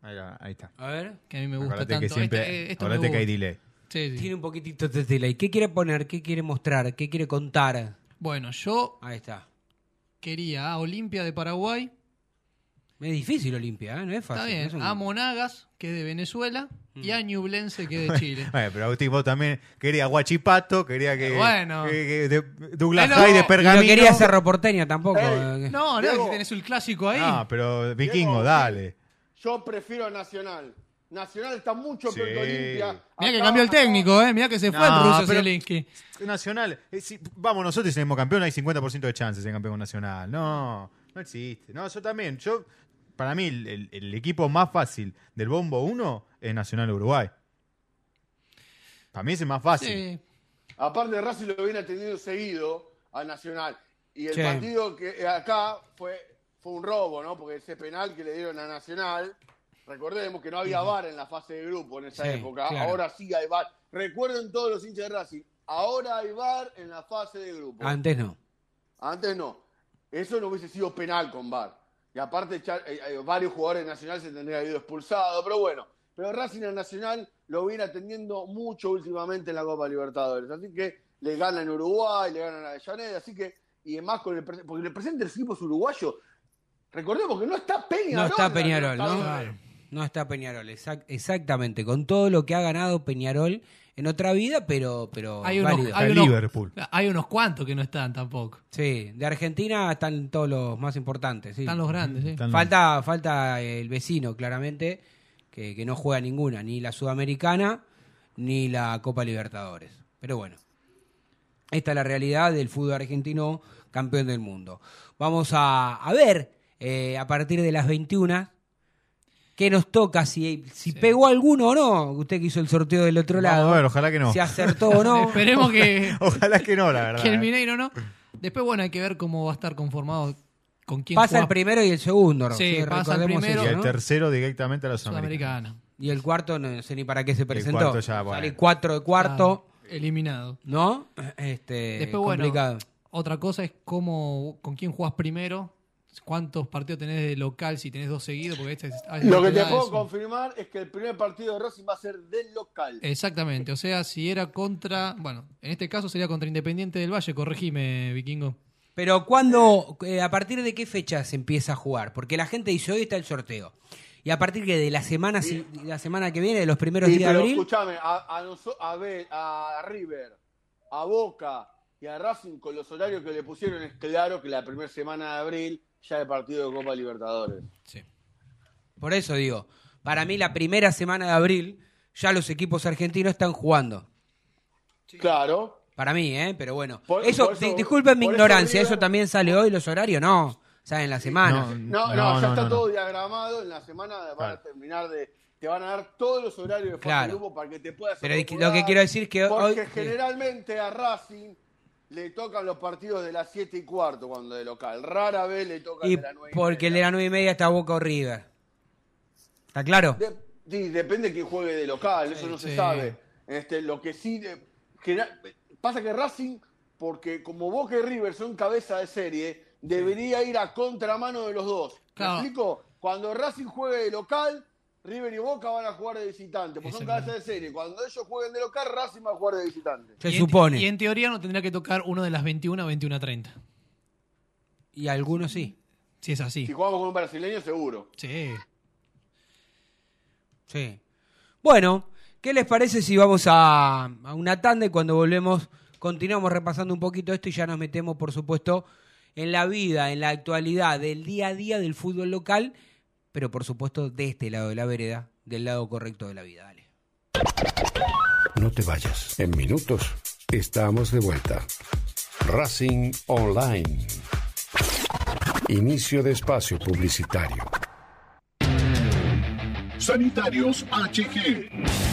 Ahí, 0.01 0.15
va, 0.15 0.38
ahí 0.39 0.51
está. 0.53 0.71
A 0.78 0.88
ver. 0.88 1.13
que 1.28 1.38
a 1.38 1.41
mí 1.41 1.47
me 1.47 1.57
gusta 1.57 1.74
Acordate 1.76 1.93
tanto. 1.93 2.07
que 2.07 2.13
siempre. 2.13 2.39
Este- 2.39 2.71
esto 2.74 2.86
me 2.88 2.93
acordate 2.95 3.11
que 3.11 3.17
hay 3.17 3.26
delay. 3.26 3.57
Sí, 3.89 4.09
sí. 4.11 4.17
Tiene 4.17 4.36
un 4.36 4.41
poquitito 4.41 4.88
de 4.89 5.03
delay. 5.03 5.36
¿Qué 5.36 5.49
quiere 5.51 5.69
poner? 5.69 6.07
¿Qué 6.07 6.21
quiere 6.21 6.41
mostrar? 6.41 6.95
¿Qué 6.95 7.09
quiere 7.09 7.28
contar? 7.28 7.95
Bueno, 8.19 8.49
yo 8.51 8.97
Ahí 9.01 9.17
está. 9.17 9.47
quería 10.19 10.71
a 10.71 10.78
Olimpia 10.80 11.24
de 11.24 11.32
Paraguay. 11.32 11.91
Es 13.04 13.12
difícil 13.12 13.54
Olimpia, 13.56 14.01
¿eh? 14.01 14.06
No 14.06 14.14
es 14.14 14.24
fácil. 14.26 14.43
Está 14.43 14.56
bien. 14.56 14.68
es 14.68 14.74
un- 14.74 14.82
A 14.82 14.93
Monagas, 14.93 15.68
que 15.78 15.89
es 15.89 15.95
de 15.95 16.04
Venezuela. 16.04 16.68
Y 16.95 17.10
Mm. 17.10 17.14
a 17.14 17.22
Ñublense, 17.22 17.88
que 17.88 18.06
es 18.06 18.12
de 18.12 18.20
Chile. 18.20 18.47
Bueno, 18.51 18.70
pero 18.72 18.86
Agustín, 18.86 19.10
vos 19.12 19.24
también 19.24 19.60
quería 19.80 20.06
Guachipato, 20.06 20.86
quería 20.86 21.18
que. 21.18 21.28
Eh, 21.34 21.38
bueno. 21.38 21.86
que- 21.86 21.91
que 21.91 22.30
de- 22.30 22.76
Douglas 22.78 23.06
Eh, 23.06 23.10
no. 23.10 23.16
High 23.16 23.34
de 23.34 23.43
Pergamino. 23.43 23.82
no 23.82 23.88
quería 23.88 24.14
Cerro 24.14 24.43
Porteño 24.43 24.86
tampoco. 24.88 25.20
Ey. 25.20 25.26
eh. 25.66 25.70
No, 25.72 25.95
no, 25.95 26.01
Diego. 26.01 26.26
si 26.26 26.32
tenés 26.32 26.51
el 26.51 26.64
clásico 26.64 27.10
ahí. 27.10 27.20
No, 27.20 27.47
pero 27.47 27.95
Vikingo, 27.95 28.32
Diego, 28.32 28.43
dale. 28.43 28.95
Yo 29.41 29.64
prefiero 29.66 30.06
a 30.06 30.10
Nacional. 30.10 30.74
Nacional 31.10 31.54
está 31.58 31.74
mucho 31.76 32.12
peor 32.12 32.28
Sí. 32.28 32.34
que 32.34 32.39
Olimpia. 32.39 33.04
Mirá 33.20 33.32
que 33.32 33.39
cambió 33.39 33.64
el 33.64 33.70
técnico, 33.70 34.22
¿eh? 34.22 34.34
Mirá 34.34 34.49
que 34.49 34.58
se 34.60 34.72
fue 34.72 34.80
No, 34.80 34.97
el 34.97 35.04
ruso 35.04 35.28
pero- 35.28 35.41
Zielinski. 35.41 35.86
Nacional. 36.22 36.80
eh, 36.91 37.01
si- 37.01 37.20
vamos, 37.36 37.64
nosotros 37.64 37.93
tenemos 37.93 38.16
campeón, 38.18 38.41
hay 38.43 38.51
50% 38.51 39.08
de 39.08 39.14
chances 39.14 39.43
de 39.43 39.51
campeón 39.51 39.78
nacional. 39.80 40.30
No, 40.32 40.89
no 41.14 41.22
existe. 41.22 41.72
No, 41.74 41.88
yo 41.88 42.01
también. 42.01 42.38
Yo, 42.38 42.66
para 43.16 43.36
mí, 43.36 43.47
el, 43.47 44.14
equipo 44.14 44.49
más 44.49 44.72
fácil 44.72 45.16
del 45.36 45.49
Bombo 45.49 45.82
1 45.84 46.26
es 46.41 46.53
Nacional 46.53 46.91
Uruguay. 46.91 47.30
Para 49.11 49.24
mí 49.24 49.34
es 49.34 49.41
el 49.41 49.47
más 49.47 49.61
fácil. 49.61 49.88
Sí. 49.89 50.20
Aparte, 50.78 51.22
Racing 51.22 51.47
lo 51.47 51.64
viene 51.64 51.80
atendiendo 51.80 52.18
seguido 52.18 52.91
a 53.11 53.24
Nacional. 53.24 53.78
Y 54.16 54.28
el 54.28 54.34
Sí. 54.34 54.41
partido 54.41 54.95
que 54.95 55.09
eh, 55.22 55.28
acá 55.28 55.78
fue, 55.95 56.20
fue 56.59 56.74
un 56.74 56.84
robo, 56.84 57.22
¿no? 57.24 57.38
Porque 57.38 57.57
ese 57.57 57.76
penal 57.76 58.16
que 58.16 58.24
le 58.24 58.34
dieron 58.34 58.57
a 58.59 58.68
Nacional, 58.68 59.36
recordemos 59.86 60.41
que 60.41 60.49
no 60.49 60.59
había 60.59 60.82
VAR 60.82 61.05
en 61.05 61.16
la 61.16 61.28
fase 61.28 61.53
de 61.53 61.66
grupo 61.66 61.99
en 61.99 62.05
esa 62.05 62.24
Sí, 62.24 62.30
época. 62.30 62.68
claro. 62.70 62.89
Ahora 62.89 63.09
sí 63.09 63.32
hay 63.34 63.47
VAR. 63.47 63.68
Recuerden 63.91 64.51
todos 64.51 64.72
los 64.72 64.86
hinchas 64.86 65.09
de 65.09 65.16
Racing, 65.16 65.41
ahora 65.68 66.18
hay 66.18 66.32
VAR 66.32 66.74
en 66.78 66.89
la 66.89 67.03
fase 67.03 67.39
de 67.39 67.53
grupo. 67.53 67.86
Antes 67.86 68.18
no. 68.18 68.36
Antes 68.99 69.36
no. 69.38 69.61
Eso 70.11 70.39
no 70.39 70.47
hubiese 70.47 70.70
sido 70.70 70.93
penal 70.93 71.32
con 71.32 71.49
VAR. 71.49 71.80
Y 72.16 72.20
aparte, 72.20 72.55
eh, 72.57 72.61
eh, 72.88 73.20
varios 73.26 73.53
jugadores 73.53 73.84
de 73.86 73.89
Nacional 73.89 74.22
se 74.22 74.32
tendrían 74.32 74.66
ido 74.66 74.78
expulsados, 74.78 75.43
pero 75.43 75.59
bueno. 75.59 75.88
Pero 76.16 76.32
Racing 76.32 76.61
al 76.64 76.76
Nacional 76.76 77.28
lo 77.47 77.66
viene 77.66 77.84
atendiendo 77.84 78.45
mucho 78.45 78.91
últimamente 78.91 79.49
en 79.49 79.55
la 79.55 79.64
Copa 79.64 79.89
Libertadores. 79.89 80.49
Así 80.51 80.72
que 80.72 81.01
le 81.22 81.38
ganan 81.38 81.64
en 81.64 81.70
Uruguay, 81.70 82.32
le 82.32 82.39
ganan 82.39 82.66
a 82.66 82.70
Avellaneda, 82.70 83.18
así 83.18 83.34
que, 83.34 83.55
y 83.84 83.93
además 83.97 84.22
con 84.22 84.38
el 84.38 84.43
porque 84.43 84.86
el 84.86 84.93
presente 84.93 85.20
del 85.24 85.30
equipo 85.30 85.53
es 85.55 85.61
uruguayo. 85.61 86.20
Recordemos 86.91 87.39
que 87.39 87.47
no 87.47 87.55
está 87.55 87.88
Peñarol. 87.88 88.16
No 88.16 88.26
está 88.28 88.53
Peñarol, 88.53 88.97
¿no? 88.97 89.57
No 89.89 90.03
está 90.03 90.28
Peñarol, 90.28 90.70
exact- 90.70 91.05
exactamente. 91.07 91.84
Con 91.84 92.05
todo 92.05 92.30
lo 92.30 92.45
que 92.45 92.53
ha 92.55 92.61
ganado 92.61 93.03
Peñarol 93.05 93.61
en 93.96 94.08
otra 94.08 94.34
vida, 94.34 94.66
pero, 94.66 95.10
pero 95.14 95.46
Hay 95.46 95.60
unos, 95.60 95.72
válido. 95.74 95.96
Hay, 95.96 96.12
unos, 96.12 96.26
Liverpool. 96.28 96.72
hay 96.91 97.08
unos 97.08 97.28
cuantos 97.28 97.66
que 97.66 97.76
no 97.76 97.82
están 97.82 98.12
tampoco. 98.14 98.60
Sí, 98.72 99.12
de 99.14 99.26
Argentina 99.26 99.91
están 99.91 100.30
todos 100.30 100.50
los 100.50 100.80
más 100.80 100.96
importantes. 100.96 101.56
sí. 101.56 101.62
Están 101.62 101.78
los 101.78 101.88
grandes, 101.88 102.24
sí. 102.24 102.30
Están 102.32 102.48
los- 102.52 102.60
Falta, 102.60 103.02
falta 103.04 103.62
el 103.62 103.89
vecino, 103.89 104.36
claramente, 104.36 105.02
que, 105.52 105.76
que 105.76 105.86
no 105.86 105.96
juega 105.96 106.20
ninguna, 106.22 106.64
ni 106.64 106.80
la 106.80 106.91
Sudamericana 106.91 107.84
ni 108.36 108.68
la 108.68 109.00
Copa 109.04 109.24
Libertadores. 109.24 109.91
Pero 110.20 110.38
bueno, 110.38 110.56
esta 111.72 111.91
es 111.91 111.96
la 111.96 112.04
realidad 112.04 112.52
del 112.52 112.70
fútbol 112.70 112.94
argentino 112.94 113.62
campeón 113.91 114.26
del 114.28 114.39
mundo. 114.39 114.82
Vamos 115.20 115.52
a, 115.54 115.96
a 115.96 116.14
ver 116.14 116.52
eh, 116.80 117.18
a 117.18 117.28
partir 117.28 117.62
de 117.62 117.72
las 117.72 117.88
21 117.88 118.50
qué 119.56 119.70
nos 119.70 119.88
toca, 119.91 120.26
si, 120.26 120.66
si 120.74 120.91
pegó 120.93 121.28
alguno 121.28 121.70
o 121.70 121.76
no. 121.76 122.12
Usted 122.12 122.39
que 122.39 122.47
hizo 122.47 122.60
el 122.60 122.68
sorteo 122.68 123.06
del 123.06 123.18
otro 123.18 123.41
Vamos 123.41 123.51
lado. 123.58 123.74
a 123.74 123.76
ver, 123.78 123.86
ojalá 123.86 124.12
que 124.12 124.20
no. 124.20 124.34
Si 124.34 124.39
acertó 124.39 124.89
o 124.89 125.04
no. 125.04 125.24
Esperemos 125.28 125.72
que, 125.72 126.16
Ojalá 126.20 126.60
que 126.60 126.76
no, 126.76 126.91
la 126.91 127.01
verdad. 127.01 127.22
que 127.22 127.30
el 127.30 127.36
eh. 127.36 127.39
Mineiro 127.39 127.78
no. 127.78 127.91
Después, 128.34 128.66
bueno, 128.66 128.84
hay 128.84 128.89
que 128.89 129.01
ver 129.01 129.18
cómo 129.18 129.45
va 129.45 129.51
a 129.51 129.54
estar 129.54 129.76
conformado 129.76 130.36
con 130.86 131.04
quién 131.04 131.16
Pasa 131.16 131.30
juega 131.30 131.41
el 131.43 131.47
primero 131.47 131.84
y 131.84 131.91
el 131.91 131.99
segundo. 131.99 132.49
¿no? 132.49 132.56
Sí, 132.56 132.80
pasa 132.89 133.16
el 133.16 133.24
primero. 133.26 133.64
Y 133.64 133.68
el 133.68 133.82
tercero 133.82 134.30
directamente 134.32 134.88
a 134.88 134.89
los 134.89 135.06
americanos. 135.08 135.22
Sudamericana. 135.70 135.76
Y 135.99 136.10
el 136.10 136.22
cuarto, 136.22 136.60
no 136.60 136.82
sé 136.82 136.95
ni 136.95 137.04
para 137.04 137.24
qué 137.24 137.36
se 137.36 137.45
presentó. 137.45 137.78
cuarto 137.80 137.99
ya, 137.99 138.22
bueno. 138.22 138.38
Sale 138.38 138.54
cuatro 138.56 138.93
de 138.95 138.99
cuarto, 139.01 139.68
Ah, 139.70 139.88
eliminado. 139.89 140.58
¿no? 140.66 141.08
Este, 141.38 141.99
Después, 141.99 142.22
bueno, 142.24 142.43
complicado. 142.43 142.80
otra 143.12 143.38
cosa 143.38 143.64
es 143.64 143.72
cómo, 143.86 144.58
con 144.62 144.76
quién 144.76 144.91
jugás 144.91 145.14
primero, 145.14 145.74
cuántos 146.22 146.68
partidos 146.68 146.99
tenés 146.99 147.22
de 147.22 147.36
local, 147.36 147.78
si 147.78 147.91
tenés 147.91 148.09
dos 148.09 148.24
seguidos, 148.24 148.57
porque 148.57 148.74
este 148.74 148.88
es- 148.88 149.24
Lo 149.26 149.41
que 149.41 149.51
te 149.51 149.64
puedo 149.66 149.84
eso. 149.84 149.91
confirmar 149.91 150.53
es 150.57 150.68
que 150.68 150.80
el 150.80 150.89
primer 150.89 151.16
partido 151.18 151.53
de 151.53 151.59
Racing 151.66 151.84
va 151.88 151.93
a 151.93 151.97
ser 151.97 152.18
del 152.24 152.53
local. 152.53 152.99
Exactamente, 153.01 153.72
o 153.72 153.76
sea, 153.78 154.03
si 154.03 154.30
era 154.30 154.51
contra, 154.51 155.16
bueno, 155.18 155.45
en 155.61 155.72
este 155.72 155.89
caso 155.89 156.09
sería 156.09 156.28
contra 156.28 156.47
Independiente 156.47 156.99
del 156.99 157.11
Valle, 157.14 157.34
corregime, 157.34 158.14
Vikingo. 158.14 158.55
Pero 158.95 159.26
cuándo, 159.26 159.97
eh, 160.05 160.22
a 160.22 160.30
partir 160.30 160.61
de 160.61 160.76
qué 160.76 160.86
fecha 160.86 161.24
se 161.24 161.36
empieza 161.36 161.74
a 161.74 161.76
jugar? 161.76 162.14
Porque 162.14 162.38
la 162.38 162.45
gente 162.45 162.70
dice, 162.72 162.91
hoy 162.91 163.01
está 163.03 163.16
el 163.16 163.24
sorteo. 163.26 163.74
Y 164.24 164.30
a 164.30 164.39
partir 164.39 164.66
de 164.66 164.89
la 164.91 165.01
semana, 165.01 165.41
si- 165.41 165.66
la 165.84 165.99
semana 165.99 166.32
que 166.32 166.39
viene, 166.39 166.59
de 166.59 166.66
los 166.66 166.78
primeros 166.78 167.09
Sí, 167.09 167.18
días 167.18 167.34
de 167.34 167.39
abril, 167.39 167.53
escúchame, 167.53 167.95
a, 168.01 168.38
a, 168.38 168.43
noso- 168.43 168.78
a, 168.80 169.80
a 169.80 169.82
River, 169.82 170.38
a 170.91 171.03
Boca 171.05 171.68
y 171.99 172.05
a 172.05 172.18
Racing 172.20 172.59
con 172.59 172.76
los 172.76 172.89
horarios 172.91 173.24
que 173.24 173.32
le 173.32 173.43
pusieron 173.43 173.82
es 173.82 173.93
claro 173.93 174.41
que 174.41 174.47
la 174.49 174.64
primera 174.64 174.88
semana 174.89 175.34
de 175.36 175.39
abril 175.41 175.84
ya 176.04 176.18
hay 176.18 176.26
partido 176.26 176.70
de 176.70 176.76
Copa 176.76 176.95
Libertadores. 176.95 177.64
por 178.99 179.14
eso 179.14 179.34
digo, 179.36 179.68
para 180.04 180.26
mí 180.26 180.38
la 180.38 180.54
primera 180.54 180.91
semana 180.91 181.26
de 181.28 181.32
abril 181.34 181.80
ya 182.16 182.32
los 182.32 182.49
equipos 182.49 182.86
argentinos 182.86 183.32
están 183.32 183.54
jugando. 183.54 184.08
Claro. 185.20 185.82
Para 185.95 186.14
mí, 186.14 186.36
¿eh? 186.38 186.56
Pero 186.58 186.74
bueno. 186.74 187.01
Por- 187.06 187.24
eso, 187.26 187.45
por 187.47 187.54
eso- 187.56 187.76
disculpen 187.76 188.18
mi 188.18 188.26
eso 188.26 188.34
ignorancia, 188.34 188.80
River- 188.82 188.93
¿eso 188.93 188.99
también 188.99 189.28
sale 189.28 189.56
hoy 189.56 189.70
los 189.70 189.88
horarios? 189.88 190.22
No, 190.22 190.60
salen 190.84 191.10
la 191.10 191.20
semana. 191.20 191.66
No, 191.66 191.76
No, 191.76 191.76
no, 191.76 192.16
No, 192.16 192.16
ya 192.16 192.41
no, 192.41 192.49
está 192.54 192.64
no, 192.64 192.70
todo 192.70 192.88
no. 192.88 192.91
diagramado. 192.93 193.62
En 193.62 193.70
la 193.70 193.82
semana 193.82 194.18
van 194.18 194.36
Claro. 194.36 194.54
a 194.54 194.62
terminar 194.62 195.10
de. 195.10 195.32
Te 195.60 195.68
van 195.68 195.84
a 195.84 195.86
dar 195.91 196.18
todos 196.18 196.43
los 196.43 196.58
horarios 196.60 196.93
de 196.93 196.99
Claro. 196.99 197.30
grupo 197.38 197.54
para 197.54 197.70
que 197.70 197.80
te 197.80 197.93
puedas. 197.93 198.18
Pero 198.20 198.36
lo 198.36 198.72
que 198.74 198.84
quiero 198.84 199.01
decir 199.01 199.24
es 199.24 199.30
que 199.30 199.45
Porque 199.47 199.82
hoy- 199.82 199.88
generalmente 199.93 200.78
a 200.80 200.89
Racing 200.89 201.54
le 202.14 202.30
tocan 202.30 202.66
los 202.66 202.78
partidos 202.78 203.26
de 203.26 203.32
las 203.32 203.51
7 203.51 203.78
y 203.78 203.84
cuarto 203.84 204.28
cuando 204.30 204.55
de 204.55 204.64
local. 204.64 205.01
Rara 205.03 205.45
vez 205.47 205.68
le 205.68 205.80
tocan 205.80 206.09
Y 206.09 206.16
de 206.16 206.22
las 206.22 206.34
9 206.36 206.51
porque 206.55 206.88
el 206.88 206.93
de 206.93 207.01
la 207.01 207.11
nueve 207.11 207.26
y 207.26 207.30
media 207.30 207.51
está 207.51 207.68
Boca 207.70 207.93
o 207.95 207.99
River. 207.99 208.45
¿Está 209.68 209.84
claro? 209.84 210.16
De- 210.20 210.36
sí, 210.70 210.89
depende 210.89 211.30
de 211.30 211.34
quién 211.34 211.45
juegue 211.47 211.74
de 211.74 211.88
local, 211.88 212.32
eso 212.32 212.47
no 212.47 212.57
se 212.57 212.76
sabe. 212.76 213.16
Este, 213.47 213.82
lo 213.82 213.99
que 214.01 214.14
sí 214.14 214.39
de- 214.39 214.61
pasa 215.82 216.01
que 216.01 216.14
Racing, 216.14 216.59
porque 216.97 217.41
como 217.43 217.70
Boca 217.72 217.95
y 217.97 218.01
River 218.01 218.34
son 218.34 218.55
cabeza 218.55 218.99
de 218.99 219.07
serie, 219.07 219.64
debería 219.82 220.43
ir 220.43 220.57
a 220.57 220.74
contramano 220.74 221.47
de 221.47 221.53
los 221.53 221.66
dos. 221.66 221.93
¿Me 221.95 222.14
Claro. 222.14 222.34
explico? 222.39 222.84
Cuando 222.99 223.34
Racing 223.34 223.66
juegue 223.66 223.97
de 224.05 224.11
local, 224.11 224.64
River 225.06 225.34
y 225.34 225.38
Boca 225.38 225.70
van 225.70 225.86
a 225.86 225.91
jugar 225.93 226.18
de 226.18 226.28
visitante, 226.28 226.80
porque 226.80 226.93
son 226.93 227.01
Exactamente. 227.01 227.32
cabeza 227.32 227.49
de 227.49 227.54
serie. 227.56 227.74
Cuando 227.74 227.97
ellos 228.06 228.26
jueguen 228.28 228.54
de 228.54 228.60
local, 228.62 228.88
Racing 228.95 229.22
va 229.26 229.32
a 229.32 229.36
jugar 229.36 229.56
de 229.56 229.66
visitante. 229.66 230.14
Se 230.20 230.30
Y 230.30 230.34
en- 230.36 230.39
supone. 230.39 230.80
y 230.80 230.86
en 230.86 230.97
teoría 230.97 231.30
no 231.30 231.41
tendría 231.41 231.62
que 231.62 231.72
tocar 231.72 232.04
uno 232.06 232.24
de 232.24 232.30
las 232.30 232.43
21 232.43 232.82
a 232.84 232.86
21.30. 232.86 233.54
Y 234.93 235.08
algunos 235.10 235.51
sí. 235.51 235.78
Si 236.22 236.32
es 236.32 236.39
así. 236.39 236.66
Si 236.66 236.72
jugamos 236.72 236.99
con 236.99 237.10
un 237.10 237.14
brasileño, 237.14 237.60
seguro. 237.60 238.10
Sí. 238.16 238.51
Sí. 240.68 240.99
Bueno, 241.62 242.10
¿qué 242.41 242.54
les 242.54 242.66
parece 242.66 243.01
si 243.01 243.18
vamos 243.18 243.45
a, 243.47 244.06
a 244.06 244.34
una 244.34 244.62
tanda 244.62 244.86
y 244.86 244.89
cuando 244.89 245.16
volvemos 245.16 245.70
continuamos 245.99 246.51
repasando 246.51 246.93
un 246.93 246.99
poquito 246.99 247.34
esto 247.34 247.49
y 247.49 247.51
ya 247.54 247.66
nos 247.68 247.78
metemos, 247.78 248.18
por 248.18 248.32
supuesto, 248.32 248.86
en 249.36 249.51
la 249.51 249.66
vida, 249.66 250.12
en 250.12 250.20
la 250.20 250.30
actualidad 250.30 250.99
del 250.99 251.24
día 251.24 251.47
a 251.47 251.54
día 251.56 251.80
del 251.80 251.93
fútbol 251.95 252.30
local, 252.32 252.74
pero 253.34 253.51
por 253.51 253.65
supuesto 253.65 254.09
de 254.09 254.29
este 254.29 254.49
lado 254.49 254.69
de 254.69 254.75
la 254.75 254.86
vereda, 254.86 255.29
del 255.43 255.65
lado 255.65 255.89
correcto 255.89 256.29
de 256.29 256.36
la 256.36 256.43
vida. 256.43 256.63
Dale. 256.63 256.88
No 258.55 258.71
te 258.71 258.84
vayas. 258.84 259.38
En 259.39 259.49
minutos 259.57 260.13
estamos 260.51 261.11
de 261.11 261.19
vuelta. 261.19 261.65
Racing 262.47 263.11
Online. 263.27 264.07
Inicio 265.67 266.21
de 266.23 266.31
espacio 266.31 266.77
publicitario. 266.77 267.63
Sanitarios 269.97 270.86
HG. 270.91 272.12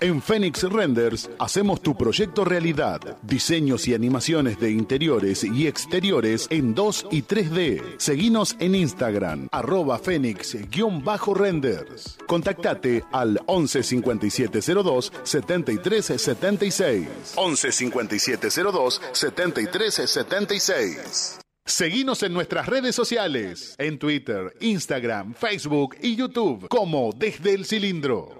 En 0.00 0.22
Phoenix 0.22 0.62
Renders 0.62 1.28
hacemos 1.40 1.82
tu 1.82 1.96
proyecto 1.96 2.44
realidad. 2.44 3.18
Diseños 3.22 3.88
y 3.88 3.94
animaciones 3.94 4.60
de 4.60 4.70
interiores 4.70 5.42
y 5.42 5.66
exteriores 5.66 6.46
en 6.50 6.72
2 6.72 7.06
y 7.10 7.22
3D. 7.22 7.98
Seguinos 7.98 8.54
en 8.60 8.76
Instagram, 8.76 9.48
arroba 9.50 9.98
Phoenix-renders. 9.98 12.18
Contactate 12.28 13.02
al 13.10 13.40
11 13.46 13.82
5702 13.82 15.12
7376. 15.24 17.08
11 17.34 17.72
5702 17.72 19.02
7376. 19.10 21.40
Seguinos 21.64 22.22
en 22.22 22.32
nuestras 22.32 22.66
redes 22.66 22.94
sociales, 22.94 23.74
en 23.78 23.98
Twitter, 23.98 24.54
Instagram, 24.60 25.34
Facebook 25.34 25.96
y 26.00 26.14
YouTube 26.14 26.68
como 26.68 27.12
Desde 27.12 27.52
el 27.52 27.66
Cilindro. 27.66 28.37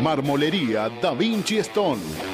Marmolería 0.00 0.88
Da 1.00 1.14
Vinci 1.14 1.58
Stone. 1.58 2.33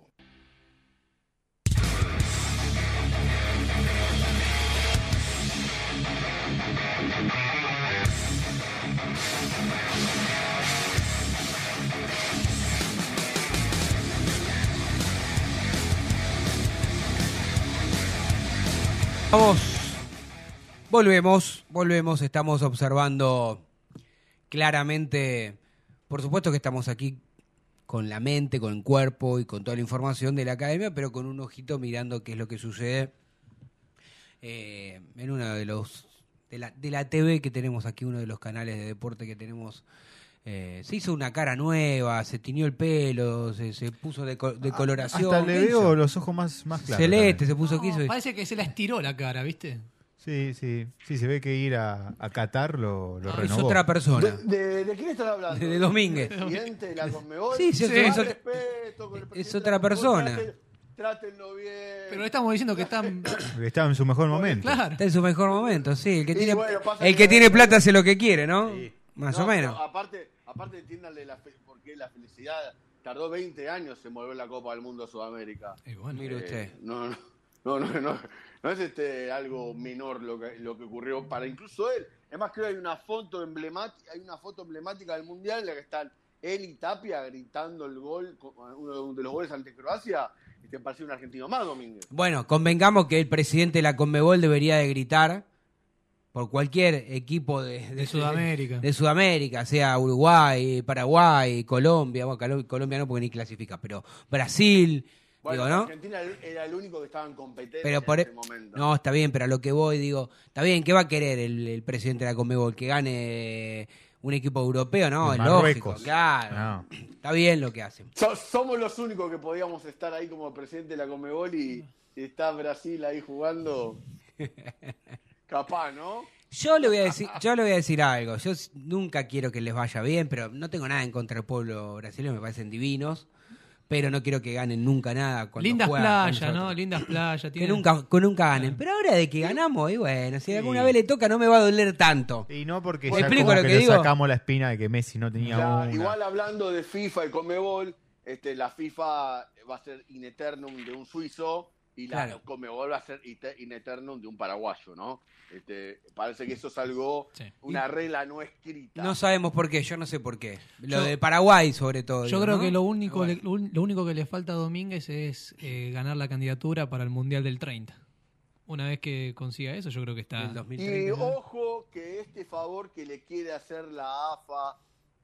Vamos. 19.31 19.61
Volvemos, 20.89 21.63
volvemos, 21.69 22.21
estamos 22.21 22.61
observando 22.63 23.65
claramente, 24.49 25.57
por 26.09 26.21
supuesto 26.21 26.51
que 26.51 26.57
estamos 26.57 26.89
aquí 26.89 27.17
con 27.85 28.09
la 28.09 28.19
mente, 28.19 28.59
con 28.59 28.73
el 28.73 28.83
cuerpo 28.83 29.39
y 29.39 29.45
con 29.45 29.63
toda 29.63 29.75
la 29.75 29.81
información 29.81 30.35
de 30.35 30.43
la 30.43 30.51
academia, 30.51 30.93
pero 30.93 31.13
con 31.13 31.27
un 31.27 31.39
ojito 31.39 31.79
mirando 31.79 32.25
qué 32.25 32.33
es 32.33 32.37
lo 32.37 32.49
que 32.49 32.57
sucede 32.57 33.13
eh, 34.41 34.99
en 35.15 35.31
uno 35.31 35.45
de 35.45 35.63
los 35.63 36.09
de 36.49 36.59
la, 36.59 36.71
de 36.71 36.91
la 36.91 37.09
TV 37.09 37.39
que 37.39 37.51
tenemos 37.51 37.85
aquí, 37.85 38.03
uno 38.03 38.19
de 38.19 38.27
los 38.27 38.39
canales 38.39 38.75
de 38.75 38.85
deporte 38.85 39.25
que 39.25 39.37
tenemos. 39.37 39.85
Eh, 40.45 40.81
se 40.83 40.95
hizo 40.95 41.13
una 41.13 41.31
cara 41.31 41.55
nueva, 41.55 42.23
se 42.23 42.39
tiñó 42.39 42.65
el 42.65 42.73
pelo, 42.73 43.53
se, 43.53 43.73
se 43.73 43.91
puso 43.91 44.25
de, 44.25 44.37
co- 44.37 44.53
de 44.53 44.71
coloración. 44.71 45.33
Hasta 45.35 45.45
le 45.45 45.53
¿qué 45.53 45.59
veo 45.67 45.79
hizo? 45.81 45.95
los 45.95 46.17
ojos 46.17 46.33
más, 46.35 46.65
más 46.65 46.81
claros. 46.81 46.97
Celeste, 47.03 47.45
también. 47.45 47.47
se 47.49 47.55
puso, 47.55 47.81
¿qué 47.81 47.87
hizo? 47.89 48.07
Parece 48.07 48.33
que 48.33 48.45
se 48.45 48.55
la 48.55 48.63
estiró 48.63 49.01
la 49.01 49.15
cara, 49.15 49.43
¿viste? 49.43 49.79
Sí, 50.17 50.53
sí. 50.53 50.85
Sí, 51.07 51.17
se 51.17 51.25
ve 51.27 51.41
que 51.41 51.55
ir 51.55 51.75
a, 51.75 52.13
a 52.19 52.29
Qatar 52.29 52.77
lo, 52.77 53.19
lo 53.19 53.29
es 53.31 53.35
renovó. 53.35 53.65
otra 53.65 53.85
persona. 53.87 54.29
¿De, 54.29 54.57
de, 54.57 54.85
de 54.85 54.95
quién 54.95 55.09
están 55.09 55.29
hablando? 55.29 55.65
De 55.65 55.79
Domínguez. 55.79 56.29
¿El 56.31 56.37
presidente 56.45 56.87
de 56.89 56.95
la 56.95 57.07
Conmebol? 57.07 57.57
Sí, 57.57 57.73
sí, 57.73 57.85
Con 57.87 57.95
es- 57.95 58.15
respeto, 58.17 58.45
es- 58.87 58.95
con 58.95 59.15
el 59.17 59.23
es 59.23 59.29
presidente 59.29 59.57
otra 59.57 59.71
de 59.73 59.79
persona. 59.79 60.31
traten- 60.37 60.55
Trátenlo 60.95 61.55
bien. 61.55 61.73
Pero 62.09 62.19
le 62.21 62.25
estamos 62.27 62.51
diciendo 62.51 62.75
que 62.75 62.83
están. 62.83 63.23
Estaba 63.63 63.87
en 63.89 63.95
su 63.95 64.05
mejor 64.05 64.27
momento. 64.27 64.61
Claro. 64.69 64.91
Está 64.91 65.03
en 65.05 65.11
su 65.11 65.21
mejor 65.23 65.49
momento, 65.49 65.95
sí. 65.95 66.19
El 66.19 66.25
que 66.27 66.33
Sí, 66.33 66.39
tiene, 66.39 66.53
bueno, 66.53 66.79
el 66.99 67.15
que- 67.15 67.23
que 67.23 67.27
tiene 67.27 67.49
plata 67.49 67.77
hace 67.77 67.91
lo 67.91 68.03
que 68.03 68.17
quiere, 68.17 68.45
¿no? 68.45 68.69
Más 69.15 69.37
No, 69.37 69.43
o 69.43 69.47
menos. 69.47 69.77
aparte, 69.79 70.31
aparte 70.45 70.79
entiéndanle 70.79 71.25
la 71.25 71.37
fe- 71.37 71.55
por 71.65 71.81
qué 71.81 71.95
la 71.95 72.09
felicidad. 72.09 72.73
Tardó 73.03 73.29
20 73.29 73.69
años 73.69 74.03
en 74.05 74.13
volver 74.13 74.35
la 74.35 74.47
Copa 74.47 74.71
del 74.71 74.81
Mundo 74.81 75.03
a 75.03 75.07
Sudamérica. 75.07 75.75
Y 75.85 75.95
bueno, 75.95 76.19
Mire 76.21 76.35
Eh, 76.35 76.37
usted. 76.37 76.73
no, 76.81 77.09
no, 77.09 77.17
no, 77.65 77.79
no, 77.79 77.99
no, 78.01 78.19
no 78.63 78.69
es 78.69 78.79
este 78.79 79.31
algo 79.31 79.73
menor 79.73 80.21
lo 80.21 80.39
que, 80.39 80.57
lo 80.59 80.77
que 80.77 80.83
ocurrió 80.83 81.27
para 81.27 81.45
incluso 81.47 81.91
él. 81.91 82.05
Es 82.29 82.37
más, 82.39 82.51
creo 82.51 82.65
que 82.67 82.71
hay 82.73 82.77
una 82.77 82.95
foto 82.97 83.43
emblemática, 83.43 84.11
hay 84.13 84.19
una 84.21 84.37
foto 84.37 84.61
emblemática 84.61 85.15
del 85.15 85.25
Mundial 85.25 85.59
en 85.61 85.65
la 85.65 85.73
que 85.73 85.79
están 85.79 86.11
él 86.41 86.63
y 86.65 86.75
Tapia 86.75 87.21
gritando 87.25 87.85
el 87.85 87.99
gol, 87.99 88.37
uno 88.77 89.13
de 89.13 89.23
los 89.23 89.31
goles 89.33 89.51
ante 89.51 89.75
Croacia, 89.75 90.31
y 90.63 90.67
te 90.67 90.79
pareció 90.79 91.05
un 91.05 91.11
argentino 91.11 91.47
más, 91.47 91.65
Domínguez. 91.65 92.07
Bueno, 92.09 92.47
convengamos 92.47 93.07
que 93.07 93.19
el 93.19 93.27
presidente 93.27 93.79
de 93.79 93.83
la 93.83 93.95
Conmebol 93.95 94.39
debería 94.41 94.77
de 94.77 94.87
gritar 94.87 95.45
por 96.31 96.49
cualquier 96.49 96.95
equipo 97.09 97.61
de, 97.61 97.87
De 97.93 98.07
Sudamérica. 98.07 98.79
de 98.79 98.93
Sudamérica, 98.93 99.65
sea 99.65 99.97
Uruguay, 99.99 100.81
Paraguay, 100.81 101.63
Colombia, 101.65 102.25
bueno, 102.25 102.67
Colombia 102.67 102.99
no 102.99 103.07
porque 103.07 103.21
ni 103.21 103.29
clasifica, 103.29 103.79
pero 103.81 104.03
Brasil, 104.29 105.05
Bueno, 105.43 105.65
digo, 105.65 105.75
¿no? 105.75 105.81
Argentina 105.83 106.19
era 106.41 106.65
el 106.65 106.73
único 106.73 106.99
que 106.99 107.07
estaba 107.07 107.25
en 107.25 107.33
competencia 107.33 107.81
Pero 107.83 108.01
por 108.01 108.19
en 108.19 108.27
ese 108.27 108.35
momento. 108.35 108.77
No, 108.77 108.95
está 108.95 109.11
bien, 109.11 109.31
pero 109.31 109.45
a 109.45 109.47
lo 109.49 109.59
que 109.59 109.71
voy, 109.73 109.97
digo, 109.97 110.29
está 110.45 110.61
bien, 110.63 110.83
¿qué 110.83 110.93
va 110.93 111.01
a 111.01 111.07
querer 111.07 111.37
el, 111.39 111.67
el 111.67 111.83
presidente 111.83 112.23
de 112.25 112.31
la 112.31 112.35
Conmebol? 112.35 112.75
Que 112.75 112.87
gane 112.87 113.89
un 114.21 114.33
equipo 114.33 114.61
europeo, 114.61 115.09
¿no? 115.09 115.33
Es 115.33 115.39
lógico, 115.39 115.95
claro. 115.95 116.55
No. 116.55 116.85
Está 117.11 117.31
bien 117.33 117.59
lo 117.59 117.73
que 117.73 117.81
hacen. 117.81 118.07
So- 118.15 118.35
somos 118.35 118.79
los 118.79 118.97
únicos 118.99 119.29
que 119.31 119.37
podíamos 119.39 119.83
estar 119.85 120.13
ahí 120.13 120.27
como 120.27 120.53
presidente 120.53 120.89
de 120.89 120.97
la 120.97 121.07
Conmebol 121.07 121.53
y, 121.55 121.83
y 122.15 122.23
está 122.23 122.51
Brasil 122.51 123.03
ahí 123.03 123.19
jugando. 123.19 123.97
Capaz, 125.51 125.91
¿no? 125.91 126.23
Yo 126.49 126.79
le 126.79 126.87
voy 126.87 126.97
a 126.97 127.03
decir, 127.03 127.27
yo 127.41 127.55
le 127.55 127.61
voy 127.63 127.71
a 127.73 127.75
decir 127.75 128.01
algo. 128.01 128.37
Yo 128.37 128.53
nunca 128.73 129.27
quiero 129.27 129.51
que 129.51 129.59
les 129.61 129.73
vaya 129.73 130.01
bien, 130.01 130.27
pero 130.29 130.47
no 130.49 130.69
tengo 130.69 130.87
nada 130.87 131.03
en 131.03 131.11
contra 131.11 131.35
del 131.35 131.43
pueblo 131.45 131.95
brasileño, 131.95 132.33
me 132.33 132.39
parecen 132.41 132.69
divinos. 132.69 133.27
pero 133.89 134.09
no 134.09 134.23
quiero 134.23 134.41
que 134.41 134.53
ganen 134.53 134.85
nunca 134.85 135.13
nada. 135.13 135.51
cuando 135.51 135.67
Lindas 135.67 135.89
playas, 135.89 136.53
¿no? 136.55 136.73
Lindas 136.73 137.03
playas. 137.03 137.41
Que 137.41 137.51
tienen- 137.51 137.71
nunca, 137.75 138.05
que 138.09 138.21
nunca 138.21 138.47
ganen. 138.47 138.77
Pero 138.77 138.93
ahora 138.93 139.11
de 139.15 139.29
que 139.29 139.41
ganamos, 139.41 139.91
y 139.91 139.97
bueno, 139.97 140.39
si 140.39 140.55
alguna 140.55 140.81
vez 140.83 140.93
le 140.93 141.03
toca 141.03 141.27
no 141.27 141.37
me 141.37 141.45
va 141.47 141.57
a 141.57 141.59
doler 141.59 141.97
tanto. 141.97 142.47
Y 142.49 142.63
no 142.63 142.81
porque 142.81 143.11
¿Me 143.11 143.15
ya 143.19 143.25
explico 143.25 143.47
como 143.47 143.55
lo 143.57 143.61
que, 143.63 143.67
que 143.67 143.73
le 143.73 143.79
digo? 143.81 143.91
sacamos 143.93 144.29
la 144.29 144.35
espina 144.35 144.69
de 144.69 144.77
que 144.77 144.87
Messi 144.87 145.19
no 145.19 145.29
tenía 145.29 145.57
Ya, 145.57 145.67
una. 145.75 145.91
igual 145.93 146.21
hablando 146.21 146.71
de 146.71 146.83
FIFA 146.83 147.25
y 147.25 147.29
Comebol, 147.31 147.93
este, 148.23 148.55
la 148.55 148.69
FIFA 148.69 149.45
va 149.69 149.75
a 149.75 149.83
ser 149.83 150.05
in 150.07 150.23
eternum 150.23 150.73
de 150.85 150.93
un 150.93 151.05
suizo 151.05 151.73
y 151.95 152.07
la 152.07 152.25
Claro. 152.25 152.41
Comebol 152.43 152.91
va 152.91 152.97
a 152.97 153.05
ser 153.05 153.21
in 153.59 153.71
eternum 153.73 154.21
de 154.21 154.27
un 154.27 154.37
paraguayo, 154.37 154.95
¿no? 154.95 155.21
Este, 155.53 155.99
parece 156.15 156.47
que 156.47 156.53
eso 156.53 156.69
es 156.69 156.77
algo, 156.77 157.27
Sí. 157.33 157.43
una 157.61 157.87
regla 157.89 158.25
no 158.25 158.41
escrita. 158.41 159.03
No 159.03 159.13
sabemos 159.15 159.51
por 159.51 159.69
qué, 159.69 159.83
yo 159.83 159.97
no 159.97 160.05
sé 160.05 160.19
por 160.21 160.39
qué. 160.39 160.59
Lo 160.79 160.87
Yo- 160.99 161.03
de 161.03 161.17
Paraguay, 161.17 161.73
sobre 161.73 162.03
todo. 162.03 162.23
Yo 162.25 162.37
digo, 162.37 162.43
creo 162.43 162.55
¿no? 162.57 162.61
que 162.61 162.71
lo 162.71 162.81
único, 162.83 163.17
Bueno. 163.17 163.33
le- 163.57 163.69
lo 163.73 163.81
único 163.81 164.05
que 164.05 164.13
le 164.13 164.25
falta 164.25 164.53
a 164.53 164.55
Domínguez 164.55 165.09
es 165.09 165.53
eh, 165.59 165.91
ganar 165.93 166.15
la 166.15 166.29
candidatura 166.29 166.89
para 166.89 167.03
el 167.03 167.09
Mundial 167.09 167.43
del 167.43 167.59
30. 167.59 167.97
Una 168.67 168.87
vez 168.87 168.99
que 169.01 169.33
consiga 169.35 169.73
eso, 169.75 169.89
yo 169.89 170.01
creo 170.01 170.15
que 170.15 170.21
está. 170.21 170.43
El 170.43 170.51
Y 170.51 170.53
2030. 170.53 171.17
¿no? 171.17 171.25
ojo 171.27 171.87
que 171.91 172.21
este 172.21 172.45
favor 172.45 172.93
que 172.93 173.05
le 173.05 173.21
quiere 173.25 173.51
hacer 173.51 173.89
la 173.89 174.31
AFA 174.33 174.77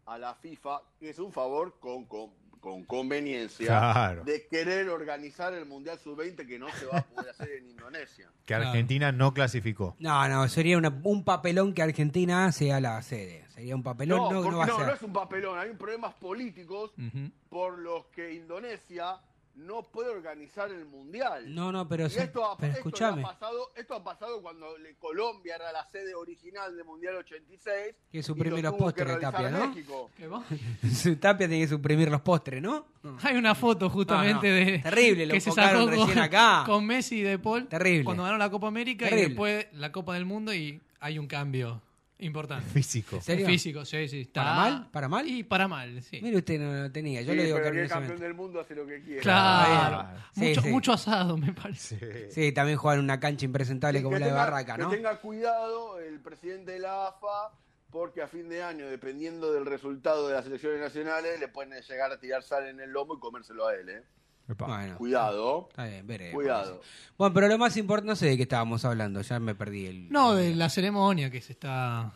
a 0.07 0.18
la 0.18 0.36
FIFA, 0.36 0.82
que 0.99 1.09
es 1.11 1.20
un 1.20 1.32
favor 1.32 1.80
con, 1.80 2.03
con, 2.05 2.32
con 2.68 2.84
conveniencia 2.84 3.65
Claro. 3.68 4.26
de 4.26 4.45
querer 4.47 4.89
organizar 4.89 5.53
el 5.53 5.65
Mundial 5.65 5.97
Sub-20 5.99 6.45
que 6.45 6.59
no 6.59 6.68
se 6.74 6.86
va 6.86 6.97
a 6.97 7.01
poder 7.03 7.30
hacer 7.30 7.49
en 7.59 7.70
Indonesia. 7.70 8.28
Que 8.39 8.45
Claro. 8.55 8.68
Argentina 8.68 9.13
no 9.13 9.34
clasificó. 9.34 9.95
No, 9.99 10.28
no, 10.28 10.45
sería 10.49 10.78
una- 10.78 10.93
un 11.03 11.24
papelón 11.24 11.74
que 11.74 11.82
Argentina 11.82 12.51
sea 12.51 12.82
la 12.82 13.01
sede. 13.03 13.45
Sería 13.55 13.74
un 13.74 13.84
papelón, 13.84 14.18
No, 14.34 14.43
no, 14.43 14.51
no, 14.51 14.61
a 14.61 14.65
no, 14.65 14.78
ser. 14.80 14.88
no 14.88 14.93
es 14.95 15.01
un 15.01 15.13
papelón, 15.13 15.57
hay 15.57 15.72
problemas 15.76 16.13
políticos 16.15 16.91
por 17.49 17.80
los 17.80 18.05
que 18.07 18.34
Indonesia 18.34 19.15
no 19.58 19.82
puede 19.84 20.10
organizar 20.10 20.72
el 20.72 20.86
mundial. 20.86 21.53
No, 21.53 21.72
no, 21.72 21.88
pero, 21.88 22.05
Y 22.05 22.10
sí- 22.12 22.20
esto, 22.20 22.45
ha, 22.45 22.55
pero 22.58 22.74
esto 22.74 22.80
escúchame. 22.89 23.24
ha 23.24 23.28
pasado, 23.28 23.72
esto 23.76 23.95
ha 23.95 24.03
pasado 24.03 24.41
cuando 24.41 24.78
le- 24.78 24.95
Colombia 24.95 25.55
era 25.55 25.72
la 25.72 25.84
sede 25.86 26.14
original 26.16 26.76
del 26.76 26.86
Mundial 26.86 27.16
86. 27.16 27.95
Que 28.12 28.20
y 28.20 28.24
suprimir 28.24 28.64
lo 28.64 28.70
los 28.72 28.80
realizar 29.05 29.34
Tapia, 29.34 29.49
¿no? 29.49 29.60
Tapia 31.20 31.47
tiene 31.47 31.64
que 31.64 31.68
suprimir 31.70 32.10
los 32.10 32.22
postres, 32.22 32.62
¿no? 32.62 32.86
Hay 33.24 33.36
una 33.36 33.55
foto 33.55 33.89
justamente 33.89 34.47
No, 34.49 34.60
no. 34.66 34.72
de. 34.72 34.80
Terrible, 34.80 35.26
lo 35.26 35.34
que 35.34 35.41
se 35.41 35.51
sacó 35.51 35.80
con, 35.86 35.89
recién 35.89 36.20
acá. 36.20 36.64
con 36.66 36.86
Messi 36.86 37.18
y 37.20 37.22
De 37.24 37.39
Paul. 37.39 37.68
Terrible. 37.68 38.03
Cuando 38.05 38.24
ganaron 38.24 38.39
la 38.39 38.49
Copa 38.49 38.68
América 38.68 39.05
Terrible. 39.05 39.26
y 39.26 39.30
después 39.30 39.68
la 39.74 39.91
Copa 39.91 40.14
del 40.14 40.26
Mundo 40.26 40.53
y 40.53 40.82
hay 40.99 41.20
un 41.20 41.28
cambio 41.28 41.82
importante. 42.20 42.70
Físico. 42.70 43.18
¿En 43.18 43.22
serio? 43.22 43.45
Físico, 43.47 43.86
sí, 43.86 44.07
sí. 44.07 44.22
Está... 44.22 44.41
¿Para 44.43 44.55
mal? 44.55 44.89
¿Para 44.91 45.07
mal? 45.07 45.28
Y 45.28 45.43
para 45.43 45.68
mal, 45.68 46.01
sí. 46.03 46.20
Mire 46.22 46.38
usted, 46.38 46.59
no 46.59 46.74
lo 46.84 46.91
tenía. 46.91 47.22
Yo 47.22 47.32
Sí, 47.32 47.38
le 47.38 47.45
digo 47.45 47.57
pero 47.57 47.72
que 47.72 47.82
el 47.84 47.89
campeón 47.89 48.20
del 48.20 48.34
mundo 48.34 48.59
hace 48.59 48.76
lo 48.76 48.86
que 48.88 49.01
quiere. 49.01 49.22
Claro. 49.22 50.09
Sí, 50.34 50.49
mucho, 50.49 50.61
sí. 50.61 50.70
mucho 50.70 50.93
asado, 50.93 51.38
me 51.38 51.53
parece. 51.53 51.97
Sí. 52.30 52.32
Sí, 52.47 52.51
también 52.51 52.78
jugar 52.78 52.97
en 52.97 53.03
una 53.03 53.20
cancha 53.20 53.45
impresentable 53.45 53.99
Sí, 53.99 54.03
como 54.03 54.18
la 54.18 54.26
de 54.26 54.32
tenga- 54.32 54.38
Barraca, 54.45 54.78
¿no? 54.78 54.89
Que 54.89 54.95
tenga 54.97 55.20
cuidado 55.20 55.99
el 55.99 56.20
presidente 56.20 56.72
de 56.74 56.80
la 56.80 57.07
AFA, 57.07 57.51
porque 57.91 58.22
a 58.22 58.28
fin 58.28 58.49
de 58.49 58.63
año, 58.63 58.88
dependiendo 58.88 59.53
del 59.53 59.65
resultado 59.65 60.28
de 60.28 60.34
las 60.34 60.45
elecciones 60.45 60.80
nacionales, 60.80 61.39
le 61.39 61.47
pueden 61.47 61.74
llegar 61.82 62.11
a 62.11 62.20
tirar 62.20 62.43
sal 62.43 62.68
en 62.68 62.80
el 62.80 62.91
lomo 62.91 63.15
y 63.15 63.20
comérselo 63.20 63.68
a 63.68 63.76
él. 63.76 63.89
¿eh? 63.89 64.03
Bueno, 64.48 64.98
Cuidado. 64.98 65.68
está 65.70 65.86
bien, 65.86 66.08
veremos. 66.08 66.34
Cuidado. 66.36 66.82
Bueno, 67.18 67.34
pero 67.34 67.48
lo 67.48 67.58
más 67.58 67.76
importante, 67.78 68.08
no 68.10 68.16
sé 68.16 68.28
de 68.28 68.38
qué 68.38 68.43
estábamos 68.43 68.86
hablando, 68.86 69.22
ya 69.22 69.39
me 69.39 69.56
perdí 69.56 69.88
el... 69.88 70.10
No, 70.10 70.36
de 70.36 70.56
la 70.56 70.70
ceremonia 70.70 71.30
que 71.30 71.41
se 71.41 71.52
está 71.54 72.14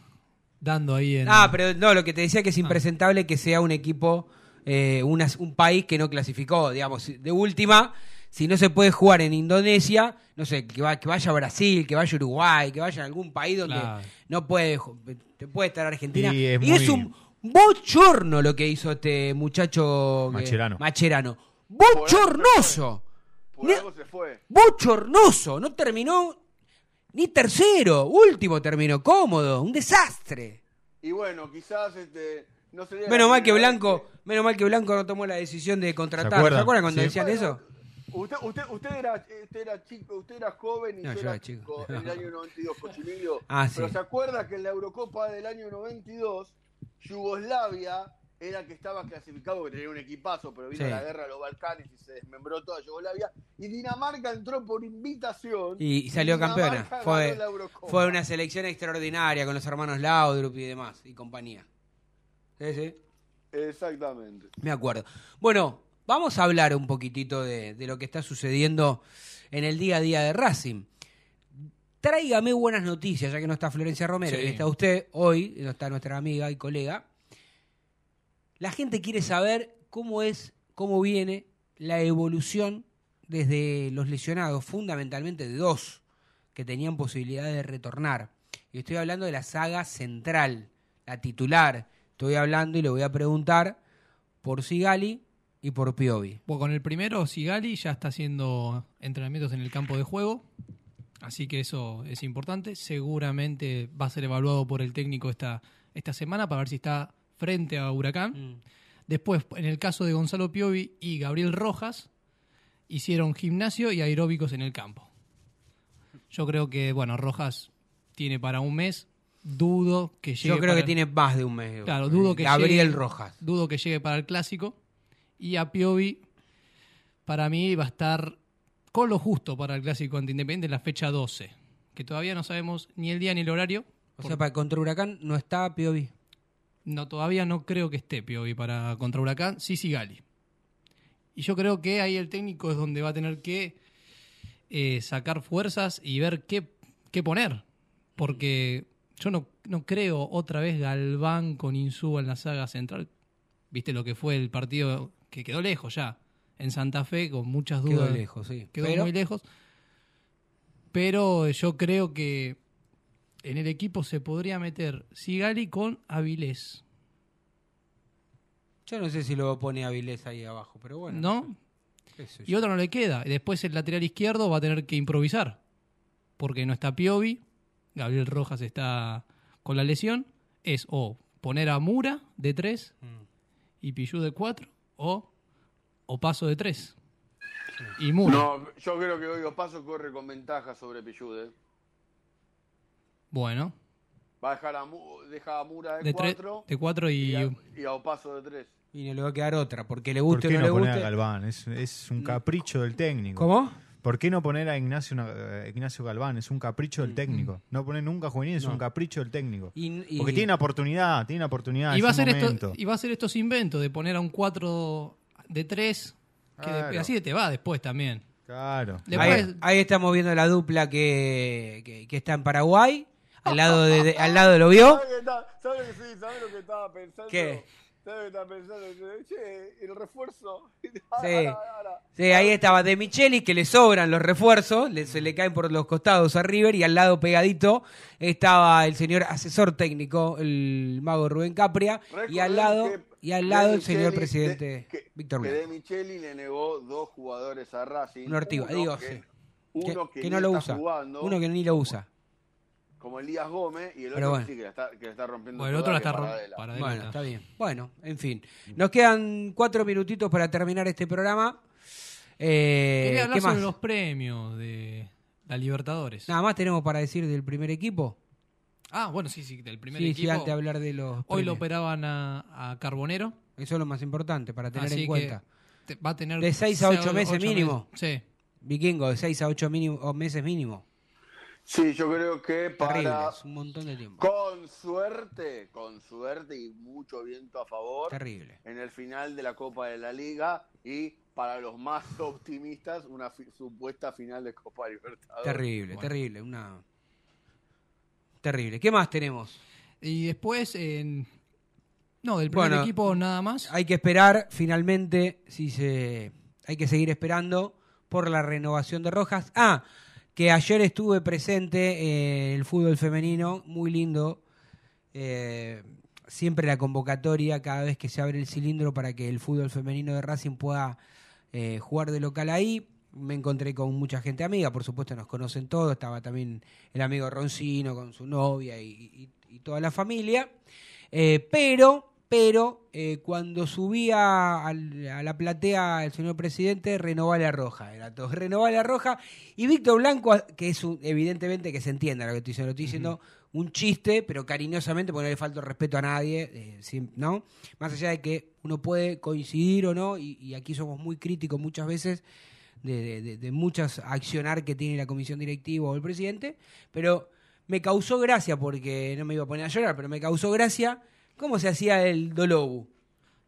dando 0.60 0.96
ahí 0.96 1.18
en. 1.18 1.28
Ah, 1.30 1.50
pero 1.52 1.74
no, 1.74 1.94
lo 1.94 2.04
que 2.04 2.14
te 2.14 2.22
decía 2.22 2.42
que 2.44 2.50
es 2.50 2.58
impresentable 2.58 3.26
que 3.28 3.36
sea 3.38 3.60
un 3.62 3.72
equipo, 3.72 4.28
eh, 4.66 5.02
una- 5.04 5.28
un 5.40 5.56
país 5.56 5.86
que 5.86 5.98
no 5.98 6.10
clasificó, 6.10 6.70
digamos, 6.72 7.12
de 7.20 7.32
última, 7.32 7.94
si 8.30 8.48
no 8.48 8.56
se 8.56 8.70
puede 8.70 8.92
jugar 8.92 9.20
en 9.22 9.34
Indonesia, 9.34 10.16
no 10.38 10.46
sé, 10.46 10.66
que, 10.68 10.82
va- 10.82 10.96
que 10.98 11.10
vaya 11.10 11.32
a 11.32 11.34
Brasil, 11.34 11.86
que 11.86 11.96
vaya 11.96 12.14
a 12.14 12.16
Uruguay, 12.16 12.72
que 12.72 12.80
vaya 12.80 13.02
a 13.04 13.06
algún 13.08 13.34
país 13.34 13.58
donde 13.58 13.76
Claro. 13.80 14.04
no 14.30 14.48
puede, 14.48 14.80
puede 15.52 15.68
estar 15.68 15.86
Argentina. 15.86 16.34
Y 16.34 16.46
Y 16.62 16.72
es 16.72 16.88
un 16.88 17.14
bochorno 17.42 18.42
lo 18.42 18.56
que 18.56 18.68
hizo 18.68 18.92
este 18.92 19.34
muchacho 19.34 20.28
que- 20.32 20.78
Macherano. 20.80 21.38
Bochornoso. 21.74 23.04
Por 23.56 23.72
algo 23.72 23.92
se 23.94 24.06
fue. 24.06 24.42
Bochornoso. 24.50 25.60
No 25.60 25.74
terminó 25.74 26.36
ni 27.14 27.28
tercero, 27.28 28.06
último 28.06 28.62
terminó, 28.62 29.02
cómodo, 29.04 29.62
un 29.62 29.72
desastre. 29.72 30.64
Y 31.02 31.12
bueno, 31.12 31.52
quizás 31.52 31.96
este, 31.96 32.48
no 32.72 32.86
sería. 32.86 33.08
Menos 33.10 33.30
mal 33.30 33.42
que 33.44 33.52
Blanco, 33.52 34.10
menos 34.26 34.44
mal 34.44 34.56
que 34.58 34.66
Blanco 34.66 34.96
no 34.96 35.06
tomó 35.06 35.26
la 35.26 35.36
decisión 35.36 35.80
de 35.80 35.94
contratar. 35.96 36.32
¿Se 36.32 36.38
acuerdan? 36.38 36.62
acuerdan, 36.62 36.84
cuando 36.84 37.02
Sí. 37.02 37.06
decían 37.08 37.26
Bueno, 37.26 37.40
eso? 37.42 37.60
Usted, 38.14 38.38
usted, 38.42 38.64
usted, 38.70 38.92
era, 38.96 39.14
usted 39.44 39.62
era 39.62 39.84
chico, 39.86 40.16
usted 40.18 40.36
era 40.36 40.52
joven 40.52 41.00
y 41.00 41.04
No, 41.04 41.10
yo 41.12 41.16
yo 41.16 41.22
era 41.22 41.32
era 41.32 41.40
chico. 41.42 41.86
chico 41.88 41.94
en 41.94 42.02
el 42.02 42.10
año 42.10 42.30
92, 42.32 42.78
Cochimilio. 42.78 43.40
Ah, 43.48 43.70
Pero 43.74 43.88
sí. 43.88 43.94
se 43.94 44.00
acuerda 44.00 44.48
que 44.48 44.56
en 44.56 44.64
la 44.64 44.70
Eurocopa 44.70 45.30
del 45.32 45.46
año 45.46 45.70
92, 45.72 46.54
Yugoslavia 47.02 48.06
era 48.42 48.66
que 48.66 48.74
estaba 48.74 49.04
clasificado, 49.08 49.64
que 49.66 49.72
tenía 49.72 49.90
un 49.90 49.98
equipazo, 50.00 50.52
pero 50.52 50.68
vino 50.70 50.84
Sí. 50.84 50.90
la 50.90 51.04
guerra 51.04 51.24
de 51.24 51.30
los 51.30 51.40
Balcanes 51.40 51.88
y 51.94 51.98
se 52.04 52.14
desmembró 52.14 52.64
toda 52.64 52.82
Yugoslavia. 52.82 53.32
Y 53.60 53.68
Dinamarca 53.68 54.32
entró 54.32 54.66
por 54.66 54.84
invitación. 54.84 55.78
Y 55.80 56.10
salió 56.10 56.40
campeona. 56.40 56.84
Fue, 57.04 57.38
fue 57.88 58.08
una 58.08 58.24
selección 58.24 58.66
extraordinaria 58.66 59.46
con 59.46 59.54
los 59.54 59.66
hermanos 59.68 60.00
Laudrup 60.00 60.58
y 60.58 60.64
demás, 60.66 61.02
y 61.06 61.14
compañía. 61.14 61.66
Sí, 62.60 62.74
sí. 62.74 62.96
Exactamente. 63.52 64.48
Me 64.62 64.72
acuerdo. 64.72 65.06
Bueno, 65.40 65.80
vamos 66.08 66.40
a 66.40 66.44
hablar 66.46 66.76
un 66.76 66.88
poquitito 66.88 67.44
de, 67.44 67.76
de 67.76 67.86
lo 67.88 68.00
que 68.00 68.06
está 68.06 68.24
sucediendo 68.24 69.04
en 69.52 69.66
el 69.66 69.78
día 69.78 69.98
a 69.98 70.02
día 70.02 70.22
de 70.22 70.34
Racing. 70.34 70.86
Tráigame 72.00 72.54
buenas 72.54 72.82
noticias, 72.82 73.32
ya 73.32 73.40
que 73.40 73.46
no 73.46 73.54
está 73.54 73.70
Florencia 73.70 74.08
Romero 74.08 74.36
Sí. 74.36 74.44
y 74.44 74.48
está 74.48 74.66
usted 74.66 75.08
hoy, 75.12 75.54
no 75.60 75.70
está 75.70 75.88
nuestra 75.90 76.18
amiga 76.18 76.50
y 76.50 76.56
colega. 76.56 77.06
La 78.62 78.72
gente 78.72 79.02
quiere 79.02 79.24
saber 79.24 79.76
cómo 79.90 80.22
es, 80.22 80.54
cómo 80.76 81.02
viene 81.02 81.48
la 81.78 82.00
evolución 82.02 82.86
desde 83.28 83.90
los 83.90 84.08
lesionados, 84.08 84.64
fundamentalmente 84.64 85.50
de 85.50 85.56
dos 85.56 86.04
que 86.54 86.64
tenían 86.64 86.96
posibilidad 86.96 87.46
de 87.46 87.64
retornar. 87.64 88.30
Y 88.72 88.78
estoy 88.78 88.98
hablando 88.98 89.26
de 89.26 89.32
la 89.32 89.42
saga 89.42 89.84
central, 89.84 90.70
la 91.08 91.20
titular. 91.20 91.90
Estoy 92.12 92.36
hablando 92.36 92.78
y 92.78 92.84
le 92.84 92.90
voy 92.90 93.02
a 93.02 93.12
preguntar 93.12 93.82
por 94.44 94.62
Sigali 94.62 95.24
y 95.64 95.72
por 95.72 95.96
Piovi. 95.96 96.42
Bueno, 96.46 96.60
con 96.60 96.72
el 96.72 96.84
primero, 96.84 97.26
Sigali 97.26 97.76
ya 97.76 97.90
está 97.90 98.10
haciendo 98.10 98.86
entrenamientos 99.00 99.54
en 99.54 99.62
el 99.62 99.72
campo 99.72 99.98
de 99.98 100.04
juego. 100.04 100.46
Así 101.22 101.48
que 101.48 101.62
eso 101.62 102.04
es 102.04 102.22
importante. 102.22 102.76
Seguramente 102.76 103.90
va 104.00 104.06
a 104.06 104.12
ser 104.12 104.24
evaluado 104.24 104.68
por 104.68 104.84
el 104.84 104.94
técnico 104.94 105.32
esta, 105.32 105.64
esta 105.96 106.14
semana 106.14 106.48
para 106.48 106.60
ver 106.60 106.70
si 106.70 106.76
está 106.76 107.16
frente 107.42 107.80
a 107.80 107.92
Huracán. 107.92 108.62
Después, 109.08 109.44
en 109.56 109.66
el 109.66 109.80
caso 109.80 110.06
de 110.06 110.14
Gonzalo 110.14 110.52
Piovi 110.52 110.92
y 111.00 111.18
Gabriel 111.18 111.54
Rojas, 111.54 112.12
hicieron 112.88 113.34
gimnasio 113.34 113.92
y 113.92 114.00
aeróbicos 114.00 114.54
en 114.54 114.62
el 114.62 114.72
campo. 114.72 115.10
Yo 116.30 116.46
creo 116.46 116.70
que, 116.70 116.94
bueno, 116.94 117.18
Rojas 117.18 117.72
tiene 118.16 118.40
para 118.40 118.60
un 118.60 118.76
mes. 118.76 119.08
Dudo 119.44 120.14
que 120.22 120.36
llegue. 120.36 120.50
Yo 120.50 120.60
creo 120.60 120.74
para- 120.74 120.82
que 120.82 120.86
tiene 120.86 121.08
más 121.08 121.36
de 121.36 121.44
un 121.44 121.56
mes. 121.56 121.84
Claro, 121.84 122.10
dudo 122.10 122.36
que 122.36 122.44
Gabriel 122.44 122.88
llegue- 122.90 122.96
Rojas. 122.96 123.36
Dudo 123.40 123.68
que 123.68 123.78
llegue 123.80 124.00
para 124.00 124.18
el 124.18 124.26
clásico. 124.28 124.76
Y 125.40 125.56
a 125.56 125.72
Piovi, 125.72 126.22
para 127.26 127.50
mí, 127.50 127.74
va 127.74 127.86
a 127.86 127.88
estar 127.88 128.38
con 128.92 129.10
lo 129.10 129.18
justo 129.18 129.58
para 129.58 129.76
el 129.76 129.82
clásico 129.82 130.18
ante 130.20 130.32
Independiente 130.32 130.66
en 130.68 130.72
la 130.72 130.80
fecha 130.80 131.10
12. 131.10 131.50
Que 131.96 132.04
todavía 132.04 132.36
no 132.36 132.44
sabemos 132.44 132.88
ni 132.96 133.10
el 133.10 133.18
día 133.20 133.34
ni 133.34 133.42
el 133.42 133.50
horario. 133.50 133.84
O 134.18 134.22
sea, 134.28 134.38
para 134.38 134.54
contra 134.54 134.80
Huracán 134.80 135.18
no 135.24 135.36
está 135.36 135.74
Piovi. 135.74 136.08
No, 136.84 137.08
todavía 137.08 137.46
no 137.46 137.66
creo 137.66 137.90
que 137.90 137.98
esté 137.98 138.24
Piovi 138.24 138.54
para 138.54 138.96
contra 138.98 139.22
Huracán. 139.22 139.60
Sí, 139.60 139.78
Sigali. 139.78 140.22
Y 141.36 141.44
yo 141.44 141.56
creo 141.56 141.82
que 141.82 142.02
ahí 142.02 142.18
el 142.18 142.30
técnico 142.30 142.72
es 142.72 142.78
donde 142.78 143.02
va 143.02 143.10
a 143.10 143.14
tener 143.14 143.42
que 143.42 143.78
eh, 144.70 145.02
sacar 145.02 145.42
fuerzas 145.42 146.02
y 146.04 146.20
ver 146.20 146.46
qué, 146.46 146.72
qué 147.12 147.24
poner. 147.24 147.64
Porque 148.16 148.86
yo 149.18 149.32
no, 149.32 149.48
no 149.68 149.86
creo 149.86 150.28
otra 150.32 150.60
vez 150.60 150.80
Galván 150.80 151.56
con 151.56 151.76
Insúa 151.76 152.22
en 152.22 152.28
la 152.28 152.36
saga 152.36 152.68
central. 152.68 153.08
Viste 153.70 153.94
lo 153.94 154.04
que 154.04 154.16
fue 154.16 154.36
el 154.36 154.50
partido 154.50 155.12
que 155.30 155.44
quedó 155.44 155.62
lejos 155.62 155.96
ya. 155.96 156.18
En 156.60 156.72
Santa 156.72 157.06
Fe, 157.06 157.30
con 157.32 157.48
muchas 157.48 157.82
dudas. 157.82 158.08
Quedó 158.10 158.18
lejos, 158.18 158.48
sí. 158.48 158.68
Quedó 158.72 158.86
Pero- 158.88 159.04
muy 159.04 159.12
lejos. 159.12 159.42
Pero 160.92 161.50
yo 161.50 161.78
creo 161.78 162.14
que 162.14 162.58
en 163.44 163.58
el 163.58 163.68
equipo 163.68 164.04
se 164.04 164.20
podría 164.22 164.60
meter 164.60 165.06
Sigali 165.14 165.68
con 165.68 166.00
Avilés. 166.08 166.84
Yo 168.86 169.00
no 169.00 169.10
sé 169.10 169.24
si 169.24 169.36
lo 169.36 169.58
pone 169.60 169.86
Avilés 169.86 170.26
ahí 170.28 170.44
abajo, 170.44 170.80
pero 170.82 171.00
bueno. 171.00 171.20
¿No? 171.20 171.56
Y 172.46 172.56
otro 172.56 172.70
no 172.70 172.76
le 172.76 172.90
queda. 172.90 173.24
Y 173.26 173.30
Después 173.30 173.64
el 173.64 173.74
lateral 173.74 174.04
izquierdo 174.04 174.50
va 174.50 174.58
a 174.58 174.62
tener 174.62 174.86
que 174.86 174.96
improvisar. 174.96 175.62
Porque 176.38 176.66
no 176.66 176.74
está 176.74 176.96
Piovi. 176.96 177.42
Gabriel 177.96 178.26
Rojas 178.26 178.62
está 178.62 179.26
con 179.64 179.78
la 179.78 179.84
lesión. 179.84 180.28
Es 180.64 180.86
o 180.90 181.18
poner 181.40 181.70
a 181.70 181.80
Mura 181.80 182.22
de 182.38 182.54
3 182.54 182.94
Mm. 183.02 183.06
y 183.82 183.92
Pillú 183.94 184.20
de 184.20 184.32
4 184.32 184.68
o 184.98 185.32
o 186.06 186.20
paso 186.20 186.46
de 186.46 186.56
tres. 186.58 186.96
Y 188.00 188.12
Mura. 188.12 188.34
No, 188.36 188.68
yo 188.78 188.98
creo 188.98 189.18
que 189.20 189.28
hoy 189.28 189.44
Opaso 189.44 189.84
corre 189.86 190.12
con 190.12 190.28
ventaja 190.28 190.76
sobre 190.76 191.02
Pillude. 191.02 191.52
Bueno, 193.32 193.74
Va 194.44 194.52
a 194.52 194.56
dejar 194.56 194.76
a, 194.76 194.86
Mu- 194.86 195.22
deja 195.30 195.60
a 195.60 195.64
Mura 195.64 195.98
de 195.98 196.04
de, 196.04 196.14
tres 196.16 196.34
4 196.36 196.66
de 196.68 196.78
cuatro 196.78 197.10
y, 197.12 197.16
y, 197.16 197.36
a, 197.36 197.50
y 197.78 197.84
a 197.86 197.94
Opaso 197.94 198.42
de 198.42 198.50
3. 198.50 198.68
Y 198.94 199.08
no 199.08 199.14
le 199.14 199.22
va 199.22 199.30
a 199.30 199.34
quedar 199.34 199.54
otra, 199.56 199.88
porque 199.88 200.14
le 200.16 200.20
¿Por 200.20 200.26
guste 200.34 200.48
o 200.48 200.50
qué 200.50 200.58
no, 200.58 200.68
no 200.68 200.80
le 200.80 200.90
a. 200.90 200.96
Galván? 200.98 201.44
Es, 201.46 201.68
es 201.68 202.10
un 202.12 202.24
capricho 202.24 202.82
del 202.82 202.96
técnico. 202.96 203.46
¿Cómo? 203.48 203.72
¿Por 204.02 204.18
qué 204.18 204.32
no 204.32 204.42
poner 204.42 204.68
a 204.68 204.76
Ignacio, 204.78 205.16
eh, 205.20 205.70
Ignacio 205.70 206.04
Galván? 206.04 206.40
Es 206.40 206.50
un 206.50 206.58
capricho 206.58 207.04
del 207.04 207.14
técnico. 207.14 207.62
No 207.70 207.86
poner 207.86 208.02
nunca 208.04 208.28
a 208.28 208.30
juvenil 208.32 208.56
es 208.58 208.66
No. 208.66 208.72
un 208.72 208.78
capricho 208.80 209.20
del 209.20 209.30
técnico. 209.30 209.72
Y- 209.76 210.04
y- 210.10 210.18
Porque 210.18 210.34
tiene 210.34 210.52
oportunidad, 210.54 211.28
tiene 211.28 211.46
oportunidad. 211.46 211.96
y 211.96 212.02
va 212.02 212.08
a 212.10 212.12
un 212.12 212.16
ser 212.16 212.30
esto, 212.30 212.46
momento. 212.46 212.74
y 212.76 212.84
va 212.86 212.96
a 212.96 212.98
ser 212.98 213.12
estos 213.12 213.36
inventos 213.36 213.80
de 213.80 213.92
poner 213.92 214.16
a 214.16 214.20
un 214.20 214.30
4 214.30 215.16
de 215.50 215.64
3 215.66 216.16
que 216.60 216.72
de- 216.72 216.80
Claro. 216.80 217.00
así 217.00 217.22
te 217.22 217.32
va 217.32 217.50
después 217.52 217.80
también. 217.80 218.24
Claro. 218.48 218.98
Después- 219.06 219.46
Ahí, 219.46 219.56
ahí 219.62 219.78
estamos 219.80 220.12
viendo 220.14 220.34
la 220.34 220.48
dupla 220.48 220.90
que, 220.90 221.84
que- 221.86 222.08
que 222.08 222.18
está 222.18 222.34
en 222.34 222.42
Paraguay. 222.44 223.06
Al 223.44 223.58
lado 223.58 223.84
de, 223.84 224.04
de- 224.04 224.18
al 224.18 224.34
lado 224.34 224.58
lo 224.60 224.70
vio. 224.70 224.90
¿Sabes, 225.00 225.08
qué 225.10 225.18
está- 225.20 225.48
¿Sabes 225.62 225.80
lo 225.80 225.86
que 225.88 225.94
sí? 226.14 226.20
¿Sabes 226.20 226.42
lo 226.42 226.48
que 226.50 226.58
estaba 226.60 226.94
pensando? 226.94 227.30
¿Qué? 227.32 227.64
¿Sabes 228.04 228.18
lo 228.18 228.22
que 228.22 228.28
estaba 228.28 228.46
pensando? 228.48 228.88
Che, 229.28 229.86
el 229.86 229.96
refuerzo. 229.96 230.72
Sí. 231.22 231.48
Sí, 232.18 232.24
ahí 232.32 232.50
estaba 232.50 232.84
De 232.84 232.96
Micheli, 232.98 233.42
que 233.42 233.54
le 233.54 233.64
sobran 233.66 234.10
los 234.12 234.22
refuerzos, 234.22 234.92
le- 234.92 235.06
se 235.06 235.22
le 235.22 235.34
caen 235.36 235.54
por 235.54 235.72
los 235.72 235.86
costados 235.86 236.36
a 236.36 236.44
River, 236.44 236.76
y 236.76 236.84
al 236.84 236.94
lado 236.96 237.20
pegadito 237.20 237.84
estaba 238.20 238.86
el 238.86 238.96
señor 238.96 239.24
asesor 239.24 239.72
técnico, 239.74 240.38
el 240.40 241.00
mago 241.02 241.30
Rubén 241.30 241.54
Capria, 241.54 242.00
y 242.30 242.40
al 242.40 242.56
lado, 242.56 242.86
que 242.90 243.02
y 243.22 243.32
al 243.34 243.50
lado 243.50 243.74
el 243.74 243.82
señor 243.82 244.14
presidente 244.16 244.66
de- 244.66 244.86
que, 244.88 245.12
Víctor 245.16 245.42
que. 245.44 245.52
De 245.52 245.68
Micheli 245.68 246.20
le 246.20 246.34
negó 246.36 246.80
dos 246.80 247.10
jugadores 247.10 247.74
a 247.74 247.86
Racing. 247.86 248.32
Ortiga, 248.34 248.66
Uno 248.70 248.76
digo, 248.76 248.98
que, 248.98 249.08
sí. 249.08 249.22
uno 249.74 250.10
que, 250.10 250.22
que, 250.22 250.30
no 250.30 250.40
lo 250.40 250.52
usa. 250.52 250.76
jugando, 250.76 251.22
Uno 251.22 251.40
que 251.40 251.50
ni 251.50 251.64
lo 251.64 251.76
usa. 251.76 252.08
Como 253.02 253.20
Elías 253.20 253.50
Gómez, 253.50 253.94
y 253.96 254.06
el 254.06 254.14
Pero 254.14 254.28
otro 254.28 254.30
bueno. 254.30 254.46
que 254.46 254.52
sí, 254.54 254.58
que 254.58 254.64
la 254.64 254.70
está, 254.70 254.90
que 254.92 255.06
la 255.06 255.12
está 255.12 255.28
rompiendo 255.28 255.64
Bueno, 255.64 255.78
el 255.80 255.84
toda, 255.84 255.98
otro 255.98 256.24
la 256.24 256.38
está 256.38 256.78
Bueno, 256.80 257.04
está 257.06 257.22
bien. 257.22 257.46
Bueno, 257.58 257.92
en 258.04 258.18
fin. 258.18 258.42
Nos 258.76 258.90
quedan 258.92 259.54
cuatro 259.54 259.84
minutitos 259.84 260.30
para 260.30 260.50
terminar 260.52 260.88
este 260.88 261.08
programa. 261.08 261.60
Eh, 262.38 263.04
Quería 263.08 263.24
hablar 263.24 263.38
¿Qué 263.38 263.42
más? 263.42 263.52
sobre 263.54 263.64
los 263.64 263.76
premios 263.76 264.58
de 264.58 265.10
la 265.48 265.58
Libertadores. 265.58 266.28
Nada 266.30 266.42
más 266.42 266.56
tenemos 266.56 266.82
para 266.84 267.00
decir 267.00 267.26
del 267.28 267.44
primer 267.44 267.70
equipo. 267.72 268.18
Ah, 268.92 269.08
bueno, 269.08 269.30
sí, 269.30 269.44
sí, 269.44 269.62
del 269.62 269.80
primer 269.80 270.00
sí, 270.02 270.06
sí, 270.14 270.22
equipo. 270.22 270.32
antes 270.34 270.46
de 270.48 270.52
hablar 270.52 270.80
de 270.80 270.94
los. 270.94 271.18
Hoy 271.20 271.24
premios. 271.28 271.46
lo 271.46 271.54
operaban 271.54 272.04
a, 272.06 272.72
a 272.72 272.78
Carbonero. 272.80 273.34
Eso 273.58 273.76
es 273.76 273.80
lo 273.80 273.86
más 273.86 274.02
importante 274.02 274.54
para 274.54 274.72
tener 274.72 274.88
así 274.88 275.02
en 275.02 275.08
cuenta. 275.08 275.44
que 275.88 275.96
te- 275.96 276.02
va 276.02 276.12
a 276.12 276.16
tener 276.16 276.40
De 276.40 276.52
seis 276.54 276.82
a 276.84 276.90
ocho 276.90 277.02
seis 277.04 277.14
meses 277.14 277.42
mínimo. 277.42 277.88
Sí. 277.94 278.22
Vikingo, 278.64 279.10
de 279.10 279.18
6 279.18 279.42
a 279.42 279.48
8 279.48 279.70
meses 280.14 280.44
mínimo. 280.44 280.86
Sí, 281.74 281.94
yo 281.94 282.12
creo 282.14 282.42
que 282.42 282.70
Terrible, 282.72 282.78
para. 282.78 283.30
un 283.46 283.54
montón 283.54 283.86
de 283.86 283.96
tiempo. 283.96 284.18
Con 284.28 284.68
suerte, 284.68 285.70
con 285.72 286.02
suerte 286.02 286.60
y 286.60 286.74
mucho 286.74 287.24
viento 287.24 287.62
a 287.62 287.66
favor. 287.66 288.10
Terrible. 288.10 288.60
En 288.66 288.78
el 288.78 288.92
final 288.92 289.38
de 289.38 289.44
la 289.44 289.56
Copa 289.56 289.88
de 289.88 289.98
la 289.98 290.12
Liga 290.12 290.66
y 290.84 291.12
para 291.34 291.62
los 291.62 291.80
más 291.80 292.04
optimistas, 292.20 293.06
una 293.06 293.30
fi- 293.30 293.50
supuesta 293.58 294.12
final 294.12 294.44
de 294.44 294.54
Copa 294.54 294.90
Libertadores. 294.90 295.46
Terrible, 295.46 295.94
Bueno. 295.94 296.02
terrible. 296.10 296.42
Una... 296.42 296.82
Terrible. 298.42 298.80
¿Qué 298.80 298.92
más 298.92 299.10
tenemos? 299.10 299.58
Y 300.02 300.26
después, 300.26 300.76
en... 300.76 301.26
no, 302.24 302.40
del 302.40 302.50
primer 302.50 302.70
Bueno, 302.72 302.84
equipo 302.84 303.16
nada 303.16 303.42
más. 303.42 303.72
Hay 303.72 303.86
que 303.86 303.94
esperar, 303.94 304.48
finalmente, 304.52 305.42
si 305.48 305.70
se. 305.70 306.34
Hay 306.68 306.76
que 306.76 306.88
seguir 306.90 307.10
esperando 307.10 307.80
por 308.10 308.30
la 308.30 308.42
renovación 308.42 309.04
de 309.04 309.12
Rojas. 309.12 309.54
Ah, 309.56 309.86
que 310.34 310.52
ayer 310.52 310.82
estuve 310.82 311.22
presente 311.22 312.54
en 312.54 312.60
el 312.60 312.66
fútbol 312.66 312.98
femenino, 312.98 313.64
muy 313.66 313.92
lindo. 313.92 314.44
Eh, 315.14 315.84
siempre 316.28 316.66
la 316.68 316.78
convocatoria, 316.78 317.62
cada 317.62 317.84
vez 317.84 317.98
que 317.98 318.10
se 318.10 318.22
abre 318.22 318.40
el 318.40 318.48
cilindro 318.48 318.94
para 318.94 319.14
que 319.14 319.28
el 319.28 319.40
fútbol 319.40 319.70
femenino 319.70 320.14
de 320.14 320.22
Racing 320.22 320.56
pueda 320.56 320.98
eh, 321.52 321.80
jugar 321.80 322.12
de 322.12 322.20
local 322.20 322.50
ahí. 322.50 322.88
Me 323.12 323.34
encontré 323.34 323.74
con 323.74 323.94
mucha 323.96 324.22
gente 324.22 324.44
amiga, 324.44 324.72
por 324.72 324.84
supuesto 324.86 325.16
nos 325.16 325.28
conocen 325.28 325.68
todos. 325.68 325.92
Estaba 325.92 326.22
también 326.22 326.64
el 326.94 327.02
amigo 327.02 327.30
Roncino 327.30 327.94
con 327.94 328.14
su 328.14 328.26
novia 328.26 328.82
y 328.82 329.30
toda 329.64 329.82
la 329.82 329.92
familia. 329.92 330.50
Eh, 331.12 331.46
pero, 331.52 332.11
pero, 332.32 332.88
eh, 332.94 333.18
cuando 333.22 333.68
subía 333.68 334.66
al- 334.66 335.06
a 335.10 335.22
la 335.22 335.38
platea 335.38 336.06
el 336.06 336.14
señor 336.14 336.38
presidente, 336.38 336.98
renová 336.98 337.38
la 337.38 337.52
roja. 337.52 337.94
Era 337.94 338.16
todo, 338.16 338.30
renová 338.32 338.72
la 338.72 338.84
roja. 338.84 339.20
Y 339.58 339.68
Víctor 339.68 339.98
Blanco, 339.98 340.38
que 340.56 340.70
es 340.70 340.82
un- 340.86 340.98
evidentemente 341.04 341.74
que 341.74 341.82
se 341.82 341.90
entienda 341.90 342.26
lo 342.26 342.32
que 342.32 342.38
estoy 342.38 342.52
diciendo, 342.52 342.68
lo 342.68 342.72
estoy 342.72 342.86
diciendo 342.86 343.20
un 343.52 343.72
chiste, 343.74 344.24
pero 344.24 344.46
cariñosamente, 344.46 345.12
porque 345.12 345.26
no 345.26 345.30
le 345.32 345.36
falta 345.36 345.60
respeto 345.60 345.98
a 345.98 346.04
nadie, 346.04 346.50
eh, 346.54 347.04
¿no? 347.18 347.44
Más 347.80 347.92
allá 347.92 348.12
de 348.12 348.22
que 348.22 348.54
uno 348.64 348.82
puede 348.82 349.20
coincidir 349.20 349.86
o 349.88 349.94
no, 349.94 350.18
y, 350.18 350.38
y 350.40 350.54
aquí 350.54 350.74
somos 350.74 350.98
muy 351.02 351.18
críticos 351.18 351.60
muchas 351.60 351.86
veces 351.86 352.24
de- 352.82 353.38
de 353.38 353.52
muchas 353.52 354.00
accionar 354.00 354.64
que 354.64 354.74
tiene 354.76 354.96
la 354.96 355.06
comisión 355.06 355.38
directiva 355.38 355.90
o 355.90 355.96
el 355.96 356.02
presidente, 356.02 356.56
pero 356.92 357.30
me 357.68 357.82
causó 357.82 358.20
gracia 358.20 358.56
porque 358.56 359.16
no 359.20 359.26
me 359.26 359.34
iba 359.34 359.44
a 359.44 359.48
poner 359.48 359.66
a 359.66 359.68
llorar, 359.68 359.98
pero 359.98 360.08
me 360.08 360.22
causó 360.22 360.50
gracia 360.50 361.02
cómo 361.42 361.60
se 361.60 361.68
hacía 361.68 362.06
el 362.08 362.34
Dolobu. 362.34 362.88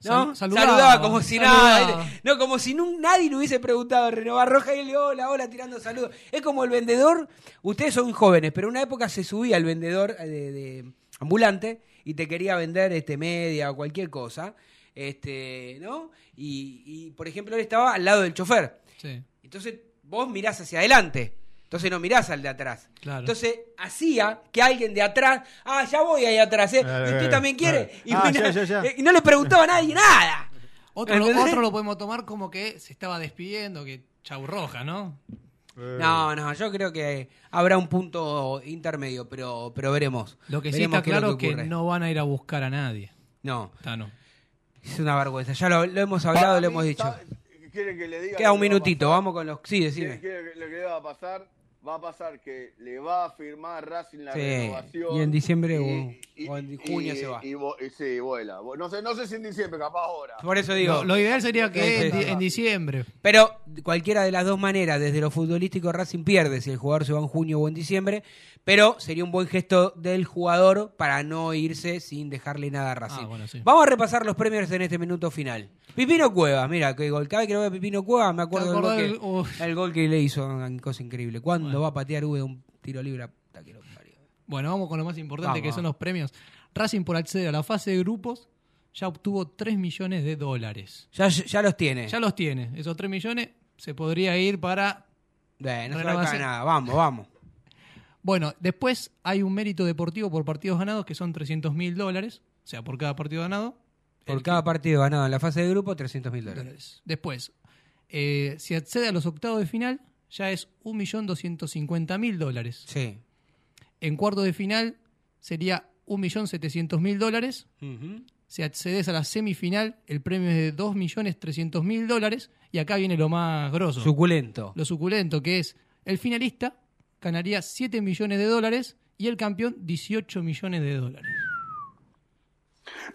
¿No? 0.04 0.36
Sal- 0.36 0.52
saludaba, 0.52 1.02
como 1.02 1.22
si 1.22 1.38
saludaba. 1.38 1.80
nada. 1.80 2.12
No, 2.24 2.38
como 2.38 2.60
si 2.60 2.74
nadie 2.76 3.30
le 3.30 3.38
hubiese 3.38 3.62
preguntado 3.62 4.12
renovar 4.12 4.50
roja 4.50 4.76
y 4.76 4.80
él 4.80 4.88
le 4.88 4.98
hola, 4.98 5.30
hola, 5.30 5.50
tirando 5.50 5.80
saludos. 5.80 6.12
Es 6.30 6.41
como 6.41 6.66
el 6.66 6.70
vendedor, 6.70 7.30
ustedes 7.62 7.94
son 7.94 8.12
jóvenes, 8.12 8.52
pero 8.52 8.68
en 8.68 8.72
una 8.72 8.82
época 8.82 9.08
se 9.08 9.24
subía 9.24 9.56
el 9.56 9.64
vendedor 9.64 10.14
eh, 10.20 10.28
de, 10.28 10.52
de 10.52 10.91
ambulante 11.22 11.82
y 12.04 12.16
te 12.16 12.28
quería 12.28 12.58
vender 12.58 12.91
este 12.91 13.16
media 13.16 13.72
o 13.72 13.78
cualquier 13.78 14.10
cosa. 14.10 14.54
Este, 14.94 15.78
¿no? 15.80 16.12
Y, 16.36 16.84
y, 16.86 17.12
por 17.12 17.30
ejemplo, 17.30 17.56
él 17.56 17.62
estaba 17.62 17.94
al 17.94 18.04
lado 18.04 18.24
del 18.24 18.34
chofer. 18.34 18.82
Sí, 18.98 19.22
Entonces 19.41 19.76
vos 20.04 20.30
mirás 20.30 20.60
hacia 20.60 20.80
adelante. 20.80 21.38
Entonces 21.74 21.90
no 21.90 22.00
mirás 22.00 22.30
al 22.30 22.44
de 22.44 22.50
atrás. 22.50 22.88
claro. 23.02 23.22
Entonces 23.22 23.62
hacía 23.80 24.42
que 24.52 24.62
alguien 24.62 24.94
de 24.94 25.02
atrás, 25.02 25.42
ah, 25.66 25.84
ya 25.92 26.04
voy 26.04 26.24
ahí 26.24 26.38
atrás, 26.38 26.72
¿eh? 26.76 26.82
Claro, 26.82 27.00
¿Y 27.00 27.08
usted 27.08 27.18
claro, 27.18 27.32
también 27.32 27.56
quiere? 27.56 27.88
claro. 27.88 28.02
Y, 28.06 28.14
Ah, 28.14 28.24
mira, 28.32 28.52
ya, 28.52 28.64
ya, 28.64 28.84
ya. 28.84 28.90
eh, 28.92 28.96
y 29.00 29.02
no 29.02 29.12
le 29.12 29.24
preguntaba 29.24 29.64
a 29.64 29.66
nadie 29.68 29.96
nada. 29.96 30.52
otro, 30.94 31.16
lo, 31.18 31.26
¿entendés? 31.26 31.48
otro 31.52 31.62
lo 31.62 31.72
podemos 31.72 31.98
tomar 31.98 32.26
como 32.26 32.52
que 32.52 32.80
se 32.80 32.94
estaba 32.94 33.18
despidiendo, 33.18 33.84
que 33.86 34.04
chau 34.24 34.46
roja, 34.46 34.84
¿no? 34.84 35.18
Eh, 35.76 35.98
No, 36.00 36.36
no, 36.36 36.54
yo 36.54 36.72
creo 36.72 36.94
que 36.94 37.30
habrá 37.50 37.80
un 37.80 37.88
punto 37.88 38.62
intermedio, 38.64 39.28
pero, 39.28 39.72
pero 39.76 39.92
veremos. 39.92 40.38
Lo 40.50 40.62
que 40.62 40.70
sí 40.72 40.78
Veremos 40.78 41.00
está 41.00 41.10
claro 41.10 41.32
es 41.32 41.38
que, 41.38 41.56
no 41.56 41.88
van 41.88 42.04
a 42.04 42.12
ir 42.12 42.20
a 42.20 42.24
buscar 42.24 42.62
a 42.62 42.70
nadie. 42.70 43.12
No, 43.42 43.72
Tano. 43.82 44.12
es 44.84 45.00
una 45.00 45.16
vergüenza. 45.16 45.54
Ya 45.54 45.70
lo, 45.70 45.88
lo 45.88 46.02
hemos 46.02 46.24
hablado, 46.28 46.62
lo 46.62 46.68
hemos 46.68 46.84
dicho. 46.84 47.02
¿sabe- 47.02 47.24
¿Quieren 47.72 47.98
que 47.98 48.08
le 48.08 48.22
diga 48.22 48.38
Queda 48.38 48.52
un 48.52 48.60
minutito, 48.60 49.10
vamos 49.10 49.34
con 49.34 49.48
los... 49.48 49.58
Sí, 49.64 49.84
decime. 49.84 50.20
¿Quieren 50.20 50.46
que 50.54 50.60
le 50.60 50.84
va 50.86 50.98
a 50.98 51.02
pasar? 51.02 51.48
Va 51.86 51.96
a 51.96 52.00
pasar 52.02 52.40
que 52.40 52.74
le 52.80 52.98
va 53.00 53.26
a 53.26 53.32
firmar 53.32 53.86
Racing 53.90 54.20
la 54.20 54.32
Sí, 54.34 54.40
renovación. 54.40 55.18
y 55.18 55.20
en 55.22 55.32
diciembre 55.32 55.76
y- 56.38 56.48
o- 56.48 56.52
o 56.54 56.58
en 56.58 56.78
junio 56.78 57.14
y- 57.14 57.18
se 57.18 57.28
va. 57.28 57.42
Y, 57.44 57.56
sí, 57.90 58.20
vuela. 58.22 58.60
No 58.78 58.90
sé, 58.90 59.02
no 59.02 59.14
sé 59.16 59.28
si 59.28 59.36
en 59.36 59.44
diciembre, 59.44 59.78
capaz 59.80 60.06
ahora. 60.06 60.36
Por 60.42 60.58
eso 60.58 60.74
digo... 60.74 60.94
Lo, 60.94 61.04
lo 61.04 61.18
ideal 61.18 61.42
sería 61.42 61.70
que 61.74 62.06
en, 62.08 62.12
sí. 62.14 62.18
di- 62.20 62.24
en 62.24 62.40
diciembre. 62.40 63.04
Pero 63.22 63.52
cualquiera 63.84 64.24
de 64.24 64.32
las 64.32 64.46
dos 64.46 64.58
maneras, 64.58 65.02
desde 65.02 65.20
lo 65.20 65.30
futbolístico 65.30 65.92
Racing 65.92 66.24
pierde 66.24 66.62
si 66.62 66.70
el 66.72 66.78
jugador 66.78 67.04
se 67.06 67.12
va 67.12 67.20
en 67.20 67.28
junio 67.28 67.60
o 67.60 67.68
en 67.68 67.74
diciembre, 67.74 68.24
pero 68.64 68.96
sería 69.00 69.26
un 69.26 69.32
buen 69.32 69.48
gesto 69.48 69.92
del 69.98 70.24
jugador 70.24 70.94
para 70.96 71.22
no 71.24 71.54
irse 71.54 72.00
sin 72.00 72.30
dejarle 72.30 72.72
nada 72.72 72.94
a 72.94 72.96
Racing. 72.96 73.24
Ah, 73.26 73.28
bueno, 73.28 73.46
sí. 73.48 73.60
Vamos 73.62 73.86
a 73.86 73.90
repasar 73.90 74.26
los 74.26 74.38
premios 74.38 74.72
en 74.72 74.84
este 74.84 74.98
minuto 74.98 75.30
final. 75.32 75.70
Pipino 75.96 76.34
Cuevas, 76.34 76.68
mira, 76.70 76.96
que 76.96 77.10
gol. 77.12 77.28
Cada 77.28 77.42
vez 77.42 77.48
que 77.48 77.54
lo 77.54 77.60
veo 77.60 77.70
a 77.70 77.72
Pipino 77.72 78.04
Cuevas 78.04 78.34
me 78.34 78.42
acuerdo 78.42 78.68
¿Te 78.96 79.02
del 79.04 79.20
gol 79.20 79.46
que, 79.58 79.64
el 79.66 79.76
gol 79.76 79.94
que 79.94 80.08
le 80.08 80.20
hizo, 80.22 80.48
una 80.48 80.76
cosa 80.80 81.04
increíble. 81.04 81.40
¿Cuándo 81.42 81.73
va 81.82 81.90
a 81.90 81.94
patear 81.94 82.26
V 82.26 82.38
de 82.38 82.44
un 82.44 82.64
tiro 82.82 83.02
libre? 83.02 83.28
Puta 83.28 83.64
que 83.64 83.74
lo 83.74 83.82
parió. 83.96 84.14
Bueno, 84.48 84.70
vamos 84.70 84.90
con 84.90 84.98
lo 84.98 85.06
más 85.06 85.18
importante 85.18 85.60
Vamos, 85.60 85.70
que 85.70 85.74
son 85.74 85.84
los 85.84 85.96
premios. 85.96 86.34
Racing 86.74 87.04
por 87.04 87.16
acceder 87.16 87.50
a 87.50 87.52
la 87.52 87.64
fase 87.64 87.92
de 87.92 88.00
grupos 88.00 88.50
ya 88.94 89.08
obtuvo 89.08 89.48
3 89.48 89.78
millones 89.78 90.24
de 90.24 90.36
dólares. 90.36 91.10
Ya, 91.14 91.28
ya 91.28 91.62
los 91.62 91.76
tiene. 91.76 92.08
Ya 92.08 92.20
los 92.20 92.36
tiene. 92.36 92.72
Esos 92.76 92.96
3 92.96 93.10
millones 93.10 93.50
se 93.78 93.94
podría 93.94 94.38
ir 94.38 94.60
para... 94.60 95.08
Eh, 95.60 95.88
no 95.90 95.98
se 95.98 96.04
va 96.04 96.34
nada. 96.38 96.64
Vamos, 96.64 96.96
vamos. 96.96 97.28
Bueno, 98.22 98.54
después 98.60 99.12
hay 99.24 99.42
un 99.42 99.54
mérito 99.54 99.86
deportivo 99.86 100.30
por 100.30 100.46
partidos 100.46 100.80
ganados 100.80 101.06
que 101.06 101.16
son 101.16 101.34
300 101.34 101.74
mil 101.74 101.96
dólares. 101.96 102.42
O 102.64 102.68
sea, 102.68 102.84
por 102.84 102.98
cada 102.98 103.16
partido 103.16 103.42
ganado. 103.42 103.78
Por 104.26 104.42
cada 104.44 104.64
partido 104.64 105.02
ganado 105.02 105.26
en 105.26 105.32
la 105.32 105.40
fase 105.40 105.62
de 105.62 105.70
grupo, 105.70 105.96
300 105.96 106.32
mil 106.32 106.46
dólares. 106.46 106.64
dólares. 106.64 107.02
Después, 107.04 107.52
eh, 108.10 108.56
si 108.60 108.76
accede 108.76 109.10
a 109.10 109.12
los 109.12 109.26
octavos 109.26 109.60
de 109.60 109.66
final, 109.66 110.00
ya 110.34 110.52
es 110.52 110.68
1.250.000 110.84 112.38
dólares. 112.38 112.84
Sí. 112.88 113.20
En 114.02 114.18
cuarto 114.18 114.42
de 114.42 114.52
final 114.52 114.98
sería 115.40 115.90
1.700.000 116.08 117.18
dólares. 117.18 117.68
Ujú. 117.82 118.24
Si 118.48 118.62
accedes 118.62 119.08
a 119.08 119.14
la 119.14 119.24
semifinal, 119.24 119.98
el 120.08 120.22
premio 120.22 120.50
es 120.50 120.56
de 120.56 120.76
2.300.000 120.76 122.08
dólares. 122.08 122.50
Y 122.72 122.80
acá 122.80 122.98
viene 122.98 123.16
lo 123.16 123.30
más 123.30 123.72
grosso. 123.72 124.02
Suculento. 124.02 124.74
lo 124.76 124.86
suculento, 124.86 125.42
que 125.42 125.60
es 125.60 125.76
el 126.06 126.18
finalista 126.18 126.76
ganaría 127.22 127.62
7 127.62 128.02
millones 128.02 128.38
de 128.40 128.46
dólares 128.46 128.98
y 129.18 129.28
el 129.28 129.38
campeón 129.38 129.76
18 129.80 130.44
millones 130.44 130.82
de 130.82 130.98
dólares. 130.98 131.32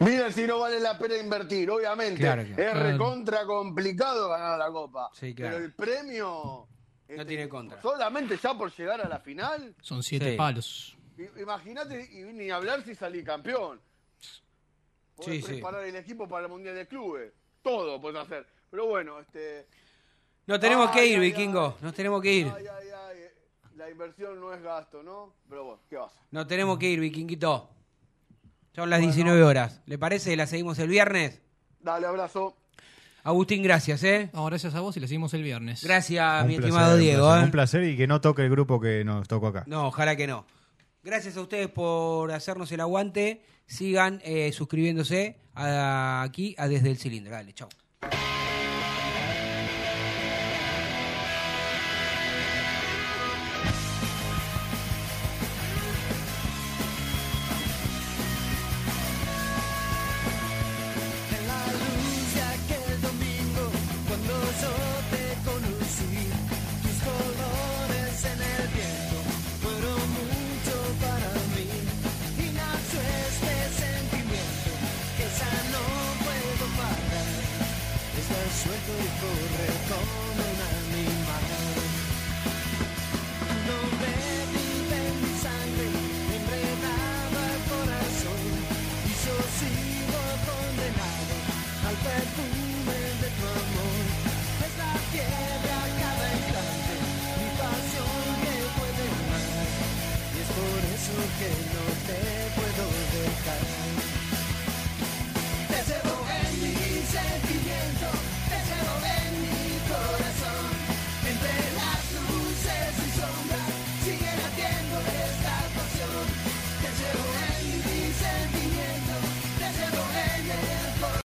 Miren 0.00 0.32
si 0.32 0.46
no 0.46 0.60
vale 0.60 0.80
la 0.80 0.98
pena 0.98 1.18
invertir, 1.18 1.70
obviamente. 1.70 2.20
Claro 2.20 2.42
es 2.42 2.74
recontra 2.74 3.44
complicado 3.44 4.28
ganar 4.28 4.58
la 4.58 4.70
copa. 4.70 5.10
Sí, 5.12 5.34
claro. 5.34 5.56
Pero 5.56 5.66
el 5.66 5.74
premio. 5.74 6.68
Este, 7.08 7.16
No 7.16 7.26
tiene 7.26 7.48
contra. 7.48 7.80
Solamente 7.82 8.36
ya 8.36 8.54
por 8.56 8.70
llegar 8.76 9.00
a 9.00 9.08
la 9.08 9.18
final. 9.18 9.74
Son 9.82 10.02
7 10.02 10.32
Sí. 10.32 10.36
palos. 10.36 10.96
Imagínate, 11.40 12.08
y 12.12 12.22
ni 12.32 12.50
hablar 12.50 12.84
si 12.84 12.94
salí 12.94 13.24
campeón. 13.24 13.80
Podés 15.16 15.36
Sí, 15.36 15.42
sí. 15.42 15.52
preparar 15.54 15.84
el 15.84 15.96
equipo 15.96 16.28
para 16.28 16.44
el 16.46 16.52
Mundial 16.52 16.74
de 16.76 16.86
Clubes. 16.86 17.32
Todo 17.62 18.00
puedes 18.00 18.20
hacer. 18.20 18.46
Pero 18.70 18.86
bueno, 18.86 19.18
este. 19.20 19.66
Nos 20.46 20.60
tenemos 20.60 20.90
que 20.90 21.04
ir, 21.06 21.18
ay, 21.18 21.30
vikingo. 21.30 21.76
Nos 21.80 21.92
tenemos 21.94 22.22
que 22.22 22.32
ir. 22.32 22.52
Ay, 22.54 22.66
ay, 22.66 22.88
ay. 22.90 23.18
La 23.76 23.90
inversión 23.90 24.40
no 24.40 24.52
es 24.54 24.62
gasto, 24.62 25.02
¿no? 25.02 25.34
Pero 25.48 25.64
bueno, 25.64 25.80
¿qué 25.88 25.96
vas? 25.96 26.12
Nos 26.30 26.46
tenemos 26.46 26.78
que 26.78 26.88
ir, 26.88 27.00
vikinguito. 27.00 27.70
Son 28.74 28.90
las 28.90 29.00
19 29.00 29.42
horas. 29.42 29.80
¿Le 29.86 29.98
parece? 29.98 30.36
La 30.36 30.46
seguimos 30.46 30.78
el 30.78 30.88
viernes. 30.88 31.42
Dale, 31.80 32.06
abrazo. 32.06 32.56
Agustín, 33.24 33.62
gracias, 33.62 34.02
¿eh? 34.04 34.30
No, 34.32 34.44
gracias 34.46 34.74
a 34.74 34.80
vos 34.80 34.96
y 34.96 35.00
le 35.00 35.08
seguimos 35.08 35.34
el 35.34 35.42
viernes. 35.42 35.82
Gracias, 35.84 36.42
Un 36.42 36.48
mi 36.48 36.54
placer, 36.56 36.68
estimado 36.70 36.94
un 36.94 37.00
Diego. 37.00 37.22
placer, 37.26 37.40
¿eh? 37.40 37.44
Un 37.44 37.50
placer 37.50 37.84
y 37.84 37.96
que 37.96 38.06
no 38.06 38.20
toque 38.20 38.42
el 38.42 38.50
grupo 38.50 38.80
que 38.80 39.04
nos 39.04 39.26
tocó 39.28 39.48
acá. 39.48 39.64
No, 39.66 39.86
ojalá 39.88 40.16
que 40.16 40.26
no. 40.26 40.46
Gracias 41.02 41.36
a 41.36 41.40
ustedes 41.42 41.68
por 41.68 42.32
hacernos 42.32 42.70
el 42.72 42.80
aguante. 42.80 43.42
Sigan 43.66 44.20
eh, 44.24 44.50
suscribiéndose 44.52 45.36
a- 45.54 46.22
aquí 46.22 46.54
a 46.58 46.68
Desde 46.68 46.90
el 46.90 46.96
Cilindro. 46.96 47.32
Dale, 47.32 47.52
chau. 47.52 47.68